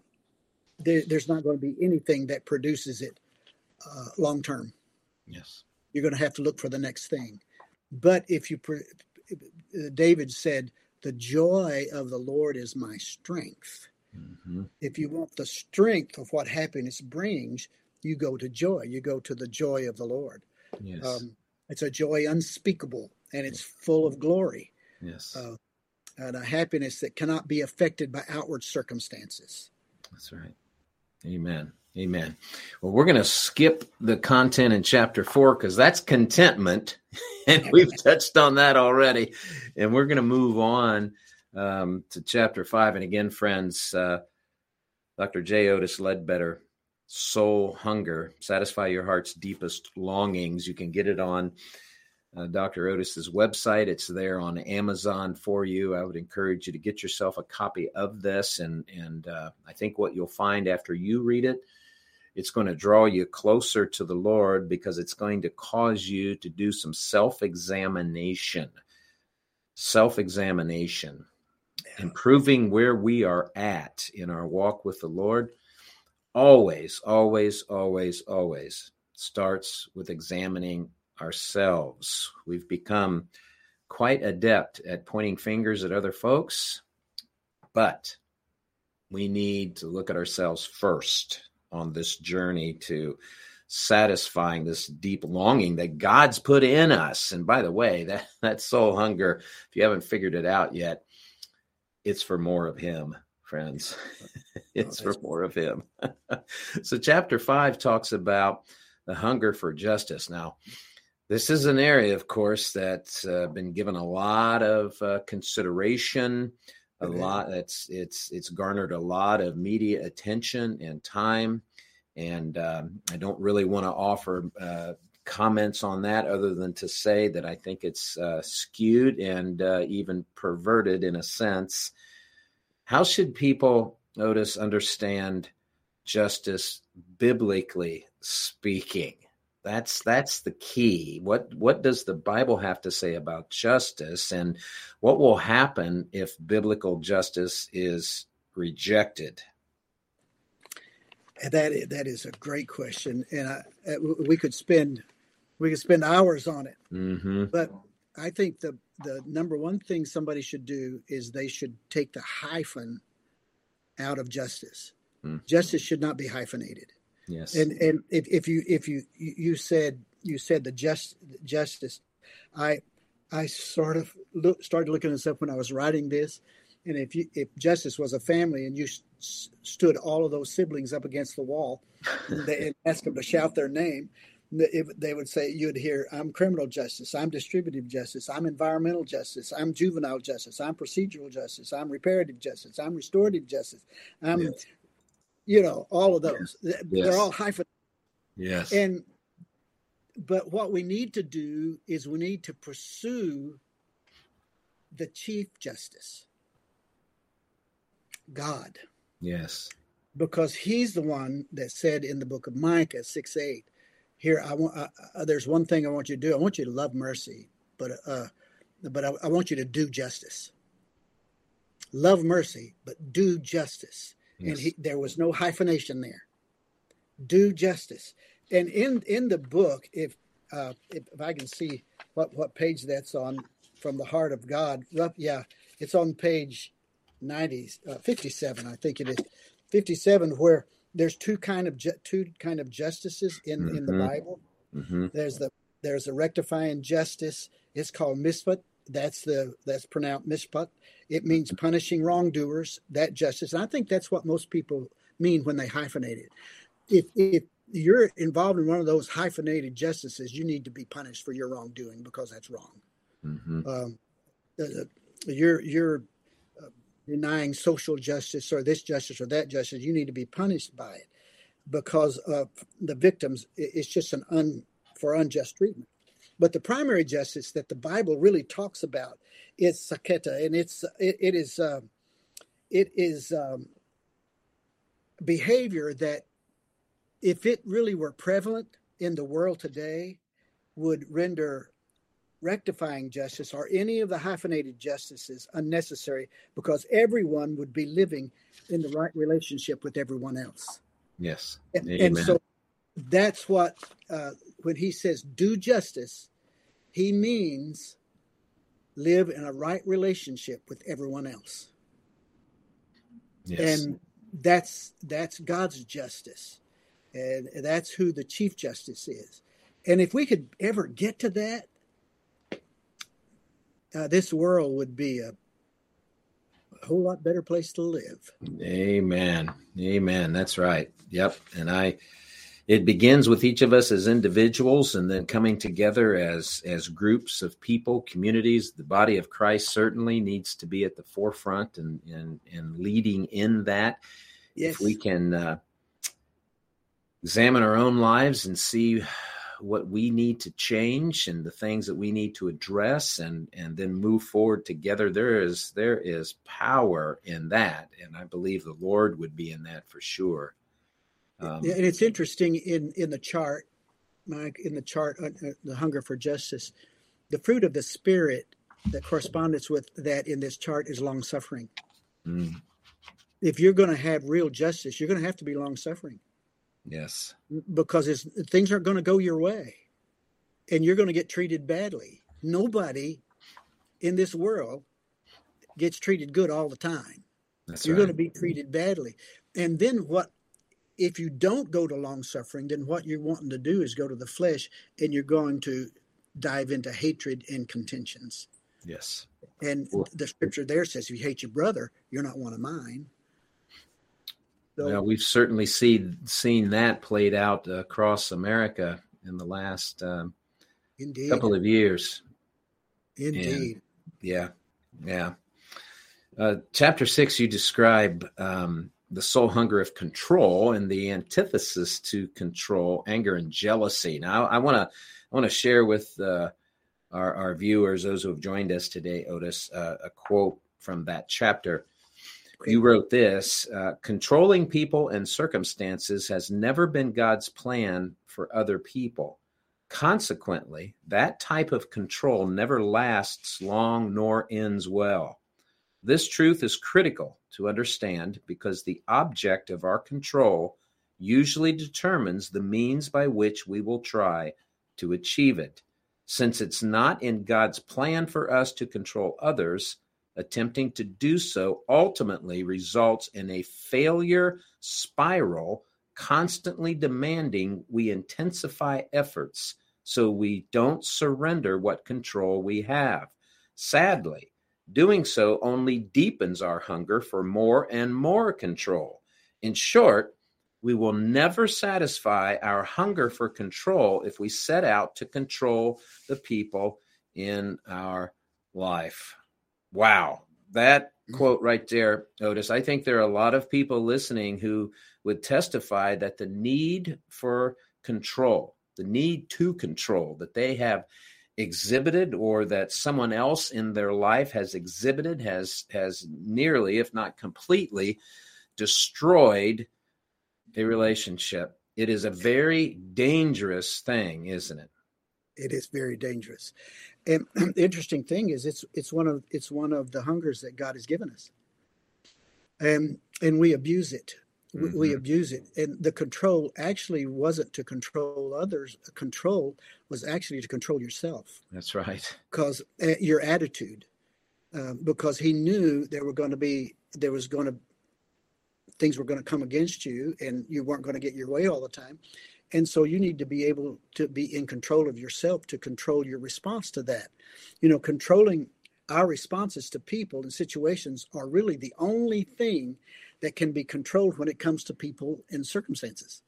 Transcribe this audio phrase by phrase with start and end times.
[0.78, 3.18] there, there's not going to be anything that produces it
[3.86, 4.74] uh, long term.
[5.32, 5.64] Yes.
[5.92, 7.40] You're going to have to look for the next thing.
[7.90, 8.60] But if you,
[9.94, 10.70] David said,
[11.02, 13.88] the joy of the Lord is my strength.
[14.16, 14.62] Mm-hmm.
[14.80, 17.68] If you want the strength of what happiness brings,
[18.02, 18.82] you go to joy.
[18.86, 20.42] You go to the joy of the Lord.
[20.80, 21.04] Yes.
[21.04, 21.36] Um,
[21.68, 24.72] it's a joy unspeakable and it's full of glory.
[25.00, 25.36] Yes.
[25.36, 25.56] Uh,
[26.18, 29.70] and a happiness that cannot be affected by outward circumstances.
[30.12, 30.54] That's right.
[31.24, 31.72] Amen.
[31.98, 32.36] Amen.
[32.80, 36.98] Well, we're going to skip the content in chapter four because that's contentment.
[37.48, 39.34] and we've touched on that already.
[39.76, 41.14] And we're going to move on
[41.56, 42.94] um, to chapter five.
[42.94, 44.20] And again, friends, uh,
[45.18, 45.42] Dr.
[45.42, 45.68] J.
[45.68, 46.62] Otis Ledbetter,
[47.08, 50.68] Soul Hunger, Satisfy Your Heart's Deepest Longings.
[50.68, 51.50] You can get it on
[52.36, 52.86] uh, Dr.
[52.86, 53.88] Otis's website.
[53.88, 55.96] It's there on Amazon for you.
[55.96, 58.60] I would encourage you to get yourself a copy of this.
[58.60, 61.60] And, and uh, I think what you'll find after you read it
[62.34, 66.36] it's going to draw you closer to the Lord because it's going to cause you
[66.36, 68.70] to do some self examination.
[69.74, 71.24] Self examination,
[71.98, 75.50] improving where we are at in our walk with the Lord.
[76.34, 82.30] Always, always, always, always starts with examining ourselves.
[82.46, 83.28] We've become
[83.88, 86.82] quite adept at pointing fingers at other folks,
[87.72, 88.16] but
[89.10, 93.18] we need to look at ourselves first on this journey to
[93.72, 97.30] satisfying this deep longing that God's put in us.
[97.30, 101.04] And by the way, that, that soul hunger, if you haven't figured it out yet,
[102.04, 103.96] it's for more of Him, friends.
[104.74, 105.84] it's for more of Him.
[106.82, 108.62] so, chapter five talks about
[109.06, 110.30] the hunger for justice.
[110.30, 110.56] Now,
[111.28, 116.52] this is an area, of course, that's uh, been given a lot of uh, consideration
[117.00, 121.62] a lot that's it's it's garnered a lot of media attention and time
[122.16, 124.92] and um, i don't really want to offer uh,
[125.30, 129.82] comments on that other than to say that I think it's uh, skewed and uh,
[129.86, 131.92] even perverted in a sense.
[132.84, 135.48] How should people, Otis understand
[136.04, 136.80] justice
[137.18, 139.14] biblically speaking?
[139.62, 141.20] That's that's the key.
[141.22, 144.56] What what does the Bible have to say about justice, and
[145.00, 149.42] what will happen if biblical justice is rejected?
[151.42, 153.96] That that is a great question, and I, uh,
[154.26, 155.02] we could spend
[155.58, 156.76] we could spend hours on it.
[156.90, 157.44] Mm-hmm.
[157.46, 157.70] But
[158.16, 162.22] I think the the number one thing somebody should do is they should take the
[162.22, 163.00] hyphen
[163.98, 164.92] out of justice.
[165.24, 165.44] Mm.
[165.46, 166.92] Justice should not be hyphenated.
[167.30, 167.54] Yes.
[167.54, 172.00] And and if, if you if you you said you said the just justice,
[172.56, 172.80] I
[173.30, 176.40] I sort of look, started looking this up when I was writing this,
[176.84, 180.92] and if you if justice was a family and you stood all of those siblings
[180.92, 181.82] up against the wall
[182.28, 184.08] and, they, and asked them to shout their name,
[184.52, 189.72] they would say you'd hear i'm criminal justice i'm distributive justice i'm environmental justice i'm
[189.72, 193.84] juvenile justice i'm procedural justice i'm reparative justice i'm restorative justice
[194.22, 194.66] i'm yes.
[195.50, 196.82] You know all of those yes.
[196.90, 197.66] they're all hyphen
[198.36, 199.02] yes and
[200.26, 203.58] but what we need to do is we need to pursue
[204.96, 206.26] the chief justice
[208.32, 208.78] god
[209.20, 209.68] Yes.
[210.16, 213.64] Because he's the one that said in the book of Micah 6 8,
[214.16, 214.90] here, I want,
[215.24, 216.34] there's one thing I want you to do.
[216.34, 217.48] I want you to love mercy,
[217.78, 218.26] but, uh,
[218.82, 220.52] but I, I want you to do justice.
[221.92, 224.14] Love mercy, but do justice.
[224.40, 224.50] Yes.
[224.50, 226.22] And he, there was no hyphenation there.
[227.24, 228.14] Do justice.
[228.50, 230.16] And in, in the book, if,
[230.52, 231.84] uh, if, if I can see
[232.14, 233.38] what, what page that's on
[233.80, 234.84] from the heart of God,
[235.16, 235.42] yeah,
[235.78, 236.72] it's on page
[237.20, 239.16] 90, uh, 57, I think it is
[239.68, 243.76] 57, where there's two kind of ju- two kind of justices in mm-hmm.
[243.76, 244.40] in the Bible.
[244.74, 245.06] Mm-hmm.
[245.12, 245.50] There's the
[245.82, 247.48] there's a rectifying justice.
[247.74, 248.62] It's called mishpat.
[248.88, 250.68] That's the that's pronounced mishpat.
[251.08, 252.80] It means punishing wrongdoers.
[252.90, 256.30] That justice, and I think that's what most people mean when they hyphenate it.
[256.88, 261.24] If if you're involved in one of those hyphenated justices, you need to be punished
[261.24, 262.80] for your wrongdoing because that's wrong.
[263.24, 263.68] Mm-hmm.
[263.68, 263.98] Um,
[265.26, 266.02] you're you're
[267.10, 270.92] denying social justice or this justice or that justice, you need to be punished by
[270.92, 271.08] it
[271.68, 272.48] because of
[272.80, 273.46] the victims.
[273.56, 274.62] It's just an un
[274.98, 275.88] for unjust treatment.
[276.40, 279.18] But the primary justice that the Bible really talks about
[279.58, 281.82] is saketa, and it's it, it is uh,
[282.70, 283.68] it is um,
[285.22, 286.22] behavior that,
[287.20, 290.18] if it really were prevalent in the world today,
[290.76, 291.70] would render
[292.40, 298.30] rectifying justice or any of the hyphenated justices unnecessary because everyone would be living
[298.70, 300.80] in the right relationship with everyone else.
[301.18, 301.58] Yes.
[301.74, 302.40] And, and so
[302.96, 303.76] that's what,
[304.08, 304.30] uh,
[304.62, 306.29] when he says do justice,
[306.92, 307.96] he means
[308.96, 311.68] live in a right relationship with everyone else.
[313.46, 313.84] Yes.
[313.84, 314.00] And
[314.32, 316.60] that's that's God's justice.
[317.12, 319.42] And that's who the chief justice is.
[319.86, 321.66] And if we could ever get to that,
[323.94, 325.32] uh, this world would be a,
[326.80, 328.30] a whole lot better place to live.
[328.62, 329.52] Amen.
[329.78, 330.32] Amen.
[330.32, 330.90] That's right.
[331.10, 331.36] Yep.
[331.56, 331.96] And I,
[332.68, 337.42] it begins with each of us as individuals and then coming together as as groups
[337.42, 338.72] of people communities.
[338.72, 343.26] The body of christ certainly needs to be at the forefront and and, and leading
[343.26, 343.98] in that.
[344.54, 344.74] Yes.
[344.74, 345.58] if we can uh,
[347.22, 349.02] examine our own lives and see
[349.60, 353.76] what we need to change and the things that we need to address and and
[353.76, 357.90] then move forward together there is there is power in that.
[358.02, 360.54] And i believe the lord would be in that for sure
[361.40, 363.66] um, and it's interesting in in the chart
[364.26, 366.72] mike in the chart uh, uh, the hunger for justice
[367.30, 368.54] the fruit of the spirit
[368.90, 371.68] that corresponds with that in this chart is long suffering
[372.26, 372.54] mm.
[373.42, 376.18] if you're going to have real justice you're going to have to be long suffering
[376.84, 377.34] Yes.
[377.72, 379.74] Because things aren't going to go your way
[380.70, 382.22] and you're going to get treated badly.
[382.42, 383.20] Nobody
[384.00, 384.82] in this world
[385.76, 387.24] gets treated good all the time.
[387.66, 388.06] That's you're right.
[388.06, 389.16] going to be treated badly.
[389.56, 390.30] And then what
[391.00, 394.06] if you don't go to long suffering, then what you're wanting to do is go
[394.06, 394.68] to the flesh
[395.00, 395.88] and you're going to
[396.38, 398.48] dive into hatred and contentions.
[398.84, 399.26] Yes.
[399.62, 403.06] And the scripture there says if you hate your brother, you're not one of mine.
[404.76, 410.34] So, well, we've certainly seen seen that played out across America in the last um,
[411.30, 412.22] couple of years.
[413.16, 413.46] Indeed.
[413.46, 413.82] And,
[414.20, 414.48] yeah,
[415.04, 415.32] yeah.
[416.38, 422.28] Uh, chapter six, you describe um, the soul hunger of control and the antithesis to
[422.28, 424.18] control, anger and jealousy.
[424.18, 426.50] Now, I want to I want to share with uh,
[427.12, 431.28] our, our viewers, those who have joined us today, Otis, uh, a quote from that
[431.28, 431.86] chapter.
[432.66, 438.78] You wrote this uh, controlling people and circumstances has never been God's plan for other
[438.78, 439.38] people.
[439.88, 445.39] Consequently, that type of control never lasts long nor ends well.
[446.02, 450.78] This truth is critical to understand because the object of our control
[451.18, 454.54] usually determines the means by which we will try
[454.96, 455.82] to achieve it.
[456.24, 459.98] Since it's not in God's plan for us to control others,
[460.36, 465.84] attempting to do so ultimately results in a failure spiral,
[466.14, 473.26] constantly demanding we intensify efforts so we don't surrender what control we have.
[473.74, 474.49] Sadly,
[474.92, 479.22] doing so only deepens our hunger for more and more control.
[479.62, 480.34] In short,
[480.82, 486.36] we will never satisfy our hunger for control if we set out to control the
[486.36, 487.00] people
[487.34, 488.32] in our
[488.74, 489.36] life.
[489.92, 490.44] Wow.
[490.72, 491.36] That mm.
[491.36, 494.92] quote right there, Otis, I think there are a lot of people listening who
[495.24, 501.04] would testify that the need for control, the need to control that they have
[501.56, 507.36] exhibited or that someone else in their life has exhibited has has nearly if not
[507.36, 508.18] completely
[508.76, 509.86] destroyed
[510.76, 511.78] a relationship.
[511.96, 514.90] It is a very dangerous thing, isn't it?
[515.56, 516.72] It is very dangerous.
[517.26, 520.76] And the interesting thing is it's it's one of it's one of the hungers that
[520.76, 521.50] God has given us.
[522.80, 524.36] And and we abuse it.
[524.74, 524.98] Mm-hmm.
[524.98, 525.68] We, abuse it.
[525.76, 528.96] And the control actually wasn't to control others.
[529.14, 529.76] Control
[530.08, 531.60] was actually to control yourself.
[531.72, 532.36] That's right.
[532.50, 534.04] Because uh, your attitude.
[534.72, 537.74] Um, because he knew there were going to be there was going to
[539.00, 541.66] things were going to come against you and you weren't going to get your way
[541.66, 542.18] all the time.
[542.72, 546.24] And so you need to be able to be in control of yourself to control
[546.24, 547.28] your response to that.
[547.80, 548.68] You know, controlling
[549.08, 552.96] our responses to people and situations are really the only thing
[553.42, 556.42] that can be controlled when it comes to people and circumstances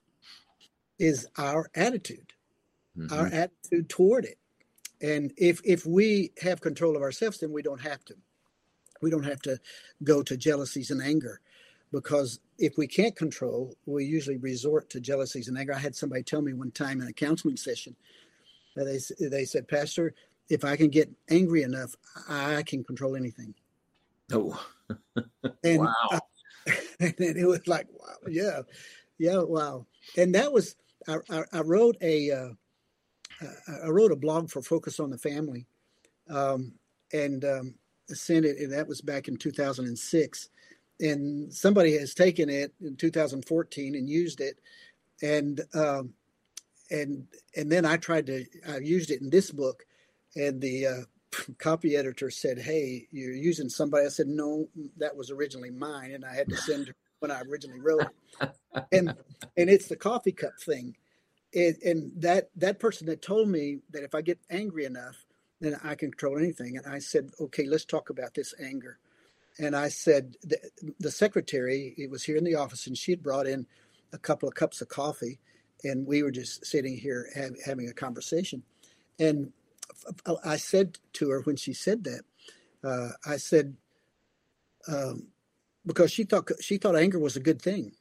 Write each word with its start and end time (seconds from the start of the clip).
is 0.98 1.26
our 1.36 1.70
attitude, 1.74 2.32
mm-hmm. 2.96 3.12
our 3.12 3.26
attitude 3.26 3.88
toward 3.88 4.24
it. 4.24 4.38
And 5.00 5.32
if 5.36 5.60
if 5.64 5.84
we 5.84 6.32
have 6.42 6.60
control 6.60 6.96
of 6.96 7.02
ourselves, 7.02 7.38
then 7.38 7.52
we 7.52 7.62
don't 7.62 7.80
have 7.80 8.04
to. 8.06 8.14
We 9.00 9.10
don't 9.10 9.24
have 9.24 9.42
to 9.42 9.58
go 10.04 10.22
to 10.22 10.36
jealousies 10.36 10.92
and 10.92 11.02
anger 11.02 11.40
because 11.92 12.38
if 12.58 12.78
we 12.78 12.86
can't 12.86 13.16
control, 13.16 13.76
we 13.84 14.04
usually 14.04 14.36
resort 14.36 14.88
to 14.90 15.00
jealousies 15.00 15.48
and 15.48 15.58
anger. 15.58 15.74
I 15.74 15.78
had 15.78 15.96
somebody 15.96 16.22
tell 16.22 16.40
me 16.40 16.52
one 16.52 16.70
time 16.70 17.00
in 17.00 17.08
a 17.08 17.12
counseling 17.12 17.56
session 17.56 17.96
that 18.76 18.84
they 18.84 19.28
they 19.28 19.44
said, 19.44 19.66
Pastor, 19.66 20.14
if 20.48 20.64
I 20.64 20.76
can 20.76 20.88
get 20.88 21.10
angry 21.28 21.62
enough, 21.62 21.94
I 22.28 22.62
can 22.62 22.84
control 22.84 23.16
anything. 23.16 23.54
Oh, 24.32 24.64
and, 25.64 25.80
wow! 25.80 25.94
Uh, 26.10 26.20
and 27.00 27.14
it 27.18 27.46
was 27.46 27.66
like, 27.66 27.86
wow, 27.92 28.14
yeah, 28.28 28.62
yeah, 29.18 29.42
wow. 29.42 29.86
And 30.16 30.34
that 30.34 30.52
was 30.52 30.76
I, 31.08 31.16
I, 31.30 31.42
I 31.52 31.60
wrote 31.60 31.96
a 32.00 32.30
uh, 32.30 32.48
I 33.84 33.88
wrote 33.88 34.12
a 34.12 34.16
blog 34.16 34.50
for 34.50 34.62
Focus 34.62 35.00
on 35.00 35.10
the 35.10 35.18
Family, 35.18 35.66
um, 36.30 36.72
and 37.12 37.44
um, 37.44 37.74
sent 38.08 38.44
it. 38.44 38.58
And 38.58 38.72
that 38.72 38.88
was 38.88 39.00
back 39.00 39.28
in 39.28 39.36
2006 39.36 40.48
and 41.02 41.52
somebody 41.52 41.98
has 41.98 42.14
taken 42.14 42.48
it 42.48 42.72
in 42.80 42.96
2014 42.96 43.94
and 43.94 44.08
used 44.08 44.40
it, 44.40 44.58
and 45.20 45.60
um, 45.74 46.14
and 46.90 47.26
and 47.56 47.70
then 47.70 47.84
I 47.84 47.96
tried 47.96 48.26
to 48.26 48.44
I 48.68 48.78
used 48.78 49.10
it 49.10 49.20
in 49.20 49.28
this 49.28 49.50
book, 49.50 49.84
and 50.36 50.60
the 50.60 50.86
uh, 50.86 51.02
copy 51.58 51.96
editor 51.96 52.30
said, 52.30 52.58
"Hey, 52.58 53.08
you're 53.10 53.34
using 53.34 53.68
somebody." 53.68 54.06
I 54.06 54.10
said, 54.10 54.28
"No, 54.28 54.68
that 54.98 55.16
was 55.16 55.30
originally 55.30 55.70
mine, 55.70 56.12
and 56.12 56.24
I 56.24 56.34
had 56.34 56.48
to 56.48 56.56
send 56.56 56.88
her 56.88 56.94
when 57.20 57.30
I 57.30 57.42
originally 57.42 57.80
wrote 57.80 58.02
it." 58.40 58.50
and 58.92 59.14
and 59.56 59.70
it's 59.70 59.88
the 59.88 59.96
coffee 59.96 60.32
cup 60.32 60.52
thing, 60.60 60.96
and, 61.54 61.76
and 61.82 62.12
that 62.22 62.50
that 62.56 62.80
person 62.80 63.06
that 63.08 63.22
told 63.22 63.48
me 63.48 63.78
that 63.90 64.02
if 64.02 64.14
I 64.14 64.22
get 64.22 64.38
angry 64.50 64.84
enough, 64.84 65.24
then 65.60 65.78
I 65.82 65.94
can 65.94 66.10
control 66.10 66.38
anything. 66.38 66.76
And 66.76 66.86
I 66.86 66.98
said, 66.98 67.30
"Okay, 67.40 67.66
let's 67.66 67.84
talk 67.84 68.10
about 68.10 68.34
this 68.34 68.54
anger." 68.60 68.98
and 69.58 69.76
I 69.76 69.88
said, 69.88 70.36
the, 70.42 70.58
the 70.98 71.10
secretary, 71.10 71.94
it 71.96 72.10
was 72.10 72.24
here 72.24 72.36
in 72.36 72.44
the 72.44 72.54
office, 72.54 72.86
and 72.86 72.96
she 72.96 73.12
had 73.12 73.22
brought 73.22 73.46
in 73.46 73.66
a 74.12 74.18
couple 74.18 74.48
of 74.48 74.54
cups 74.54 74.80
of 74.80 74.88
coffee, 74.88 75.38
and 75.84 76.06
we 76.06 76.22
were 76.22 76.30
just 76.30 76.64
sitting 76.64 76.96
here 76.96 77.28
having 77.64 77.88
a 77.88 77.92
conversation. 77.92 78.62
And 79.18 79.52
I 80.44 80.56
said 80.56 80.98
to 81.14 81.30
her 81.30 81.40
when 81.40 81.56
she 81.56 81.72
said 81.72 82.04
that, 82.04 82.22
uh, 82.84 83.10
I 83.26 83.36
said, 83.36 83.76
um, 84.88 85.28
because 85.86 86.12
she 86.12 86.24
thought 86.24 86.48
she 86.60 86.76
thought 86.78 86.96
anger 86.96 87.18
was 87.18 87.36
a 87.36 87.40
good 87.40 87.60
thing, 87.60 87.92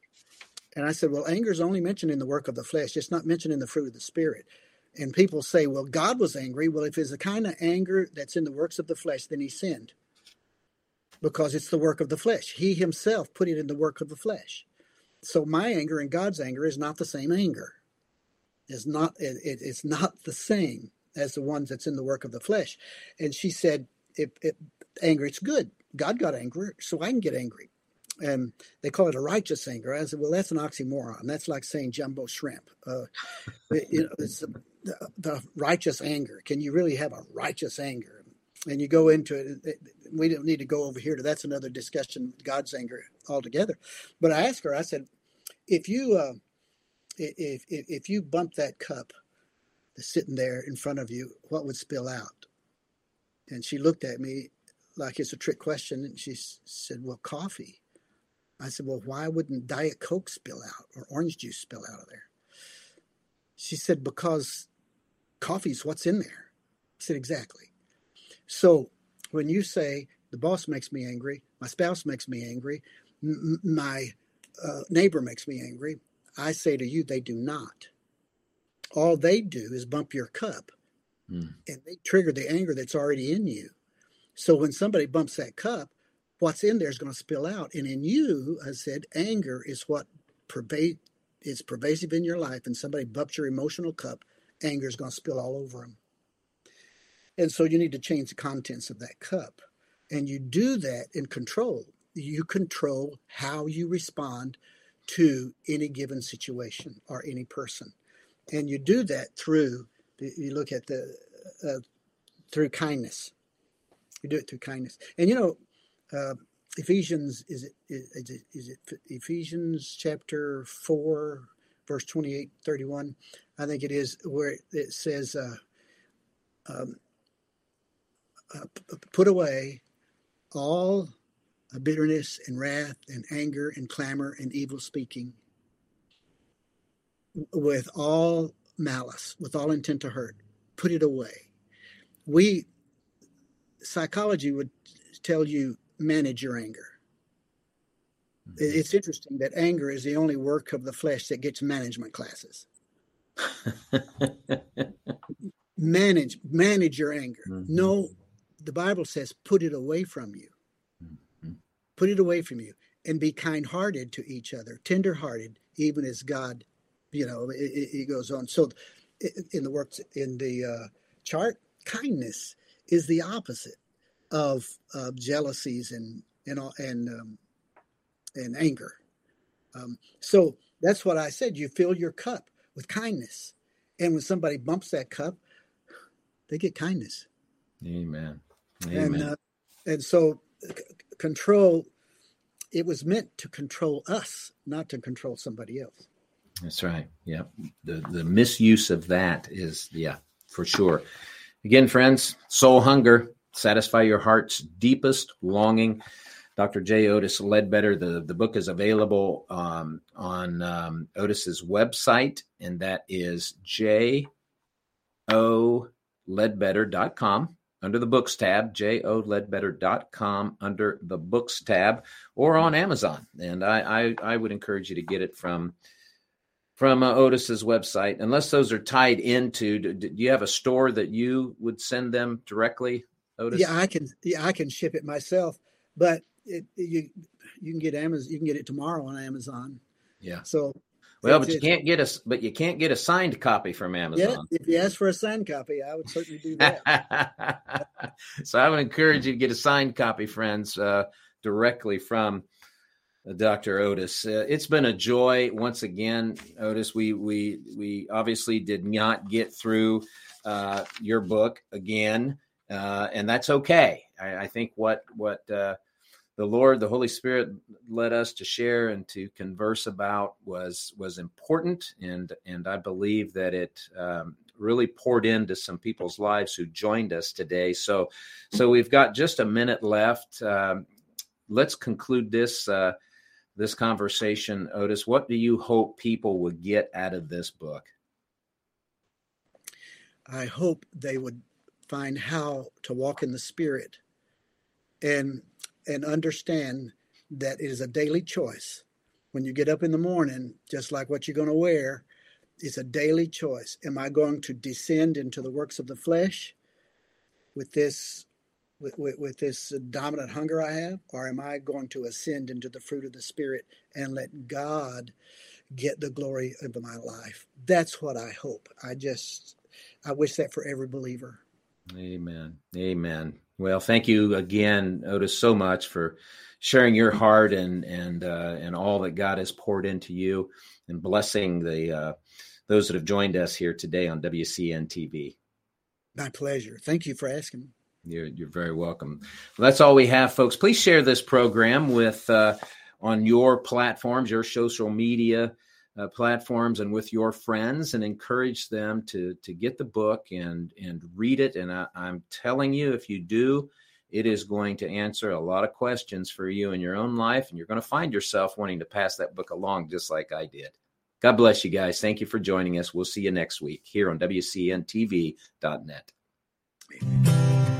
and 0.75 0.85
I 0.85 0.91
said, 0.91 1.11
well, 1.11 1.27
anger 1.27 1.51
is 1.51 1.61
only 1.61 1.81
mentioned 1.81 2.11
in 2.11 2.19
the 2.19 2.25
work 2.25 2.47
of 2.47 2.55
the 2.55 2.63
flesh; 2.63 2.97
it's 2.97 3.11
not 3.11 3.25
mentioned 3.25 3.53
in 3.53 3.59
the 3.59 3.67
fruit 3.67 3.87
of 3.87 3.93
the 3.93 3.99
spirit. 3.99 4.45
And 4.97 5.13
people 5.13 5.41
say, 5.41 5.67
well, 5.67 5.85
God 5.85 6.19
was 6.19 6.35
angry. 6.35 6.67
Well, 6.67 6.83
if 6.83 6.97
it's 6.97 7.11
the 7.11 7.17
kind 7.17 7.47
of 7.47 7.55
anger 7.61 8.09
that's 8.13 8.35
in 8.35 8.43
the 8.43 8.51
works 8.51 8.77
of 8.77 8.87
the 8.87 8.95
flesh, 8.95 9.27
then 9.27 9.39
He 9.39 9.47
sinned 9.47 9.93
because 11.21 11.53
it's 11.53 11.69
the 11.69 11.77
work 11.77 12.01
of 12.01 12.09
the 12.09 12.17
flesh. 12.17 12.53
He 12.53 12.73
himself 12.73 13.33
put 13.33 13.47
it 13.47 13.57
in 13.57 13.67
the 13.67 13.75
work 13.75 14.01
of 14.01 14.09
the 14.09 14.15
flesh. 14.15 14.65
So 15.21 15.45
my 15.45 15.69
anger 15.69 15.99
and 15.99 16.09
God's 16.09 16.39
anger 16.39 16.65
is 16.65 16.77
not 16.77 16.97
the 16.97 17.05
same 17.05 17.31
anger. 17.31 17.75
Is 18.67 18.87
not 18.87 19.13
it, 19.19 19.37
it, 19.43 19.59
it's 19.61 19.85
not 19.85 20.23
the 20.23 20.33
same 20.33 20.91
as 21.15 21.33
the 21.33 21.41
ones 21.41 21.69
that's 21.69 21.87
in 21.87 21.95
the 21.95 22.03
work 22.03 22.23
of 22.23 22.31
the 22.31 22.39
flesh. 22.39 22.77
And 23.19 23.33
she 23.33 23.49
said, 23.49 23.87
if, 24.15 24.31
if 24.41 24.55
anger, 25.01 25.25
it's 25.25 25.39
good. 25.39 25.71
God 25.95 26.19
got 26.19 26.35
angry, 26.35 26.71
so 26.79 27.01
I 27.01 27.09
can 27.09 27.19
get 27.19 27.35
angry. 27.35 27.69
And 28.19 28.53
they 28.81 28.89
call 28.89 29.07
it 29.07 29.15
a 29.15 29.21
righteous 29.21 29.67
anger. 29.67 29.93
I 29.93 30.05
said, 30.05 30.19
well, 30.19 30.31
that's 30.31 30.51
an 30.51 30.57
oxymoron. 30.57 31.23
That's 31.23 31.47
like 31.47 31.63
saying 31.63 31.91
jumbo 31.91 32.27
shrimp. 32.27 32.69
Uh, 32.85 33.05
you 33.89 34.03
know, 34.03 34.09
it's 34.19 34.39
the, 34.39 35.09
the 35.17 35.41
righteous 35.55 36.01
anger. 36.01 36.41
Can 36.45 36.61
you 36.61 36.71
really 36.71 36.95
have 36.95 37.13
a 37.13 37.23
righteous 37.33 37.79
anger? 37.79 38.21
and 38.67 38.79
you 38.79 38.87
go 38.87 39.09
into 39.09 39.59
it. 39.63 39.79
We 40.13 40.29
don't 40.29 40.45
need 40.45 40.59
to 40.59 40.65
go 40.65 40.83
over 40.83 40.99
here 40.99 41.15
to 41.15 41.23
that's 41.23 41.43
another 41.43 41.69
discussion, 41.69 42.33
God's 42.43 42.73
anger 42.73 43.03
altogether. 43.27 43.77
But 44.19 44.31
I 44.31 44.47
asked 44.47 44.63
her, 44.63 44.75
I 44.75 44.81
said, 44.81 45.07
if 45.67 45.87
you 45.87 46.15
uh, 46.17 46.33
if, 47.17 47.65
if 47.69 47.85
if 47.87 48.09
you 48.09 48.21
bump 48.21 48.55
that 48.55 48.79
cup 48.79 49.13
sitting 49.97 50.35
there 50.35 50.61
in 50.61 50.75
front 50.75 50.99
of 50.99 51.11
you, 51.11 51.31
what 51.43 51.65
would 51.65 51.75
spill 51.75 52.07
out? 52.07 52.45
And 53.49 53.63
she 53.65 53.77
looked 53.77 54.03
at 54.03 54.19
me 54.19 54.49
like 54.97 55.19
it's 55.19 55.33
a 55.33 55.37
trick 55.37 55.59
question, 55.59 56.05
and 56.05 56.19
she 56.19 56.35
said, 56.35 57.03
"Well, 57.03 57.19
coffee." 57.23 57.81
I 58.59 58.69
said, 58.69 58.85
"Well, 58.85 59.01
why 59.05 59.27
wouldn't 59.27 59.67
Diet 59.67 59.99
Coke 59.99 60.29
spill 60.29 60.61
out 60.63 60.85
or 60.95 61.05
orange 61.09 61.37
juice 61.37 61.57
spill 61.57 61.83
out 61.91 62.01
of 62.01 62.09
there?" 62.09 62.29
She 63.55 63.75
said, 63.75 64.03
"Because 64.03 64.67
coffee's 65.39 65.85
what's 65.85 66.05
in 66.05 66.19
there." 66.19 66.51
I 66.99 67.03
said, 67.03 67.15
"Exactly." 67.15 67.71
So 68.47 68.89
when 69.31 69.47
you 69.49 69.63
say 69.63 70.07
the 70.31 70.37
boss 70.37 70.67
makes 70.67 70.91
me 70.91 71.05
angry, 71.05 71.41
my 71.59 71.67
spouse 71.67 72.05
makes 72.05 72.27
me 72.27 72.43
angry, 72.43 72.81
m- 73.23 73.59
my 73.63 74.07
uh, 74.63 74.81
neighbor 74.89 75.21
makes 75.21 75.47
me 75.47 75.61
angry, 75.61 75.99
I 76.37 76.51
say 76.51 76.77
to 76.77 76.85
you, 76.85 77.03
they 77.03 77.19
do 77.19 77.35
not. 77.35 77.87
All 78.93 79.17
they 79.17 79.41
do 79.41 79.69
is 79.71 79.85
bump 79.85 80.13
your 80.13 80.27
cup 80.27 80.71
mm. 81.29 81.53
and 81.67 81.81
they 81.85 81.97
trigger 82.05 82.31
the 82.31 82.51
anger 82.51 82.75
that's 82.75 82.95
already 82.95 83.31
in 83.31 83.47
you. 83.47 83.69
So 84.35 84.55
when 84.55 84.71
somebody 84.71 85.05
bumps 85.05 85.35
that 85.37 85.55
cup, 85.55 85.89
what's 86.39 86.63
in 86.63 86.79
there 86.79 86.89
is 86.89 86.97
going 86.97 87.11
to 87.11 87.17
spill 87.17 87.45
out. 87.45 87.73
And 87.73 87.87
in 87.87 88.03
you, 88.03 88.59
I 88.67 88.71
said, 88.71 89.05
anger 89.13 89.63
is 89.65 89.83
what 89.87 90.07
pervade 90.47 90.97
is 91.41 91.61
pervasive 91.61 92.13
in 92.13 92.23
your 92.23 92.37
life. 92.37 92.65
And 92.65 92.75
somebody 92.75 93.05
bumps 93.05 93.37
your 93.37 93.47
emotional 93.47 93.93
cup, 93.93 94.23
anger 94.63 94.87
is 94.87 94.95
going 94.95 95.11
to 95.11 95.15
spill 95.15 95.39
all 95.39 95.57
over 95.57 95.79
them. 95.81 95.97
And 97.37 97.51
so 97.51 97.63
you 97.63 97.77
need 97.77 97.91
to 97.93 97.99
change 97.99 98.29
the 98.29 98.35
contents 98.35 98.89
of 98.89 98.99
that 98.99 99.19
cup. 99.19 99.61
And 100.09 100.27
you 100.27 100.39
do 100.39 100.77
that 100.77 101.07
in 101.13 101.27
control. 101.27 101.85
You 102.13 102.43
control 102.43 103.17
how 103.27 103.67
you 103.67 103.87
respond 103.87 104.57
to 105.07 105.53
any 105.67 105.87
given 105.87 106.21
situation 106.21 107.01
or 107.07 107.23
any 107.25 107.45
person. 107.45 107.93
And 108.51 108.69
you 108.69 108.77
do 108.77 109.03
that 109.03 109.35
through, 109.37 109.87
you 110.19 110.53
look 110.53 110.71
at 110.71 110.85
the, 110.87 111.15
uh, 111.63 111.79
through 112.51 112.69
kindness. 112.69 113.31
You 114.23 114.29
do 114.29 114.37
it 114.37 114.49
through 114.49 114.59
kindness. 114.59 114.97
And 115.17 115.29
you 115.29 115.35
know, 115.35 115.57
uh, 116.17 116.35
Ephesians, 116.77 117.43
is 117.49 117.63
it, 117.63 117.73
is 117.89 118.29
it, 118.29 118.41
is 118.53 118.69
it 118.69 118.99
Ephesians 119.07 119.95
chapter 119.97 120.65
4, 120.65 121.43
verse 121.87 122.05
28, 122.05 122.49
31? 122.65 123.15
I 123.57 123.65
think 123.65 123.83
it 123.83 123.91
is, 123.91 124.17
where 124.23 124.55
it 124.71 124.93
says, 124.93 125.35
uh, 125.35 125.55
um, 126.67 126.95
uh, 128.55 128.65
put 129.11 129.27
away 129.27 129.81
all 130.53 131.09
bitterness 131.83 132.39
and 132.47 132.59
wrath 132.59 132.97
and 133.07 133.25
anger 133.31 133.71
and 133.75 133.89
clamor 133.89 134.35
and 134.39 134.51
evil 134.53 134.79
speaking 134.79 135.33
with 137.53 137.89
all 137.95 138.53
malice, 138.77 139.35
with 139.39 139.55
all 139.55 139.71
intent 139.71 140.01
to 140.01 140.09
hurt. 140.09 140.35
Put 140.75 140.91
it 140.91 141.03
away. 141.03 141.49
We, 142.25 142.65
psychology 143.81 144.51
would 144.51 144.69
tell 145.23 145.47
you 145.47 145.77
manage 145.99 146.43
your 146.43 146.57
anger. 146.57 146.87
Mm-hmm. 148.49 148.57
It's 148.79 148.93
interesting 148.93 149.37
that 149.39 149.53
anger 149.55 149.89
is 149.89 150.03
the 150.03 150.15
only 150.15 150.35
work 150.35 150.73
of 150.73 150.83
the 150.83 150.93
flesh 150.93 151.27
that 151.27 151.41
gets 151.41 151.61
management 151.61 152.13
classes. 152.13 152.67
manage 155.77 156.37
manage 156.49 156.99
your 156.99 157.13
anger. 157.13 157.43
Mm-hmm. 157.47 157.75
No, 157.75 158.09
the 158.63 158.73
Bible 158.73 159.05
says 159.05 159.33
put 159.43 159.63
it 159.63 159.73
away 159.73 160.03
from 160.03 160.35
you. 160.35 160.49
Mm-hmm. 161.03 161.53
Put 161.95 162.09
it 162.09 162.19
away 162.19 162.41
from 162.41 162.59
you 162.59 162.73
and 163.05 163.19
be 163.19 163.31
kind-hearted 163.31 164.11
to 164.11 164.31
each 164.31 164.53
other, 164.53 164.79
tender-hearted, 164.83 165.57
even 165.77 166.05
as 166.05 166.21
God, 166.21 166.63
you 167.11 167.25
know, 167.25 167.49
it, 167.49 167.89
it 167.93 168.09
goes 168.09 168.31
on. 168.31 168.47
So 168.47 168.69
in 169.51 169.63
the 169.63 169.71
works 169.71 169.99
in 170.15 170.37
the 170.37 170.65
uh, 170.65 170.87
chart, 171.23 171.57
kindness 171.85 172.55
is 172.87 173.07
the 173.07 173.21
opposite 173.21 173.75
of, 174.31 174.67
of 174.93 175.15
jealousies 175.15 175.91
and 175.91 176.23
and 176.45 176.59
and 176.77 177.09
um, 177.09 177.37
and 178.35 178.55
anger. 178.57 178.93
Um, 179.75 179.97
so 180.19 180.57
that's 180.81 181.05
what 181.05 181.17
I 181.17 181.29
said. 181.29 181.57
You 181.57 181.69
fill 181.69 181.95
your 181.95 182.11
cup 182.11 182.49
with 182.75 182.87
kindness, 182.87 183.53
and 183.99 184.13
when 184.13 184.21
somebody 184.21 184.57
bumps 184.57 184.91
that 184.91 185.09
cup, 185.09 185.35
they 186.49 186.57
get 186.57 186.75
kindness. 186.75 187.27
Amen. 187.85 188.39
Amen. 188.87 189.13
And 189.13 189.23
uh, 189.23 189.35
and 189.85 190.03
so 190.03 190.39
c- 190.63 190.83
control. 191.17 191.85
It 192.71 192.85
was 192.85 193.03
meant 193.03 193.37
to 193.39 193.49
control 193.49 194.01
us, 194.07 194.53
not 194.65 194.87
to 194.89 194.97
control 194.97 195.35
somebody 195.35 195.81
else. 195.81 196.07
That's 196.61 196.83
right. 196.83 197.07
Yeah. 197.25 197.43
The 197.83 198.03
the 198.09 198.23
misuse 198.23 198.89
of 198.89 199.07
that 199.07 199.47
is 199.51 199.89
yeah, 199.91 200.17
for 200.47 200.65
sure. 200.65 201.01
Again, 201.65 201.87
friends, 201.87 202.35
soul 202.47 202.81
hunger, 202.81 203.31
satisfy 203.53 204.03
your 204.03 204.19
heart's 204.19 204.59
deepest 204.59 205.33
longing. 205.41 206.01
Dr. 206.57 206.81
J. 206.81 207.07
Otis 207.07 207.39
Ledbetter. 207.39 207.95
The, 207.95 208.21
the 208.21 208.33
book 208.33 208.55
is 208.55 208.67
available 208.67 209.45
um, 209.49 210.01
on 210.15 210.61
um, 210.61 211.07
Otis's 211.15 211.63
website, 211.63 212.43
and 212.59 212.79
that 212.81 213.05
is 213.07 213.53
J 213.63 214.27
O 215.29 215.87
Ledbetter.com 216.27 217.55
under 217.81 217.99
the 217.99 218.05
books 218.05 218.35
tab, 218.35 218.73
joledbetter.com 218.75 220.57
under 220.61 220.99
the 221.01 221.17
books 221.17 221.63
tab, 221.63 222.03
or 222.35 222.57
on 222.57 222.75
Amazon. 222.75 223.25
And 223.39 223.63
I, 223.63 223.79
I, 224.23 224.33
I 224.33 224.37
would 224.37 224.51
encourage 224.51 224.89
you 224.89 224.95
to 224.95 225.01
get 225.01 225.21
it 225.21 225.35
from 225.35 225.73
from 226.81 227.03
uh, 227.03 227.13
Otis's 227.13 227.63
website, 227.63 228.19
unless 228.21 228.49
those 228.49 228.71
are 228.71 228.79
tied 228.79 229.19
into. 229.19 229.77
Do, 229.77 229.93
do, 229.93 230.09
you 230.15 230.31
have 230.31 230.41
a 230.41 230.47
store 230.47 230.91
that 230.91 231.09
you 231.09 231.55
would 231.59 231.79
send 231.79 232.11
them 232.11 232.41
directly, 232.47 233.05
Otis? 233.37 233.59
Yeah, 233.59 233.77
I 233.77 233.85
can. 233.85 234.07
Yeah, 234.23 234.43
I 234.43 234.51
can 234.51 234.67
ship 234.67 234.95
it 234.95 235.05
myself, 235.05 235.59
but 235.95 236.23
it, 236.43 236.65
you 236.75 237.11
you 237.61 237.73
can 237.73 237.77
get 237.77 237.93
Amazon. 237.93 238.31
You 238.31 238.39
can 238.39 238.47
get 238.47 238.55
it 238.55 238.65
tomorrow 238.65 239.05
on 239.05 239.19
Amazon. 239.19 239.79
Yeah. 240.19 240.41
So 240.41 240.73
well, 241.21 241.37
but 241.37 241.49
you 241.49 241.59
can't 241.59 241.85
get 241.85 241.99
a 241.99 242.19
but 242.25 242.41
you 242.41 242.51
can't 242.51 242.79
get 242.79 242.89
a 242.89 242.95
signed 242.95 243.39
copy 243.39 243.73
from 243.73 243.93
Amazon. 243.93 244.47
Yeah, 244.49 244.57
if 244.59 244.67
you 244.67 244.77
ask 244.77 244.97
for 244.97 245.07
a 245.07 245.13
signed 245.13 245.45
copy, 245.45 245.83
I 245.83 245.93
would 245.93 246.09
certainly 246.09 246.39
do 246.39 246.55
that. 246.57 248.15
so 248.43 248.57
I 248.57 248.67
would 248.69 248.79
encourage 248.79 249.27
you 249.27 249.33
to 249.33 249.37
get 249.37 249.51
a 249.51 249.55
signed 249.55 249.95
copy, 249.95 250.25
friends, 250.25 250.79
uh, 250.79 251.03
directly 251.43 251.99
from 251.99 252.41
Dr. 253.35 253.79
Otis. 253.79 254.25
Uh, 254.25 254.45
it's 254.49 254.67
been 254.67 254.85
a 254.85 254.93
joy 254.93 255.51
once 255.53 255.83
again, 255.83 256.37
Otis. 256.59 256.95
We 256.95 257.13
we 257.13 257.59
we 257.77 258.07
obviously 258.09 258.59
did 258.59 258.83
not 258.83 259.29
get 259.29 259.53
through 259.53 260.03
uh, 260.43 260.85
your 261.01 261.21
book 261.21 261.61
again, 261.71 262.39
uh, 262.69 263.09
and 263.13 263.29
that's 263.29 263.49
okay. 263.49 264.03
I, 264.19 264.37
I, 264.37 264.47
think 264.47 264.71
what 264.75 265.03
what 265.15 265.47
uh, 265.51 265.75
the 266.37 266.45
Lord, 266.45 266.79
the 266.79 266.87
Holy 266.87 267.07
Spirit 267.07 267.49
led 267.87 268.11
us 268.11 268.33
to 268.33 268.43
share 268.43 268.89
and 268.89 269.07
to 269.09 269.29
converse 269.29 269.85
about 269.85 270.35
was 270.43 270.91
was 270.97 271.19
important, 271.19 271.93
and 272.01 272.33
and 272.47 272.67
I 272.67 272.77
believe 272.77 273.33
that 273.33 273.53
it 273.53 273.79
um, 273.95 274.35
really 274.57 274.87
poured 274.87 275.27
into 275.27 275.55
some 275.55 275.77
people's 275.77 276.17
lives 276.17 276.55
who 276.55 276.65
joined 276.65 277.13
us 277.13 277.31
today. 277.31 277.73
So, 277.73 278.09
so 278.51 278.69
we've 278.69 278.89
got 278.89 279.13
just 279.13 279.39
a 279.39 279.45
minute 279.45 279.83
left. 279.83 280.41
Um, 280.41 280.87
let's 281.49 281.75
conclude 281.75 282.31
this 282.31 282.67
uh, 282.67 282.93
this 283.55 283.73
conversation, 283.73 284.69
Otis. 284.73 285.05
What 285.05 285.27
do 285.27 285.35
you 285.35 285.57
hope 285.57 285.97
people 285.97 286.39
would 286.39 286.61
get 286.61 286.89
out 286.93 287.13
of 287.13 287.29
this 287.29 287.51
book? 287.51 287.83
I 290.27 290.45
hope 290.45 290.85
they 290.93 291.17
would 291.17 291.41
find 291.87 292.17
how 292.17 292.67
to 292.83 292.93
walk 292.93 293.23
in 293.23 293.31
the 293.31 293.39
Spirit 293.39 293.97
and 295.01 295.41
and 295.87 296.05
understand 296.05 296.93
that 297.31 297.59
it 297.59 297.65
is 297.65 297.81
a 297.81 297.87
daily 297.87 298.21
choice. 298.21 298.83
When 299.31 299.43
you 299.43 299.53
get 299.53 299.69
up 299.69 299.83
in 299.83 299.91
the 299.91 299.97
morning, 299.97 300.53
just 300.69 300.91
like 300.91 301.09
what 301.09 301.27
you're 301.27 301.35
going 301.35 301.47
to 301.47 301.53
wear, 301.53 302.03
it's 302.59 302.77
a 302.77 302.83
daily 302.83 303.27
choice. 303.27 303.77
Am 303.85 303.97
I 303.97 304.09
going 304.09 304.41
to 304.41 304.53
descend 304.53 305.17
into 305.17 305.41
the 305.41 305.49
works 305.51 305.79
of 305.79 305.87
the 305.87 305.95
flesh 305.95 306.55
with 307.55 307.71
this 307.71 308.25
with, 308.81 308.97
with, 308.97 309.19
with, 309.19 309.37
this 309.37 309.71
dominant 309.89 310.31
hunger 310.31 310.61
I 310.61 310.73
have, 310.73 310.99
or 311.13 311.27
am 311.27 311.39
I 311.39 311.59
going 311.59 311.87
to 311.89 312.05
ascend 312.05 312.49
into 312.49 312.69
the 312.69 312.79
fruit 312.79 313.05
of 313.05 313.13
the 313.13 313.21
Spirit 313.21 313.65
and 313.95 314.13
let 314.13 314.47
God 314.47 315.11
get 315.75 315.99
the 315.99 316.09
glory 316.09 316.55
of 316.61 316.75
my 316.81 316.95
life? 316.95 317.47
That's 317.65 318.01
what 318.01 318.17
I 318.17 318.31
hope. 318.41 318.69
I 318.83 318.95
just, 318.95 319.55
I 320.05 320.13
wish 320.13 320.35
that 320.35 320.53
for 320.53 320.67
every 320.67 320.87
believer. 320.87 321.39
Amen. 321.97 322.57
Amen. 322.75 323.39
Well, 323.57 323.79
thank 323.79 324.07
you 324.07 324.35
again, 324.35 325.03
Otis, 325.05 325.37
so 325.37 325.53
much 325.53 325.87
for 325.87 326.17
sharing 326.59 326.95
your 326.95 327.11
heart 327.11 327.53
and 327.53 327.83
and 327.83 328.23
uh, 328.23 328.57
and 328.59 328.75
all 328.75 328.99
that 328.99 329.11
God 329.11 329.37
has 329.37 329.51
poured 329.51 329.85
into 329.85 330.13
you, 330.13 330.49
and 330.87 331.01
blessing 331.01 331.59
the 331.59 331.91
uh, 331.91 332.13
those 332.67 332.87
that 332.87 332.95
have 332.95 333.05
joined 333.05 333.35
us 333.35 333.55
here 333.55 333.73
today 333.73 334.07
on 334.07 334.21
WCN 334.21 334.87
TV. 334.87 335.35
My 336.15 336.29
pleasure. 336.29 336.77
Thank 336.81 337.05
you 337.05 337.15
for 337.15 337.27
asking. 337.27 337.69
You're 338.05 338.27
you're 338.27 338.49
very 338.49 338.73
welcome. 338.73 339.19
Well, 339.57 339.69
that's 339.69 339.81
all 339.81 339.95
we 339.95 340.07
have, 340.07 340.33
folks. 340.33 340.55
Please 340.55 340.79
share 340.79 341.01
this 341.01 341.21
program 341.21 341.91
with 341.91 342.29
uh, 342.29 342.57
on 342.99 343.25
your 343.25 343.57
platforms, 343.57 344.31
your 344.31 344.43
social 344.43 344.89
media 344.89 345.53
uh, 345.97 346.07
platforms 346.07 346.79
and 346.79 346.91
with 346.91 347.11
your 347.11 347.31
friends 347.31 347.93
and 347.93 348.03
encourage 348.03 348.69
them 348.69 349.03
to 349.07 349.35
to 349.43 349.53
get 349.53 349.77
the 349.77 349.83
book 349.83 350.27
and 350.31 350.73
and 350.81 351.01
read 351.15 351.39
it 351.39 351.55
and 351.55 351.71
I, 351.71 351.85
i'm 351.95 352.23
telling 352.29 352.73
you 352.73 352.93
if 352.93 353.09
you 353.09 353.19
do 353.19 353.69
it 354.09 354.25
is 354.25 354.43
going 354.45 354.77
to 354.77 354.89
answer 354.89 355.31
a 355.31 355.39
lot 355.39 355.63
of 355.63 355.73
questions 355.73 356.29
for 356.31 356.49
you 356.49 356.71
in 356.71 356.79
your 356.79 356.95
own 356.95 357.17
life 357.17 357.49
and 357.49 357.57
you're 357.57 357.67
going 357.67 357.81
to 357.81 357.87
find 357.87 358.13
yourself 358.13 358.57
wanting 358.57 358.79
to 358.79 358.85
pass 358.85 359.17
that 359.17 359.35
book 359.35 359.49
along 359.49 359.89
just 359.89 360.09
like 360.09 360.31
i 360.31 360.45
did 360.45 360.69
god 361.21 361.33
bless 361.33 361.65
you 361.65 361.69
guys 361.69 361.99
thank 361.99 362.21
you 362.21 362.25
for 362.25 362.39
joining 362.39 362.79
us 362.79 362.93
we'll 362.93 363.03
see 363.03 363.21
you 363.21 363.31
next 363.31 363.61
week 363.61 363.81
here 363.83 364.09
on 364.09 364.17
wcntv.net 364.17 366.11
Amen. 367.03 367.77